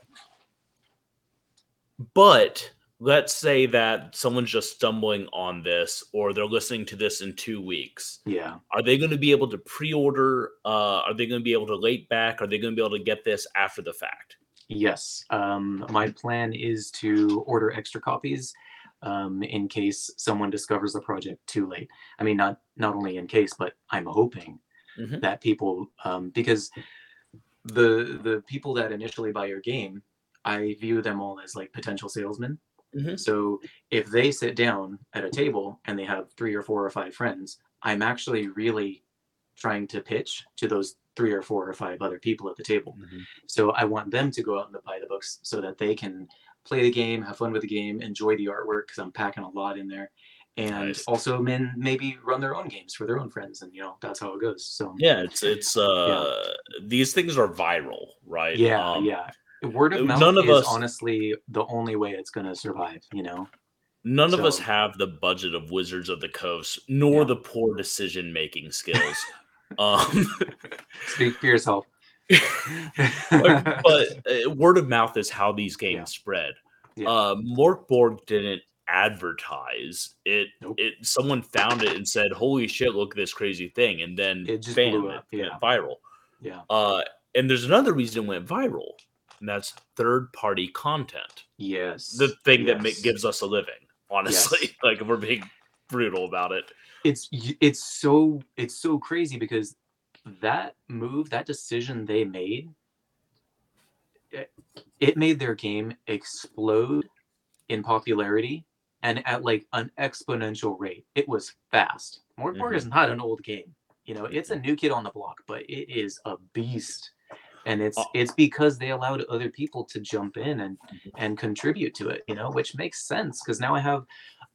but 2.14 2.70
let's 3.00 3.34
say 3.34 3.66
that 3.66 4.14
someone's 4.16 4.50
just 4.50 4.74
stumbling 4.74 5.26
on 5.32 5.62
this 5.62 6.02
or 6.12 6.32
they're 6.32 6.44
listening 6.44 6.84
to 6.86 6.96
this 6.96 7.20
in 7.20 7.34
two 7.36 7.60
weeks 7.60 8.20
Yeah. 8.26 8.56
are 8.72 8.82
they 8.82 8.98
going 8.98 9.10
to 9.12 9.16
be 9.18 9.30
able 9.30 9.48
to 9.48 9.58
pre-order 9.58 10.50
uh 10.64 11.02
are 11.06 11.14
they 11.14 11.26
going 11.26 11.40
to 11.40 11.44
be 11.44 11.52
able 11.52 11.68
to 11.68 11.76
late 11.76 12.08
back 12.08 12.42
are 12.42 12.48
they 12.48 12.58
going 12.58 12.72
to 12.74 12.76
be 12.76 12.84
able 12.84 12.96
to 12.98 13.04
get 13.04 13.22
this 13.24 13.46
after 13.54 13.82
the 13.82 13.92
fact 13.92 14.36
Yes. 14.70 15.24
Um, 15.30 15.86
my 15.88 16.10
plan 16.10 16.52
is 16.52 16.90
to 16.90 17.40
order 17.46 17.72
extra 17.72 18.02
copies 18.02 18.52
um, 19.00 19.42
in 19.42 19.66
case 19.66 20.10
someone 20.18 20.50
discovers 20.50 20.92
the 20.92 21.00
project 21.00 21.44
too 21.46 21.66
late. 21.66 21.88
I 22.18 22.22
mean, 22.22 22.36
not 22.36 22.60
not 22.76 22.94
only 22.94 23.16
in 23.16 23.26
case, 23.26 23.54
but 23.58 23.72
I'm 23.90 24.04
hoping 24.04 24.58
Mhm. 24.98 25.20
that 25.20 25.40
people 25.40 25.90
um, 26.04 26.30
because 26.30 26.70
the 27.64 28.18
the 28.22 28.42
people 28.46 28.74
that 28.74 28.92
initially 28.92 29.32
buy 29.32 29.46
your 29.46 29.60
game, 29.60 30.02
I 30.44 30.76
view 30.80 31.02
them 31.02 31.20
all 31.20 31.40
as 31.40 31.54
like 31.54 31.72
potential 31.72 32.08
salesmen. 32.08 32.58
Mhm. 32.96 33.18
So 33.18 33.60
if 33.90 34.06
they 34.10 34.30
sit 34.30 34.56
down 34.56 34.98
at 35.12 35.24
a 35.24 35.30
table 35.30 35.80
and 35.84 35.98
they 35.98 36.04
have 36.04 36.32
three 36.32 36.54
or 36.54 36.62
four 36.62 36.84
or 36.84 36.90
five 36.90 37.14
friends, 37.14 37.58
I'm 37.82 38.02
actually 38.02 38.48
really 38.48 39.04
trying 39.56 39.86
to 39.88 40.00
pitch 40.00 40.44
to 40.56 40.68
those 40.68 40.96
three 41.16 41.32
or 41.32 41.42
four 41.42 41.68
or 41.68 41.72
five 41.74 42.00
other 42.00 42.18
people 42.20 42.48
at 42.48 42.56
the 42.56 42.62
table. 42.62 42.96
So 43.48 43.72
I 43.72 43.84
want 43.84 44.10
them 44.10 44.30
to 44.30 44.42
go 44.42 44.58
out 44.58 44.70
and 44.72 44.82
buy 44.84 44.98
the 45.00 45.06
books 45.06 45.40
so 45.42 45.60
that 45.60 45.78
they 45.78 45.94
can 45.94 46.28
play 46.64 46.82
the 46.82 46.90
game, 46.90 47.22
have 47.22 47.38
fun 47.38 47.52
with 47.52 47.62
the 47.62 47.68
game, 47.68 48.00
enjoy 48.00 48.36
the 48.36 48.46
artwork 48.46 48.86
because 48.86 48.98
I'm 48.98 49.12
packing 49.12 49.42
a 49.42 49.48
lot 49.50 49.78
in 49.78 49.88
there, 49.88 50.10
and 50.56 50.70
Nice. 50.88 51.04
also 51.06 51.40
men 51.40 51.72
maybe 51.76 52.18
run 52.24 52.40
their 52.40 52.56
own 52.56 52.68
games 52.68 52.94
for 52.94 53.06
their 53.06 53.18
own 53.20 53.30
friends, 53.30 53.62
and 53.62 53.72
you 53.74 53.80
know 53.82 53.96
that's 54.00 54.18
how 54.20 54.34
it 54.34 54.40
goes. 54.40 54.66
So 54.66 54.94
yeah 54.98 55.20
it's 55.22 55.42
it's 55.42 55.76
uh 55.76 56.54
these 56.82 57.12
things 57.12 57.36
are 57.38 57.48
viral 57.48 58.06
right 58.26 58.56
yeah, 58.56 58.92
Um, 58.92 59.04
yeah. 59.04 59.30
Word 59.72 59.92
of 59.92 60.06
mouth 60.06 60.20
none 60.20 60.38
of 60.38 60.44
is 60.48 60.50
us- 60.58 60.66
honestly 60.68 61.34
the 61.48 61.64
only 61.66 61.96
way 61.96 62.12
it's 62.12 62.30
gonna 62.30 62.54
survive. 62.54 63.02
You 63.12 63.22
know. 63.24 63.48
none 64.04 64.32
of 64.34 64.40
us 64.44 64.58
have 64.58 64.96
the 64.98 65.06
budget 65.20 65.54
of 65.54 65.70
wizards 65.70 66.08
of 66.08 66.20
the 66.20 66.28
coast 66.28 66.78
nor 66.88 67.20
Yeah. 67.22 67.24
the 67.28 67.36
poor 67.36 67.74
decision 67.76 68.32
making 68.32 68.70
skills 68.72 69.16
um 69.78 70.26
Speak 71.08 71.34
for 71.38 71.46
yourself. 71.46 71.84
but, 72.28 72.40
but, 73.84 74.08
uh, 74.30 74.50
word 74.50 74.78
of 74.78 74.88
mouth 74.88 75.16
is 75.16 75.30
how 75.30 75.52
these 75.52 75.76
games 75.76 75.96
Yeah. 75.96 76.04
spread. 76.04 76.54
Yeah. 76.96 77.08
Uh, 77.10 77.34
Morkborg 77.36 78.24
didn't 78.26 78.62
advertise 78.88 80.14
it. 80.24 80.48
Nope. 80.60 80.74
It 80.78 80.94
someone 81.02 81.42
found 81.42 81.82
it 81.82 81.94
and 81.96 82.08
said, 82.08 82.32
"Holy 82.32 82.66
shit! 82.66 82.94
Look 82.94 83.12
at 83.12 83.16
this 83.16 83.32
crazy 83.32 83.68
thing!" 83.68 84.02
And 84.02 84.18
then 84.18 84.44
It 84.48 84.62
just 84.62 84.76
bam, 84.76 84.92
blew 84.92 85.10
up, 85.10 85.26
it 85.30 85.38
went 85.38 85.52
yeah. 85.52 85.58
viral. 85.62 85.96
yeah. 86.40 86.60
Uh, 86.70 87.02
and 87.34 87.48
there's 87.48 87.64
another 87.64 87.92
reason 87.92 88.24
it 88.24 88.26
went 88.26 88.46
viral, 88.46 88.92
and 89.40 89.48
that's 89.48 89.74
third-party 89.96 90.68
content. 90.68 91.44
Yes. 91.58 92.12
The 92.12 92.28
thing 92.44 92.64
that 92.66 92.82
ma- 92.82 92.90
gives 93.02 93.24
us 93.24 93.42
a 93.42 93.46
living. 93.46 93.74
Honestly, 94.10 94.58
Yes. 94.62 94.72
like 94.82 95.00
if 95.00 95.06
we're 95.06 95.16
being 95.18 95.48
brutal 95.88 96.24
about 96.24 96.52
it. 96.52 96.64
it's 97.04 97.28
it's 97.32 97.84
so 97.84 98.42
it's 98.56 98.74
so 98.74 98.98
crazy 98.98 99.36
because 99.38 99.76
that 100.40 100.74
move 100.88 101.30
that 101.30 101.46
decision 101.46 102.04
they 102.04 102.24
made 102.24 102.68
it, 104.30 104.50
it 105.00 105.16
made 105.16 105.38
their 105.38 105.54
game 105.54 105.94
explode 106.06 107.08
in 107.70 107.82
popularity 107.82 108.64
and 109.02 109.26
at 109.26 109.44
like 109.44 109.66
an 109.72 109.90
exponential 109.98 110.76
rate. 110.78 111.06
It 111.14 111.28
was 111.28 111.54
fast. 111.70 112.22
Morkborg 112.38 112.72
Mhm. 112.72 112.76
is 112.76 112.86
not 112.86 113.10
an 113.10 113.20
old 113.20 113.42
game. 113.42 113.74
You 114.04 114.14
know 114.14 114.24
it's 114.26 114.50
a 114.50 114.58
new 114.58 114.76
kid 114.76 114.90
on 114.92 115.04
the 115.04 115.10
block 115.10 115.36
but 115.46 115.62
it 115.62 115.90
is 115.92 116.18
a 116.24 116.36
beast. 116.54 117.12
And 117.66 117.82
it's 117.82 117.98
Uh, 117.98 118.04
it's 118.14 118.32
because 118.32 118.78
they 118.78 118.90
allowed 118.90 119.22
other 119.24 119.50
people 119.50 119.84
to 119.86 120.00
jump 120.00 120.36
in 120.38 120.60
and 120.60 120.78
Mhm. 120.92 121.12
and 121.18 121.38
contribute 121.38 121.94
to 121.96 122.08
it 122.08 122.22
you 122.28 122.34
know 122.34 122.50
which 122.50 122.74
makes 122.76 123.06
sense 123.06 123.42
because 123.42 123.60
now 123.60 123.74
i 123.74 123.80
have 123.80 124.04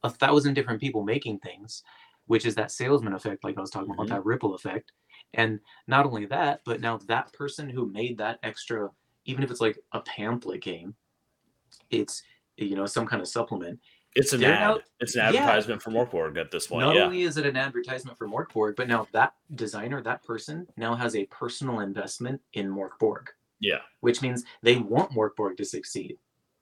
a 0.02 0.10
thousand 0.10 0.54
different 0.54 0.80
people 0.80 1.04
making 1.04 1.38
things 1.40 1.82
which 2.26 2.46
is 2.46 2.54
that 2.56 2.72
salesman 2.72 3.12
effect 3.14 3.44
like 3.44 3.56
i 3.58 3.60
was 3.60 3.70
talking 3.70 3.90
Mhm. 3.90 3.94
about 3.94 4.08
that 4.08 4.24
ripple 4.24 4.54
effect. 4.54 4.92
And 5.34 5.60
not 5.86 6.06
only 6.06 6.26
that 6.26 6.62
but 6.64 6.80
now 6.80 6.98
that 7.06 7.32
person 7.32 7.68
who 7.68 7.86
made 7.92 8.18
that 8.18 8.38
extra 8.42 8.90
even 9.26 9.44
if 9.44 9.50
it's 9.50 9.60
like 9.60 9.78
a 9.92 10.00
pamphlet 10.02 10.62
game 10.62 10.96
it's 11.90 12.22
you 12.56 12.76
know 12.76 12.86
some 12.86 13.06
kind 13.06 13.20
of 13.22 13.28
supplement 13.28 13.80
It's 14.14 14.32
an 14.32 14.44
ad. 14.44 14.60
now- 14.60 14.78
it's 15.00 15.16
an 15.16 15.34
yeah. 15.34 15.40
advertisement 15.40 15.82
for 15.82 15.90
Morkborg 15.90 16.38
at 16.38 16.50
this 16.50 16.66
point. 16.68 16.86
not 16.86 16.94
yeah. 16.94 17.02
only 17.04 17.22
is 17.22 17.36
it 17.36 17.46
an 17.46 17.56
advertisement 17.56 18.16
for 18.16 18.28
Morkborg, 18.28 18.76
but 18.76 18.88
now 18.88 19.06
that 19.12 19.34
designer, 19.54 20.00
that 20.02 20.22
person 20.22 20.66
now 20.76 20.94
has 20.94 21.16
a 21.16 21.24
personal 21.26 21.80
investment 21.80 22.40
in 22.52 22.68
Morkborg, 22.70 23.26
yeah. 23.60 23.78
which 24.00 24.22
means 24.22 24.44
they 24.62 24.76
want 24.76 25.10
Morkborg 25.12 25.56
to 25.58 25.64
succeed. 25.64 26.16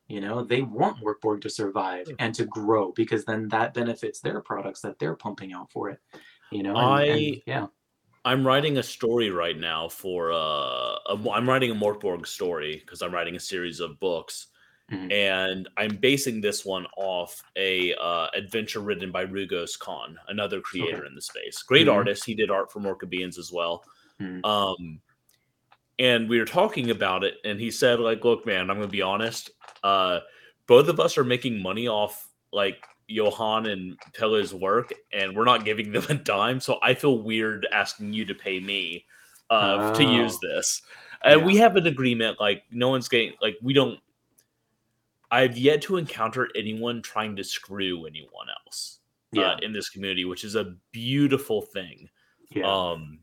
You 0.09 0.21
know, 0.21 0.43
they 0.45 0.63
want 0.63 0.99
Morkborg 1.03 1.41
to 1.43 1.51
survive 1.51 2.07
Hmm. 2.09 2.15
and 2.19 2.35
to 2.35 2.45
grow 2.47 2.93
because 2.93 3.25
then 3.25 3.49
that 3.49 3.73
benefits 3.75 4.21
their 4.21 4.41
products 4.41 4.81
that 4.81 4.99
they're 4.99 5.15
pumping 5.17 5.53
out 5.53 5.71
for 5.71 5.91
it. 5.91 6.01
You 6.51 6.63
know, 6.63 6.71
and, 6.71 6.79
I- 6.79 7.05
and 7.05 7.43
yeah, 7.47 7.67
I'm 8.25 8.47
writing 8.47 8.79
a 8.79 8.83
story 8.83 9.31
right 9.31 9.59
now 9.59 9.89
for 9.89 10.33
uh 10.33 10.37
a, 11.07 11.31
I'm 11.33 11.49
writing 11.49 11.71
a 11.71 11.75
Morkborg 11.75 12.27
story 12.27 12.77
because 12.77 13.03
I'm 13.03 13.13
writing 13.13 13.37
a 13.37 13.41
series 13.41 13.81
of 13.81 13.99
books 14.01 14.49
Mhm. 14.93 15.11
and 15.13 15.69
I'm 15.79 15.97
basing 15.97 16.41
this 16.41 16.65
one 16.65 16.87
off 16.97 17.43
a 17.57 17.95
uh, 17.95 18.27
adventure 18.35 18.81
written 18.81 19.11
by 19.11 19.23
Rugos 19.23 19.77
Khan, 19.79 20.19
another 20.29 20.61
creator 20.61 21.07
in 21.07 21.15
the 21.15 21.23
space. 21.23 21.63
Great 21.63 21.87
Mhm. 21.87 21.95
artist. 21.95 22.25
He 22.25 22.35
did 22.35 22.51
art 22.51 22.71
for 22.71 22.81
Morkabians 22.81 23.39
as 23.39 23.51
well. 23.51 23.85
Mhm. 24.21 24.45
Um 24.45 25.01
and 25.99 26.29
we 26.29 26.39
were 26.39 26.45
talking 26.45 26.91
about 26.91 27.23
it 27.25 27.35
and 27.45 27.61
he 27.61 27.71
said 27.71 28.01
like 28.01 28.25
look 28.25 28.45
man, 28.47 28.71
I'm 28.71 28.77
going 28.77 28.89
to 28.89 28.93
be 28.93 29.03
honest, 29.03 29.51
uh 29.83 30.21
both 30.67 30.89
of 30.89 31.01
us 31.01 31.17
are 31.19 31.25
making 31.25 31.61
money 31.63 31.89
off 31.89 32.29
like 32.53 32.85
Johan 33.09 33.67
and 33.67 33.99
Pelle's 34.15 34.55
work, 34.55 34.93
and 35.13 35.35
we're 35.37 35.45
not 35.45 35.65
giving 35.65 35.91
them 35.93 36.05
a 36.09 36.15
dime. 36.15 36.61
So 36.61 36.79
I 36.83 36.95
feel 36.95 37.19
weird 37.19 37.67
asking 37.73 38.13
you 38.13 38.25
to 38.27 38.35
pay 38.35 38.61
me 38.61 39.05
uh, 39.51 39.93
to 39.95 40.03
use 40.05 40.35
Oh. 40.37 40.49
this. 40.49 40.81
And 41.25 41.45
we 41.45 41.57
have 41.59 41.77
an 41.77 41.87
agreement, 41.87 42.41
like 42.41 42.63
no 42.71 42.89
one's 42.89 43.09
getting, 43.09 43.35
like 43.43 43.57
we 43.61 43.73
don't. 43.75 43.99
I've 45.33 45.57
yet 45.57 45.81
to 45.83 45.97
encounter 45.97 46.51
anyone 46.55 47.01
trying 47.01 47.37
to 47.37 47.43
screw 47.43 48.05
anyone 48.05 48.49
else 48.67 48.99
yeah, 49.33 49.53
uh, 49.53 49.57
in 49.63 49.73
this 49.73 49.89
community, 49.89 50.27
which 50.27 50.45
is 50.45 50.57
a 50.57 50.77
beautiful 50.93 51.63
thing. 51.63 52.11
yeah. 52.51 52.71
Um, 52.71 53.21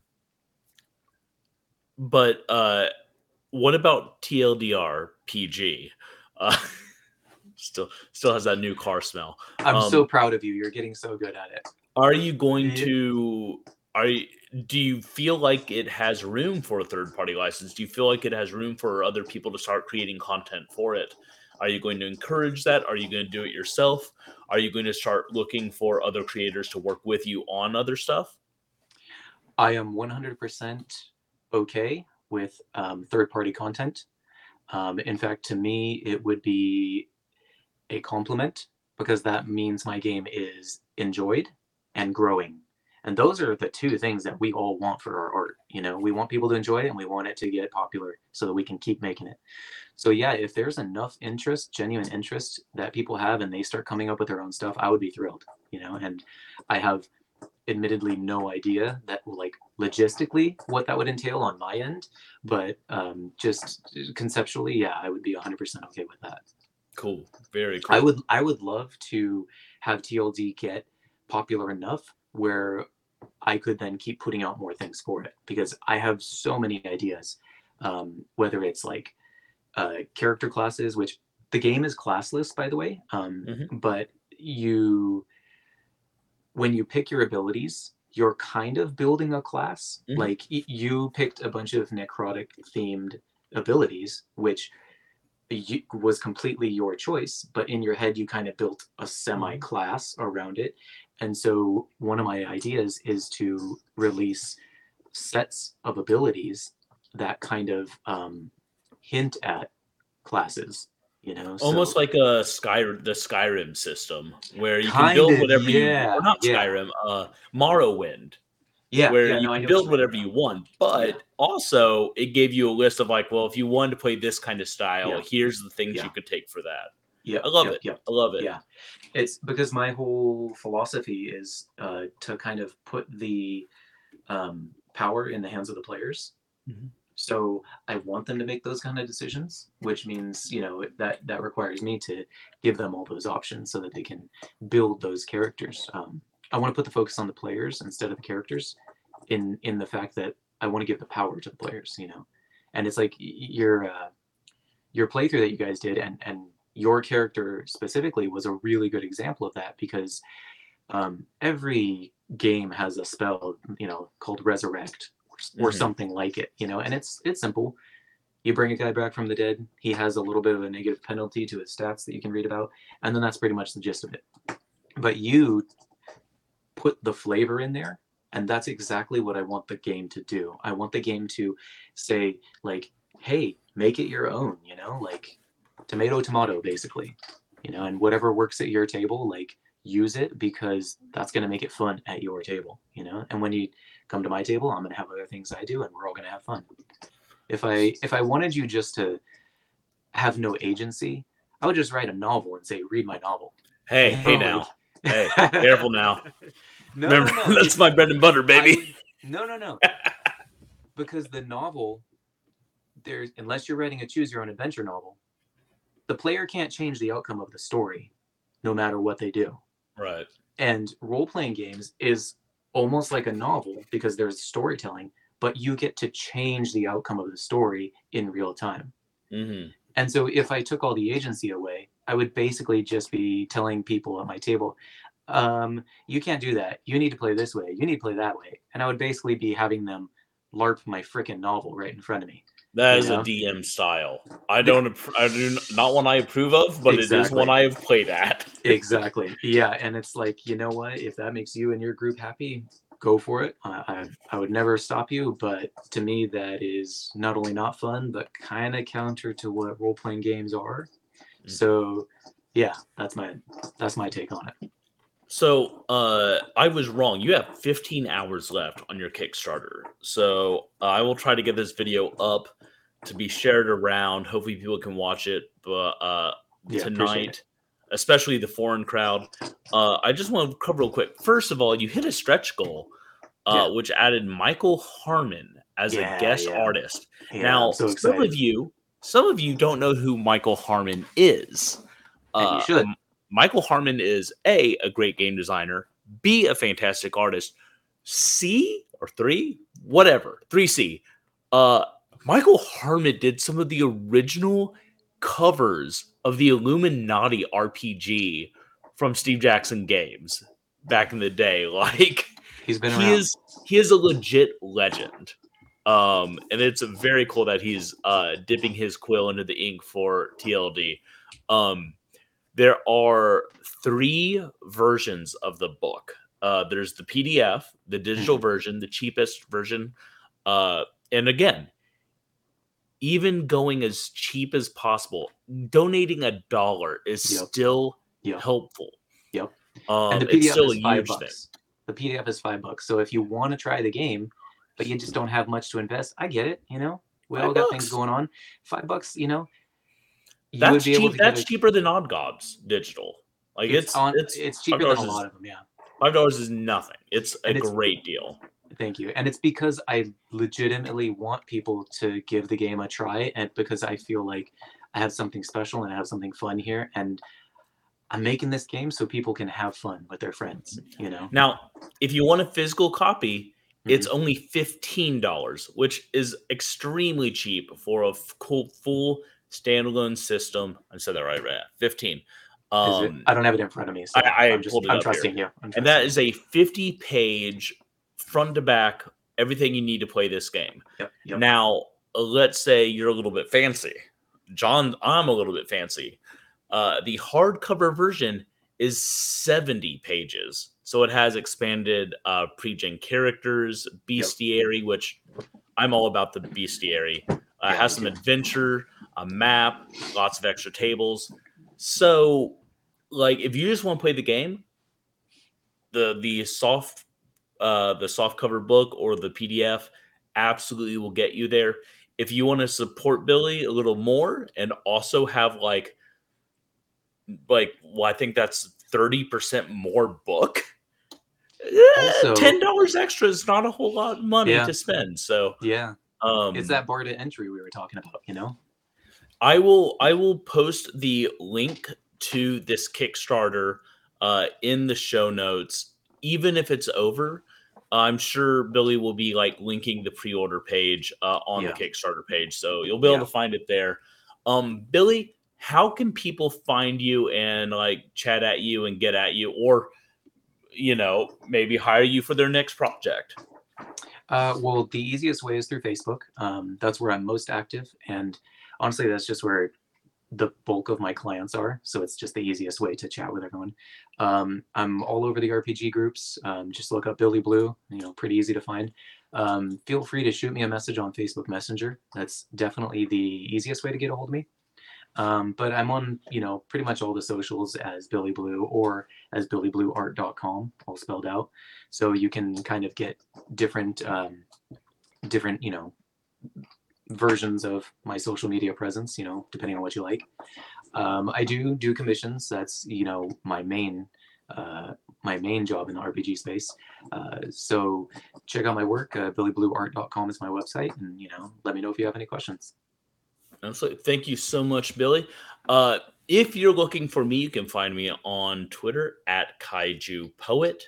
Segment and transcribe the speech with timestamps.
[2.00, 2.88] but uh,
[3.52, 5.92] what about TLDR PG?
[6.36, 6.58] Uh,
[7.56, 9.38] still, still has that new car smell.
[9.60, 10.54] I'm um, so proud of you.
[10.56, 11.68] You're getting so good at it.
[11.96, 13.60] Are you going to?
[13.94, 14.26] Are you,
[14.66, 17.74] do you feel like it has room for a third party license?
[17.74, 20.96] Do you feel like it has room for other people to start creating content for
[20.96, 21.14] it?
[21.60, 22.86] Are you going to encourage that?
[22.86, 24.12] Are you going to do it yourself?
[24.50, 27.96] Are you going to start looking for other creators to work with you on other
[27.96, 28.38] stuff?
[29.58, 31.04] I am 100%
[31.54, 34.06] okay with um, third party content.
[34.72, 37.10] Um, in fact, to me, it would be
[37.90, 41.48] a compliment because that means my game is enjoyed
[41.96, 42.60] and growing.
[43.06, 45.56] And those are the two things that we all want for our art.
[45.70, 48.18] You know, we want people to enjoy it and we want it to get popular
[48.32, 49.38] so that we can keep making it.
[49.96, 54.10] So, yeah, if there's enough interest, genuine interest that people have and they start coming
[54.10, 55.96] up with their own stuff, I would be thrilled, you know.
[55.96, 56.24] And
[56.70, 57.08] I have
[57.70, 62.08] admittedly no idea that like logistically what that would entail on my end
[62.44, 63.82] but um just
[64.16, 66.42] conceptually yeah i would be 100% okay with that
[66.96, 67.96] Cool, very cool.
[67.96, 69.48] i would i would love to
[69.82, 70.86] have tld get
[71.30, 72.86] popular enough where
[73.42, 76.82] i could then keep putting out more things for it because i have so many
[76.86, 77.38] ideas
[77.82, 79.14] um whether it's like
[79.76, 81.18] uh character classes which
[81.52, 83.82] the game is classless by the way um Mhm.
[83.82, 85.26] but you
[86.54, 90.04] when you pick your abilities, you're kind of building a class.
[90.10, 90.18] Mhm.
[90.18, 93.20] Like you picked a bunch of necrotic themed
[93.54, 94.72] abilities, which
[95.50, 99.58] you, was completely your choice, but in your head you kind of built a semi
[99.58, 100.76] class around it.
[101.22, 104.56] And so one of my ideas is to release
[105.12, 106.72] sets of abilities
[107.14, 108.52] that kind of um,
[109.02, 109.70] hint at
[110.24, 110.88] classes.
[111.22, 115.70] You know, almost so, like a Sky the Skyrim system where you can build whatever
[115.70, 116.56] yeah, you or not yeah.
[116.56, 118.36] Skyrim, uh Morrowind.
[118.90, 120.70] yeah, where yeah, you no, can build whatever you want.
[120.80, 124.16] But also, it gave you a list of like, well, if you wanted to play
[124.16, 126.94] this kind of style, here's the things you could take for that.
[127.24, 127.80] Yeah, I love yeah, it.
[127.84, 128.44] Yeah, I love it.
[128.44, 128.60] Yeah.
[129.14, 133.68] it's because my whole philosophy is uh, to kind of put the
[134.30, 136.34] um, power in the hands of the players.
[136.70, 136.90] Mhm.
[137.16, 141.20] So I want them to make those kind of decisions, which means you know that
[141.28, 142.24] that requires me to
[142.64, 144.30] give them all those options so that they can
[144.70, 145.90] build those characters.
[145.94, 146.22] Um,
[146.54, 148.78] I want to put the focus on the players instead of the characters,
[149.28, 151.96] in in the fact that I want to give the power to the players.
[152.00, 152.26] You know,
[152.74, 154.10] and it's like your uh,
[154.94, 159.04] your playthrough that you guys did, and and your character specifically was a really good
[159.04, 160.22] example of that because
[160.90, 165.12] um, every game has a spell, you know, called resurrect
[165.60, 165.74] or, Mhm.
[165.74, 167.76] something like it, you know, and it's it's simple.
[168.44, 169.66] You bring a guy back from the dead.
[169.82, 172.32] He has a little bit of a negative penalty to his stats that you can
[172.32, 172.72] read about,
[173.04, 174.24] and then that's pretty much the gist of it.
[174.98, 175.66] But you
[176.76, 178.00] put the flavor in there,
[178.34, 180.58] and that's exactly what I want the game to do.
[180.64, 181.56] I want the game to
[181.96, 185.39] say like, "Hey, make it your own," you know, like
[185.90, 187.16] tomato tomato basically
[187.64, 191.48] you know and whatever works at your table like use it because that's going to
[191.50, 193.68] make it fun at your table you know and when you
[194.08, 196.14] come to my table i'm going to have other things i do and we're all
[196.14, 196.64] going to have fun
[197.50, 199.20] if i if i wanted you just to
[200.14, 201.26] have no agency
[201.62, 203.54] i would just write a novel and say read my novel
[203.88, 204.68] Hey, You hey know, now.
[205.12, 206.22] Hey, careful now.
[206.96, 207.56] no, Remember, no, no.
[207.56, 208.76] that's my bread and butter, baby.
[209.24, 209.80] would- no, no, no.
[210.96, 212.04] because the novel,
[213.04, 215.18] there's unless you're writing a choose your own adventure novel,
[216.10, 218.12] the player can't change the outcome of the story,
[218.64, 219.58] no matter what they do.
[219.96, 220.26] Right.
[220.58, 222.36] And role playing games is
[222.74, 227.30] almost like a novel because there's storytelling, but you get to change the outcome of
[227.30, 228.92] the story in real time.
[229.32, 233.46] hmm And so if I took all the agency away, I would basically just be
[233.46, 234.78] telling people at my table,
[235.28, 236.80] um, you can't do that.
[236.86, 237.76] You need to play this way.
[237.78, 238.62] You need to play that way.
[238.74, 240.10] And I would basically be having them
[240.56, 242.44] LARP my freaking novel right in front of me.
[242.76, 243.22] That know?
[243.22, 244.20] a DM style.
[244.48, 244.96] I don't.
[245.18, 248.46] I do not one I approve of, but it is one I have played at.
[248.64, 249.36] Exactly.
[249.42, 249.78] yeah.
[249.80, 251.00] And it's like, you know what?
[251.00, 252.66] If that makes you and your group happy,
[253.00, 253.56] go for it.
[253.64, 255.38] I, I, I would never stop you.
[255.40, 259.80] But to me, that is not only not fun, but kind of counter to what
[259.80, 260.88] role playing games are.
[261.46, 261.50] Mm.
[261.50, 262.08] So
[262.54, 263.36] yeah, that's my
[263.78, 264.72] that's my take on it.
[265.32, 267.22] So uh, I was wrong.
[267.22, 269.84] You have 15 hours left on your Kickstarter.
[270.02, 272.48] So I will try to get this video up
[273.06, 274.26] to be shared around.
[274.26, 275.52] Hopefully, people can watch it.
[275.64, 276.32] But uh,
[276.68, 277.44] Yeah, tonight,
[277.92, 279.28] especially the foreign crowd,
[279.72, 281.12] uh, I just want to cover real quick.
[281.24, 282.88] First of all, you hit a stretch goal,
[283.46, 283.76] uh, Yeah.
[283.76, 287.06] which added Michael Harmon as Yeah, a guest artist.
[287.32, 291.84] Now, so some of you, some of you don't know who Michael Harmon is.
[292.34, 292.86] And you Uh, should.
[292.88, 292.96] M-
[293.30, 295.88] Michael Harmon is a a great game designer,
[296.22, 297.54] b a fantastic artist,
[298.04, 301.02] c or three, whatever, three C.
[301.52, 301.86] Uh,
[302.26, 304.76] Michael Harmon did some of the original
[305.20, 308.52] covers of the Illuminati RPG
[308.96, 310.44] from Steve Jackson Games
[310.86, 311.66] back in the day.
[311.72, 312.26] Like
[312.66, 313.14] He's been he around.
[313.14, 315.34] is he is a legit legend
[315.88, 320.32] um and it's very cool that he's uh dipping his quill into the ink for
[320.40, 321.00] tld
[321.50, 321.94] um
[322.60, 323.46] there are
[323.86, 328.42] three versions of the book uh there's the pdf the digital Mhm.
[328.42, 329.94] version the cheapest version
[330.46, 330.84] uh
[331.14, 331.70] and again
[333.00, 335.32] even going as cheap as possible
[335.70, 337.48] donating a dollar is Yep.
[337.48, 338.42] still Yep.
[338.42, 338.92] helpful
[339.32, 339.54] Yep.
[339.88, 341.50] um and the it's PDF still is five huge thing bucks.
[341.88, 342.86] The PDF is five bucks.
[342.86, 344.30] So if you want to try the game,
[344.78, 346.62] but you just don't have much to invest, I get it.
[346.70, 348.30] You know, we all Five got things going on.
[348.64, 349.48] Five bucks, you know,
[350.52, 351.14] you that's cheap.
[351.18, 353.16] That's cheaper than Odd Gods digital.
[353.58, 355.46] Like it's on, it's, it's cheaper than a $5 is- lot of them.
[355.46, 355.56] Yeah.
[356.00, 356.96] five dollars is nothing.
[357.12, 358.40] It's a it's- great deal.
[358.78, 359.10] Thank you.
[359.16, 363.84] And it's because I legitimately want people to give the game a try, and because
[363.84, 364.54] I feel like
[364.94, 367.20] I have something special and I have something fun here, and
[368.12, 370.80] I'm making this game so people can have fun with their friends.
[371.00, 371.28] You know.
[371.32, 373.54] Now, if you want a physical copy,
[373.86, 374.16] it's Mm-hmm.
[374.16, 379.20] only fifteen dollars, which is extremely cheap for a f- cool full
[379.52, 380.78] standalone system.
[380.92, 381.62] I said that right, right?
[381.78, 382.22] Fifteen.
[382.72, 383.24] Um.
[383.26, 385.02] I don't have it in front of me, so I- I am just I'm here.
[385.02, 385.46] trusting you.
[385.46, 386.08] I'm and trusting that you.
[386.08, 387.76] is a fifty-page
[388.18, 389.04] front to back
[389.38, 390.84] everything you need to play this game.
[391.00, 391.40] Yep, yep.
[391.40, 393.94] Now, uh, let's say you're a little bit fancy.
[394.54, 396.20] John, I'm a little bit fancy.
[396.70, 398.46] Uh, the hardcover version
[398.80, 400.70] is 70 pages.
[400.84, 404.86] So it has expanded uh, pre-gen characters, bestiary, yep.
[404.86, 405.22] which
[405.78, 407.24] I'm all about the bestiary.
[407.30, 408.88] Uh, yeah, has some adventure,
[409.20, 411.32] a map, lots of extra tables.
[411.78, 412.56] So,
[413.12, 414.64] like, if you just want to play the game,
[415.92, 417.06] the the soft
[417.60, 419.90] uh, the soft cover book or the PDF
[420.36, 421.76] absolutely will get you there.
[422.18, 425.96] If you want to support Billy a little more and also have like
[427.48, 430.64] like well, I think that's 30% more book.
[431.98, 434.66] Also, ten dollars extra is not a whole lot of money yeah.
[434.66, 435.20] to spend.
[435.20, 438.22] So yeah, um, it's that bar to entry we were talking about.
[438.28, 438.58] You know,
[439.42, 443.80] I will I will post the link to this Kickstarter
[444.22, 447.44] uh, in the show notes, even if it's over.
[447.92, 451.72] I'm sure Billy will be like linking the pre-order page uh, on yeah.
[451.72, 453.20] the Kickstarter page, so you'll be able yeah.
[453.22, 454.00] to find it there.
[454.46, 459.34] Um, Billy, how can people find you and like chat at you and get at
[459.34, 459.90] you, or
[460.72, 463.36] you know maybe hire you for their next project?
[464.28, 466.22] Uh, well, the easiest way is through Facebook.
[466.38, 468.38] Um, that's where I'm most active, and
[468.80, 469.72] honestly, that's just where
[470.32, 471.80] the bulk of my clients are.
[471.84, 473.74] So it's just the easiest way to chat with everyone.
[474.20, 476.38] Um, I'm all over the RPG groups.
[476.44, 477.76] Um, just look up Billy Blue.
[477.90, 478.92] You know, pretty easy to find.
[479.34, 482.00] Um, feel free to shoot me a message on Facebook Messenger.
[482.14, 484.48] That's definitely the easiest way to get a hold of me.
[485.16, 489.08] Um, but I'm on, you know, pretty much all the socials as Billy Blue or
[489.34, 491.50] as billyblueart.com, all spelled out.
[491.90, 493.18] So you can kind of get
[493.56, 494.44] different, um,
[495.28, 495.94] different, you know,
[497.12, 500.22] versions of my social media presence, you know, depending on what you like.
[500.94, 502.48] Um, I do do commissions.
[502.50, 504.08] That's, you know, my main,
[504.56, 504.94] uh,
[505.24, 506.74] my main job in the RPG space.
[507.12, 508.10] Uh, so
[508.46, 509.16] check out my work.
[509.16, 510.96] Uh, billyblueart.com is my website.
[511.00, 512.74] And, you know, let me know if you have any questions.
[513.64, 514.00] Absolutely.
[514.04, 515.28] Thank you so much, Billy.
[515.68, 520.84] Uh, if you're looking for me, you can find me on Twitter at Kaiju Poet.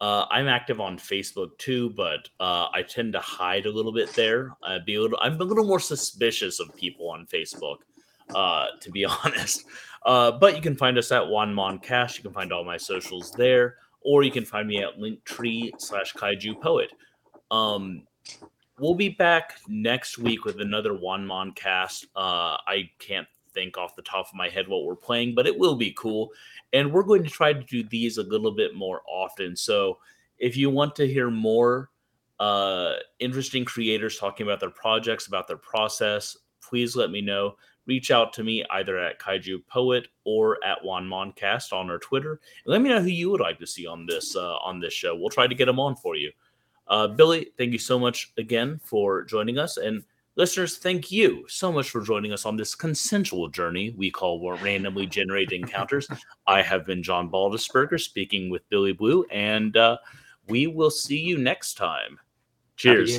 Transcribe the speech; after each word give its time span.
Uh, 0.00 0.26
I'm 0.30 0.46
active 0.46 0.80
on 0.80 0.98
Facebook 0.98 1.56
too, 1.58 1.90
but 1.90 2.28
uh, 2.38 2.68
I 2.72 2.82
tend 2.82 3.14
to 3.14 3.20
hide 3.20 3.66
a 3.66 3.72
little 3.72 3.92
bit 3.92 4.12
there. 4.12 4.54
I'd 4.62 4.84
be 4.84 4.96
a 4.96 5.02
little, 5.02 5.18
I'm 5.22 5.40
a 5.40 5.44
little 5.44 5.64
more 5.64 5.80
suspicious 5.80 6.60
of 6.60 6.74
people 6.76 7.08
on 7.10 7.26
Facebook, 7.26 7.78
uh, 8.34 8.66
to 8.80 8.90
be 8.90 9.04
honest. 9.24 9.64
Uh, 10.04 10.32
but 10.32 10.54
you 10.54 10.60
can 10.60 10.76
find 10.76 10.98
us 10.98 11.10
at 11.12 11.22
Wanmon 11.22 11.82
Cast. 11.82 12.18
You 12.18 12.22
can 12.22 12.32
find 12.32 12.52
all 12.52 12.64
my 12.64 12.76
socials 12.76 13.32
there, 13.32 13.76
or 14.02 14.22
you 14.22 14.30
can 14.30 14.44
find 14.44 14.68
me 14.68 14.82
at 14.82 14.98
Linktree 14.98 15.72
slash 15.78 16.12
Kaiju 16.12 16.60
Poet. 16.60 16.92
Um, 17.50 18.02
we'll 18.78 18.94
be 18.94 19.08
back 19.08 19.54
next 19.66 20.18
week 20.18 20.44
with 20.44 20.60
another 20.60 20.92
Wanmon 20.92 21.56
cast. 21.56 22.06
Uh, 22.14 22.56
I 22.66 22.90
can't 22.98 23.26
think 23.56 23.78
off 23.78 23.96
the 23.96 24.02
top 24.02 24.28
of 24.28 24.34
my 24.34 24.48
head 24.48 24.68
what 24.68 24.84
we're 24.84 24.94
playing, 24.94 25.34
but 25.34 25.46
it 25.46 25.58
will 25.58 25.74
be 25.74 25.92
cool. 25.96 26.30
And 26.72 26.92
we're 26.92 27.02
going 27.02 27.24
to 27.24 27.30
try 27.30 27.52
to 27.52 27.62
do 27.62 27.82
these 27.82 28.18
a 28.18 28.22
little 28.22 28.52
bit 28.52 28.74
more 28.74 29.00
often. 29.08 29.56
So 29.56 29.98
if 30.38 30.56
you 30.56 30.68
want 30.70 30.94
to 30.96 31.08
hear 31.08 31.30
more 31.30 31.90
uh, 32.38 32.94
interesting 33.18 33.64
creators 33.64 34.18
talking 34.18 34.46
about 34.46 34.60
their 34.60 34.70
projects, 34.70 35.26
about 35.26 35.48
their 35.48 35.56
process, 35.56 36.36
please 36.60 36.94
let 36.94 37.10
me 37.10 37.20
know. 37.20 37.56
Reach 37.86 38.10
out 38.10 38.32
to 38.34 38.44
me 38.44 38.64
either 38.72 38.98
at 38.98 39.20
Kaiju 39.20 39.66
Poet 39.68 40.08
or 40.24 40.62
at 40.64 40.82
Wanmoncast 40.82 41.72
on 41.72 41.88
our 41.88 41.98
Twitter. 41.98 42.32
And 42.64 42.72
let 42.72 42.82
me 42.82 42.90
know 42.90 43.00
who 43.00 43.08
you 43.08 43.30
would 43.30 43.40
like 43.40 43.58
to 43.60 43.66
see 43.66 43.86
on 43.86 44.06
this 44.06 44.36
uh, 44.36 44.56
on 44.56 44.80
this 44.80 44.92
show. 44.92 45.16
We'll 45.16 45.30
try 45.30 45.46
to 45.46 45.54
get 45.54 45.66
them 45.66 45.80
on 45.80 45.96
for 45.96 46.16
you. 46.16 46.32
Uh, 46.88 47.08
Billy, 47.08 47.48
thank 47.56 47.72
you 47.72 47.78
so 47.78 47.98
much 47.98 48.32
again 48.38 48.80
for 48.82 49.22
joining 49.22 49.58
us. 49.58 49.76
And 49.76 50.04
Listeners, 50.36 50.76
thank 50.76 51.10
you 51.10 51.46
so 51.48 51.72
much 51.72 51.88
for 51.88 52.02
joining 52.02 52.30
us 52.30 52.44
on 52.44 52.58
this 52.58 52.74
consensual 52.74 53.48
journey 53.48 53.94
we 53.96 54.10
call 54.10 54.52
randomly 54.58 55.06
generated 55.06 55.60
encounters. 55.60 56.06
I 56.46 56.60
have 56.60 56.84
been 56.84 57.02
John 57.02 57.30
Baldisberger 57.30 57.98
speaking 57.98 58.50
with 58.50 58.68
Billy 58.68 58.92
Blue, 58.92 59.24
and 59.30 59.74
uh, 59.78 59.96
we 60.46 60.66
will 60.66 60.90
see 60.90 61.18
you 61.18 61.38
next 61.38 61.74
time. 61.74 62.20
Cheers. 62.76 63.18